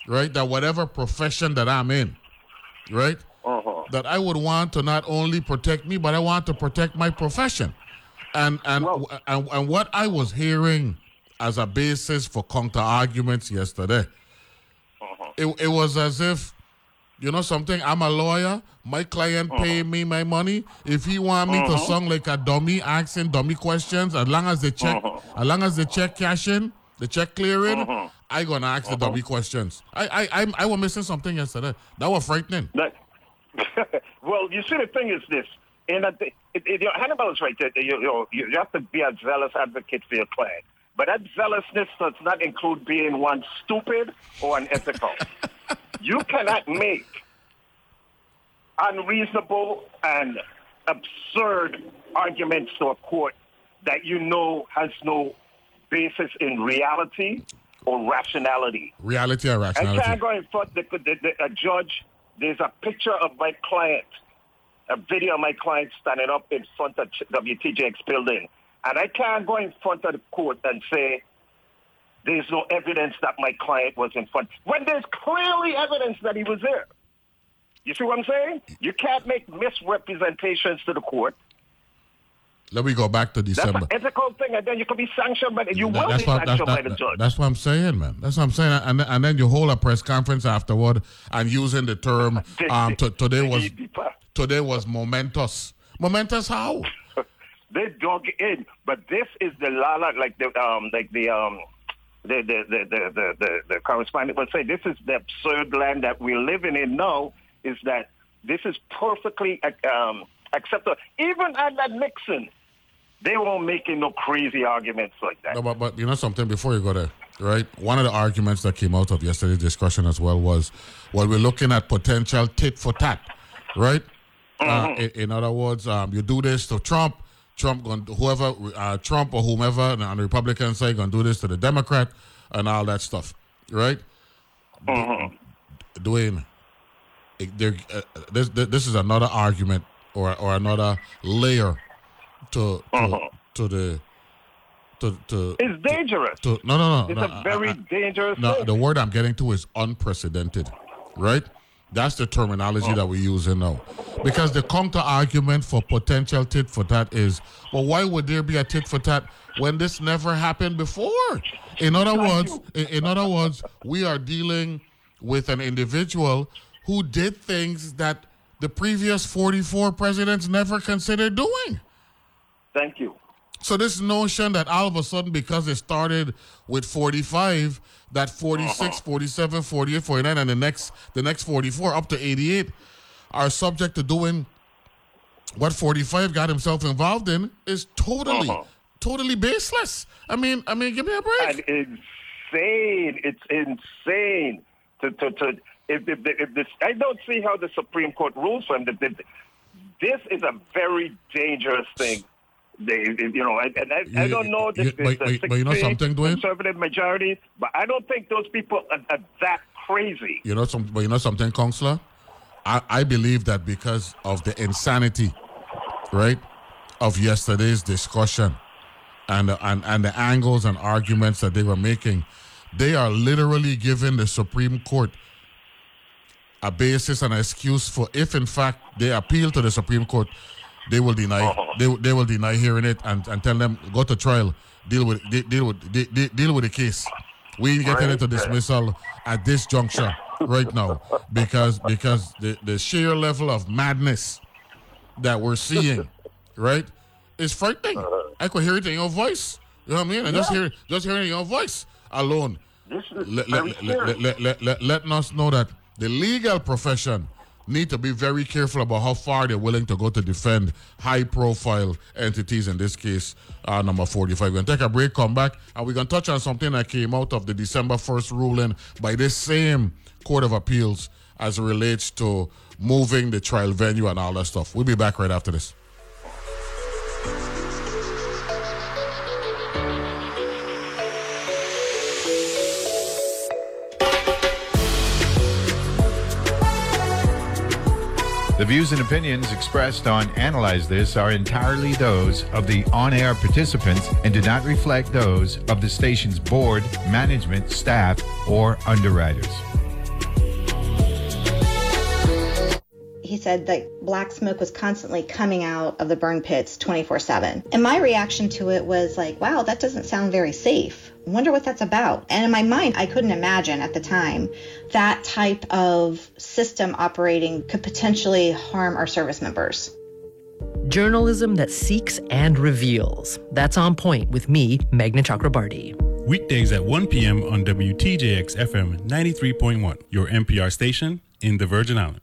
right, 0.05 0.31
that 0.33 0.47
whatever 0.47 0.85
profession 0.85 1.55
that 1.55 1.67
I'm 1.69 1.89
in, 1.91 2.17
right, 2.89 3.17
Uh-huh. 3.43 3.85
that 3.91 4.05
I 4.05 4.19
would 4.19 4.37
want 4.37 4.73
to 4.73 4.83
not 4.83 5.03
only 5.07 5.41
protect 5.41 5.85
me, 5.85 5.97
but 5.97 6.13
I 6.13 6.19
want 6.19 6.45
to 6.47 6.53
protect 6.53 6.95
my 6.95 7.09
profession. 7.09 7.73
And 8.33 8.59
and 8.65 8.85
and, 9.27 9.47
and 9.51 9.67
what 9.67 9.89
I 9.93 10.07
was 10.07 10.33
hearing 10.33 10.97
as 11.39 11.57
a 11.57 11.65
basis 11.65 12.27
for 12.27 12.43
counter 12.43 12.79
arguments 12.79 13.49
yesterday, 13.49 14.05
Uh-huh. 15.01 15.31
it, 15.37 15.61
it 15.61 15.67
was 15.69 15.97
as 15.97 16.21
if, 16.21 16.53
you 17.19 17.31
know 17.31 17.41
something, 17.41 17.81
I'm 17.83 18.01
a 18.01 18.09
lawyer, 18.09 18.61
my 18.85 19.03
client 19.03 19.51
pay 19.57 19.83
me 19.83 20.03
my 20.03 20.23
money. 20.23 20.63
If 20.85 21.05
he 21.05 21.19
want 21.19 21.51
me 21.51 21.59
to 21.59 21.73
Uh-huh. 21.73 21.77
sound 21.85 22.09
like 22.09 22.27
a 22.27 22.37
dummy, 22.37 22.81
asking 22.81 23.29
dummy 23.29 23.55
questions, 23.55 24.15
as 24.15 24.27
long 24.27 24.47
as 24.47 24.61
the 24.61 24.71
check, 24.71 25.03
Uh-huh. 25.03 25.19
as 25.41 25.45
long 25.47 25.63
as 25.63 25.75
the 25.75 25.85
check 25.85 26.15
cashing, 26.17 26.71
the 26.97 27.07
check 27.07 27.35
clearing, 27.35 27.79
Uh-huh. 27.81 28.09
I 28.29 28.43
gonna 28.43 28.67
ask 28.67 28.89
the 28.89 28.95
dummy 28.95 29.21
questions. 29.21 29.81
I 29.93 30.07
I 30.07 30.41
I, 30.41 30.53
I 30.59 30.65
was 30.65 30.79
missing 30.79 31.03
something 31.03 31.35
yesterday. 31.35 31.73
That 31.97 32.09
was 32.09 32.25
frightening. 32.25 32.69
That, 32.75 32.93
well, 34.21 34.51
you 34.51 34.61
see, 34.63 34.77
the 34.77 34.87
thing 34.87 35.09
is 35.09 35.21
this. 35.29 35.45
In 35.87 36.03
a, 36.05 36.09
it, 36.19 36.33
it, 36.53 36.63
you 36.81 36.85
know, 36.85 36.91
Hannibal 36.95 37.31
is 37.31 37.41
right. 37.41 37.55
You, 37.59 37.71
you, 38.05 38.27
you 38.31 38.57
have 38.57 38.71
to 38.73 38.79
be 38.79 39.01
a 39.01 39.11
zealous 39.23 39.51
advocate 39.55 40.03
for 40.07 40.15
your 40.15 40.27
client. 40.27 40.63
But 40.95 41.07
that 41.07 41.21
zealousness 41.35 41.87
does 41.97 42.13
not 42.21 42.43
include 42.43 42.85
being 42.85 43.17
one 43.17 43.43
stupid 43.63 44.13
or 44.41 44.59
unethical. 44.59 45.09
you 46.01 46.19
cannot 46.29 46.67
make 46.67 47.05
unreasonable 48.79 49.83
and 50.03 50.39
absurd 50.87 51.83
arguments 52.15 52.71
to 52.79 52.87
a 52.87 52.95
court 52.95 53.35
that 53.85 54.05
you 54.05 54.19
know 54.19 54.67
has 54.73 54.89
no 55.03 55.35
basis 55.89 56.31
in 56.39 56.61
reality 56.61 57.43
or 57.85 58.09
rationality. 58.09 58.93
Reality 59.01 59.49
or 59.49 59.53
I 59.53 59.57
rationality? 59.57 60.01
can't 60.01 60.19
go 60.19 60.29
in 60.31 60.43
front 60.51 60.69
of 60.69 60.75
the, 60.75 60.97
the, 60.97 61.15
the, 61.21 61.43
a 61.43 61.49
judge. 61.49 62.05
There's 62.39 62.59
a 62.59 62.71
picture 62.81 63.13
of 63.13 63.31
my 63.37 63.55
client, 63.63 64.05
a 64.89 64.97
video 64.97 65.35
of 65.35 65.39
my 65.39 65.53
client 65.53 65.91
standing 66.01 66.29
up 66.29 66.47
in 66.51 66.65
front 66.77 66.97
of 66.97 67.09
WTJX 67.33 67.93
building. 68.05 68.47
And 68.85 68.97
I 68.97 69.07
can't 69.07 69.45
go 69.45 69.57
in 69.57 69.73
front 69.83 70.05
of 70.05 70.13
the 70.13 70.21
court 70.31 70.59
and 70.63 70.81
say 70.91 71.23
there's 72.25 72.45
no 72.51 72.65
evidence 72.69 73.15
that 73.21 73.35
my 73.39 73.53
client 73.59 73.97
was 73.97 74.11
in 74.15 74.25
front. 74.27 74.49
When 74.65 74.85
there's 74.85 75.03
clearly 75.11 75.75
evidence 75.75 76.17
that 76.23 76.35
he 76.35 76.43
was 76.43 76.59
there. 76.61 76.85
You 77.85 77.93
see 77.95 78.03
what 78.03 78.19
I'm 78.19 78.25
saying? 78.25 78.61
You 78.79 78.93
can't 78.93 79.25
make 79.25 79.47
misrepresentations 79.49 80.81
to 80.85 80.93
the 80.93 81.01
court. 81.01 81.35
Let 82.71 82.85
me 82.85 82.93
go 82.93 83.07
back 83.07 83.33
to 83.33 83.41
That's 83.41 83.55
December. 83.55 83.79
an 83.79 83.87
ethical 83.89 84.31
thing, 84.33 84.53
and 84.53 84.63
then 84.63 84.77
you 84.77 84.85
can 84.85 84.95
be 84.97 85.09
sanctioned 85.15 85.55
by 85.55 85.63
the, 85.63 85.75
you 85.75 85.87
will 85.87 86.07
that's 86.07 86.21
be 86.23 86.27
what, 86.27 86.45
that's, 86.45 86.49
sanctioned 86.59 86.67
by 86.67 86.81
that- 86.83 86.89
the 86.89 86.95
judge. 86.95 87.17
that's 87.17 87.39
what 87.39 87.45
I'm 87.47 87.55
saying, 87.55 87.97
man. 87.97 88.17
That's 88.19 88.37
what 88.37 88.43
I'm 88.43 88.51
saying. 88.51 88.81
And, 88.85 89.01
and 89.01 89.23
then 89.23 89.37
you 89.39 89.47
hold 89.47 89.71
a 89.71 89.75
press 89.77 90.03
conference 90.03 90.45
afterward 90.45 91.01
and 91.31 91.49
using 91.49 91.87
the 91.87 91.95
term 91.95 92.43
um, 92.69 92.95
today 92.95 93.47
was 93.47 93.69
today 94.35 94.59
was 94.59 94.85
momentous. 94.85 95.73
Momentous 95.99 96.47
how? 96.47 96.83
they 97.71 97.87
dug 97.99 98.25
in, 98.39 98.65
but 98.85 98.99
this 99.09 99.27
is 99.41 99.51
the 99.59 99.69
lala, 99.71 100.11
like 100.19 100.37
the 100.37 100.55
um, 100.59 100.91
like 100.93 101.11
the 101.11 101.29
um, 101.29 101.59
the 102.29 102.41
the 102.41 102.63
the 102.69 103.11
the 103.15 103.35
the, 103.39 103.59
the, 103.67 103.79
correspondent 103.79 104.37
would 104.37 104.49
say, 104.53 104.63
this 104.63 104.79
is 104.85 104.95
the 105.05 105.15
absurd 105.15 105.75
land 105.75 106.03
that 106.03 106.21
we're 106.21 106.39
living 106.39 106.75
in 106.75 106.95
now, 106.95 107.33
is 107.63 107.77
that 107.83 108.11
this 108.43 108.61
is 108.65 108.75
perfectly 108.99 109.59
um, 109.93 110.25
acceptable. 110.53 110.95
Even 111.17 111.55
under 111.55 111.87
Nixon, 111.89 112.49
they 113.21 113.35
won't 113.35 113.65
making 113.65 113.99
no 113.99 114.11
crazy 114.11 114.63
arguments 114.63 115.15
like 115.21 115.41
that. 115.43 115.55
No, 115.55 115.61
but, 115.61 115.79
but 115.79 115.97
you 115.99 116.05
know 116.05 116.15
something 116.15 116.47
before 116.47 116.73
you 116.73 116.81
go 116.81 116.93
there, 116.93 117.11
right? 117.39 117.65
One 117.79 117.97
of 117.97 118.05
the 118.05 118.11
arguments 118.11 118.61
that 118.61 118.75
came 118.75 118.95
out 118.95 119.11
of 119.11 119.23
yesterday's 119.23 119.57
discussion 119.57 120.05
as 120.05 120.19
well 120.19 120.39
was, 120.39 120.71
well, 121.13 121.27
we're 121.27 121.39
looking 121.39 121.71
at 121.71 121.89
potential 121.89 122.47
tit 122.47 122.77
for 122.79 122.93
tat, 122.93 123.19
right? 123.75 124.03
Uh, 124.59 124.87
Mm-hmm. 124.89 125.01
in, 125.01 125.09
in 125.23 125.31
other 125.31 125.51
words, 125.51 125.87
um, 125.87 126.13
you 126.13 126.21
do 126.21 126.41
this 126.41 126.67
to 126.67 126.79
Trump, 126.79 127.15
Trump 127.59 127.83
going 127.83 128.05
whoever 128.05 128.53
uh, 128.75 128.97
Trump 128.97 129.33
or 129.33 129.43
whomever 129.43 129.81
on 129.81 130.17
the 130.17 130.23
Republican 130.23 130.73
side 130.73 130.95
going 130.95 131.11
to 131.11 131.17
do 131.17 131.23
this 131.23 131.39
to 131.41 131.47
the 131.47 131.57
Democrat 131.57 132.07
and 132.51 132.67
all 132.69 132.85
that 132.85 133.01
stuff, 133.01 133.33
right? 133.69 133.99
Mm-hmm. 134.87 135.35
Dwayne, 136.03 136.45
it- 137.37 137.55
there, 137.57 137.75
uh, 137.93 138.01
this 138.31 138.47
this 138.49 138.87
is 138.87 138.95
another 138.95 139.27
argument 139.31 139.83
or 140.13 140.33
or 140.39 140.55
another 140.55 140.97
layer 141.21 141.75
to 142.51 142.81
to, 142.93 143.19
to 143.55 143.67
the 143.67 143.99
to 145.01 145.17
to 145.27 145.55
It's 145.59 145.83
dangerous. 145.83 146.39
to 146.39 146.57
no 146.63 146.77
no 146.77 146.87
no 147.01 147.07
It's 147.11 147.19
no, 147.19 147.25
a 147.27 147.41
very 147.43 147.69
I- 147.69 147.71
I- 147.71 147.85
dangerous 147.89 148.39
no 148.39 148.53
thing. 148.53 148.65
the 148.67 148.75
word 148.75 148.97
I'm 148.97 149.09
getting 149.09 149.35
to 149.35 149.51
is 149.51 149.67
unprecedented, 149.75 150.69
right? 151.17 151.43
That's 151.91 152.15
the 152.15 152.25
terminology 152.25 152.87
oh. 152.89 152.95
that 152.95 153.05
we're 153.07 153.19
using 153.19 153.59
now. 153.59 153.81
Because 154.23 154.51
the 154.51 154.61
counter 154.61 154.99
argument 154.99 155.63
for 155.63 155.81
potential 155.81 156.45
tit 156.45 156.69
for 156.69 156.83
tat 156.83 157.13
is, 157.13 157.41
well, 157.73 157.85
why 157.85 158.03
would 158.03 158.27
there 158.27 158.43
be 158.43 158.57
a 158.57 158.63
tit 158.63 158.87
for 158.87 158.99
tat 158.99 159.23
when 159.57 159.77
this 159.77 159.99
never 159.99 160.35
happened 160.35 160.77
before? 160.77 161.41
In 161.79 161.95
other 161.95 162.15
words, 162.15 162.59
in 162.75 163.05
other 163.05 163.27
words, 163.27 163.63
we 163.83 164.05
are 164.05 164.19
dealing 164.19 164.81
with 165.21 165.49
an 165.49 165.61
individual 165.61 166.49
who 166.85 167.03
did 167.03 167.37
things 167.37 167.93
that 167.93 168.25
the 168.59 168.69
previous 168.69 169.25
44 169.25 169.91
presidents 169.93 170.47
never 170.47 170.79
considered 170.79 171.35
doing. 171.35 171.79
Thank 172.73 172.99
you. 172.99 173.15
So 173.61 173.77
this 173.77 173.99
notion 173.99 174.53
that 174.53 174.67
all 174.67 174.87
of 174.87 174.95
a 174.95 175.03
sudden 175.03 175.31
because 175.31 175.67
it 175.67 175.75
started 175.75 176.33
with 176.67 176.85
45 176.85 177.81
that 178.11 178.29
46, 178.29 178.79
uh-huh. 178.79 178.91
47, 179.03 179.61
48, 179.61 180.03
49 180.03 180.37
and 180.37 180.49
the 180.49 180.55
next 180.55 180.91
the 181.13 181.21
next 181.21 181.43
44 181.43 181.93
up 181.93 182.07
to 182.09 182.17
88 182.17 182.69
are 183.31 183.49
subject 183.49 183.95
to 183.95 184.03
doing 184.03 184.45
what 185.55 185.73
45 185.73 186.33
got 186.33 186.49
himself 186.49 186.83
involved 186.83 187.29
in 187.29 187.51
is 187.65 187.87
totally 187.95 188.49
uh-huh. 188.49 188.63
totally 188.99 189.35
baseless. 189.35 190.05
I 190.29 190.35
mean, 190.35 190.63
I 190.67 190.75
mean, 190.75 190.95
give 190.95 191.05
me 191.05 191.15
a 191.15 191.21
break. 191.21 191.67
And 191.67 191.87
insane. 192.51 193.19
It's 193.23 193.41
insane. 193.49 194.63
To, 195.01 195.11
to, 195.11 195.31
to, 195.31 195.47
if, 195.87 196.07
if, 196.07 196.19
if 196.25 196.53
this, 196.53 196.67
I 196.81 196.91
don't 196.93 197.19
see 197.27 197.41
how 197.41 197.57
the 197.57 197.69
Supreme 197.73 198.11
Court 198.11 198.35
rules 198.35 198.65
for 198.65 198.75
him. 198.75 198.85
That- 198.85 199.15
This 200.01 200.19
is 200.29 200.43
a 200.43 200.53
very 200.73 201.15
dangerous 201.33 201.87
thing. 201.97 202.23
They, 202.81 203.03
you 203.17 203.43
know, 203.43 203.59
and, 203.59 203.75
and 203.75 203.91
I, 203.91 204.23
I 204.23 204.27
don't 204.29 204.49
know 204.49 204.71
you- 204.75 204.83
this, 204.85 204.93
but- 204.93 205.19
this, 205.27 205.39
but- 205.39 205.49
but 205.49 205.55
you 205.57 205.63
know 205.65 205.73
something, 205.73 206.15
Dwayne? 206.15 206.33
conservative 206.41 206.77
majority, 206.77 207.37
but 207.59 207.69
I 207.73 207.85
don't 207.85 208.07
think 208.07 208.29
those 208.29 208.47
people 208.49 208.83
are, 208.91 208.99
are 209.09 209.19
that 209.41 209.61
crazy. 209.85 210.39
You 210.43 210.55
know 210.55 210.65
some, 210.65 210.83
but 210.83 211.01
you 211.01 211.09
know 211.09 211.17
something, 211.17 211.51
counselor. 211.51 211.99
I, 212.65 212.81
I 212.89 213.03
believe 213.03 213.45
that 213.45 213.65
because 213.65 214.15
of 214.23 214.43
the 214.43 214.61
insanity, 214.61 215.33
right, 216.13 216.39
of 217.01 217.17
yesterday's 217.19 217.81
discussion, 217.83 218.55
and 219.27 219.49
and 219.61 219.83
and 219.85 220.05
the 220.05 220.17
angles 220.17 220.63
and 220.65 220.77
arguments 220.77 221.41
that 221.41 221.53
they 221.53 221.63
were 221.63 221.75
making, 221.75 222.25
they 222.77 222.95
are 222.95 223.09
literally 223.09 223.75
giving 223.75 224.15
the 224.17 224.27
Supreme 224.27 224.79
Court 224.81 225.11
a 226.61 226.71
basis 226.71 227.21
and 227.21 227.33
an 227.33 227.39
excuse 227.39 227.87
for 227.89 228.07
if 228.13 228.35
in 228.35 228.45
fact 228.45 228.99
they 228.99 229.11
appeal 229.11 229.49
to 229.51 229.61
the 229.61 229.71
Supreme 229.71 230.05
Court, 230.05 230.27
they 230.89 230.99
will 230.99 231.13
deny 231.13 231.41
oh. 231.41 231.73
they, 231.77 231.93
they 231.97 232.13
will 232.13 232.25
deny 232.25 232.55
hearing 232.55 232.85
it 232.85 232.99
and, 233.03 233.27
and 233.27 233.43
tell 233.43 233.57
them 233.57 233.77
go 233.93 234.03
to 234.03 234.15
trial, 234.15 234.53
deal 234.87 235.05
with 235.05 235.21
de- 235.29 235.43
deal 235.43 235.65
with 235.65 235.91
de- 235.91 236.05
de- 236.05 236.29
deal 236.29 236.53
with 236.53 236.63
the 236.63 236.69
case. 236.69 237.05
We 237.59 237.71
ain't 237.71 237.85
getting 237.85 238.09
into 238.09 238.27
dismissal 238.27 238.97
at 239.25 239.43
this 239.43 239.65
juncture 239.65 240.15
right 240.41 240.73
now 240.73 241.01
because 241.33 241.79
because 241.79 242.33
the, 242.39 242.57
the 242.63 242.77
sheer 242.79 243.15
level 243.15 243.49
of 243.51 243.69
madness 243.69 244.39
that 245.21 245.39
we're 245.39 245.57
seeing, 245.57 246.07
right, 246.55 246.85
is 247.37 247.51
frightening. 247.51 247.97
Uh-huh. 247.97 248.33
I 248.39 248.47
could 248.47 248.63
hear 248.63 248.77
it 248.77 248.87
in 248.87 248.93
your 248.93 249.09
voice. 249.09 249.59
You 249.85 249.93
know 249.93 249.99
what 250.01 250.07
I 250.07 250.09
mean? 250.09 250.25
And 250.25 250.35
just 250.35 250.51
hear 250.51 250.71
just 250.87 251.05
hearing 251.05 251.27
your 251.27 251.43
voice 251.43 251.85
alone. 252.11 252.59
This 252.87 253.03
is 253.11 253.27
Let, 253.27 253.49
let, 253.49 253.63
serious. 253.63 253.83
let, 253.83 254.19
let, 254.19 254.41
let, 254.41 254.61
let, 254.61 254.81
letting 254.81 255.11
us 255.11 255.33
know 255.33 255.49
that 255.51 255.69
the 255.97 256.09
legal 256.09 256.59
profession 256.59 257.27
need 257.69 257.89
to 257.89 257.97
be 257.97 258.11
very 258.11 258.43
careful 258.43 258.81
about 258.81 259.01
how 259.01 259.13
far 259.13 259.47
they're 259.47 259.57
willing 259.57 259.85
to 259.85 259.95
go 259.95 260.09
to 260.09 260.21
defend 260.21 260.73
high 260.99 261.23
profile 261.23 261.95
entities 262.15 262.67
in 262.67 262.77
this 262.77 262.95
case 262.95 263.35
uh, 263.65 263.81
number 263.81 264.05
45 264.05 264.39
we're 264.41 264.53
going 264.53 264.65
to 264.65 264.71
take 264.71 264.81
a 264.81 264.89
break 264.89 265.13
come 265.13 265.33
back 265.33 265.53
and 265.75 265.85
we're 265.85 265.93
going 265.93 266.07
to 266.07 266.15
touch 266.15 266.29
on 266.29 266.39
something 266.39 266.71
that 266.71 266.87
came 266.89 267.13
out 267.13 267.31
of 267.33 267.45
the 267.45 267.53
december 267.53 267.95
1st 267.95 268.31
ruling 268.31 268.75
by 269.01 269.15
this 269.15 269.35
same 269.35 269.93
court 270.23 270.43
of 270.43 270.51
appeals 270.51 271.09
as 271.39 271.57
it 271.57 271.63
relates 271.63 272.11
to 272.11 272.49
moving 272.79 273.31
the 273.31 273.39
trial 273.39 273.71
venue 273.71 274.07
and 274.07 274.19
all 274.19 274.33
that 274.33 274.45
stuff. 274.45 274.75
We'll 274.75 274.85
be 274.85 274.95
back 274.95 275.19
right 275.19 275.31
after 275.31 275.51
this 275.51 275.73
The 288.59 288.65
views 288.65 288.91
and 288.91 288.99
opinions 288.99 289.53
expressed 289.53 290.05
on 290.05 290.29
Analyze 290.31 290.85
This 290.85 291.15
are 291.15 291.31
entirely 291.31 291.93
those 291.93 292.43
of 292.51 292.67
the 292.67 292.83
on 292.91 293.13
air 293.13 293.33
participants 293.33 294.09
and 294.25 294.33
do 294.33 294.41
not 294.41 294.65
reflect 294.65 295.13
those 295.13 295.59
of 295.69 295.79
the 295.79 295.87
station's 295.87 296.39
board, 296.39 296.83
management, 297.09 297.71
staff, 297.71 298.21
or 298.49 298.77
underwriters. 298.85 299.47
he 303.29 303.37
said 303.37 303.67
that 303.67 303.87
black 304.01 304.31
smoke 304.31 304.59
was 304.59 304.71
constantly 304.71 305.21
coming 305.21 305.63
out 305.63 306.01
of 306.01 306.09
the 306.09 306.15
burn 306.15 306.41
pits 306.41 306.77
24 306.77 307.19
7. 307.19 307.63
And 307.71 307.83
my 307.83 307.99
reaction 307.99 308.49
to 308.49 308.71
it 308.71 308.83
was 308.83 309.17
like, 309.17 309.39
wow, 309.39 309.61
that 309.61 309.79
doesn't 309.79 310.05
sound 310.05 310.31
very 310.31 310.51
safe. 310.51 311.08
Wonder 311.25 311.51
what 311.51 311.63
that's 311.63 311.81
about. 311.81 312.25
And 312.29 312.45
in 312.45 312.51
my 312.51 312.63
mind, 312.63 312.95
I 312.97 313.05
couldn't 313.05 313.31
imagine 313.31 313.81
at 313.81 313.93
the 313.93 313.99
time 313.99 314.49
that 314.91 315.23
type 315.23 315.65
of 315.71 316.29
system 316.37 316.95
operating 316.97 317.67
could 317.67 317.83
potentially 317.83 318.51
harm 318.51 318.97
our 318.97 319.07
service 319.07 319.41
members. 319.41 319.95
Journalism 320.87 321.55
that 321.55 321.69
seeks 321.69 322.19
and 322.29 322.57
reveals. 322.57 323.39
That's 323.51 323.77
on 323.77 323.95
point 323.95 324.29
with 324.31 324.49
me, 324.49 324.79
Meghna 324.91 325.23
Chakrabarti. 325.23 325.95
Weekdays 326.25 326.71
at 326.71 326.83
1 326.83 327.07
p.m. 327.07 327.43
on 327.43 327.63
WTJX 327.63 328.55
FM 328.55 328.99
93.1, 329.07 330.01
your 330.09 330.27
NPR 330.27 330.71
station 330.71 331.21
in 331.41 331.57
the 331.57 331.65
Virgin 331.65 331.97
Islands. 331.97 332.21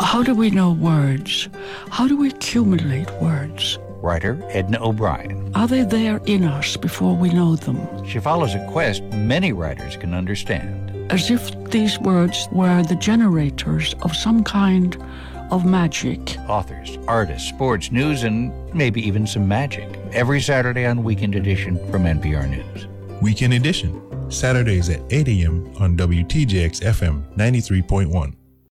How 0.00 0.22
do 0.22 0.34
we 0.34 0.50
know 0.50 0.72
words? 0.72 1.48
How 1.90 2.06
do 2.06 2.16
we 2.16 2.28
accumulate 2.28 3.10
words? 3.22 3.78
Writer 4.02 4.42
Edna 4.50 4.82
O'Brien. 4.82 5.50
Are 5.54 5.66
they 5.66 5.82
there 5.82 6.20
in 6.26 6.44
us 6.44 6.76
before 6.76 7.14
we 7.14 7.30
know 7.30 7.56
them? 7.56 7.78
She 8.06 8.18
follows 8.18 8.54
a 8.54 8.66
quest 8.70 9.02
many 9.04 9.52
writers 9.52 9.96
can 9.96 10.14
understand. 10.14 10.90
As 11.12 11.30
if 11.30 11.52
these 11.70 11.98
words 11.98 12.48
were 12.52 12.82
the 12.82 12.96
generators 12.96 13.94
of 14.02 14.14
some 14.14 14.44
kind 14.44 14.96
of 15.50 15.64
magic. 15.64 16.36
Authors, 16.48 16.98
artists, 17.08 17.48
sports, 17.48 17.90
news, 17.90 18.22
and 18.22 18.52
maybe 18.74 19.04
even 19.06 19.26
some 19.26 19.46
magic. 19.48 19.88
Every 20.12 20.40
Saturday 20.40 20.86
on 20.86 21.02
Weekend 21.02 21.34
Edition 21.34 21.76
from 21.90 22.04
NPR 22.04 22.48
News. 22.48 22.86
Weekend 23.20 23.54
Edition, 23.54 24.00
Saturdays 24.30 24.88
at 24.88 25.00
8 25.10 25.28
a.m. 25.28 25.72
on 25.78 25.96
WTJX 25.96 26.80
FM 26.82 27.22
93.1. 27.36 28.34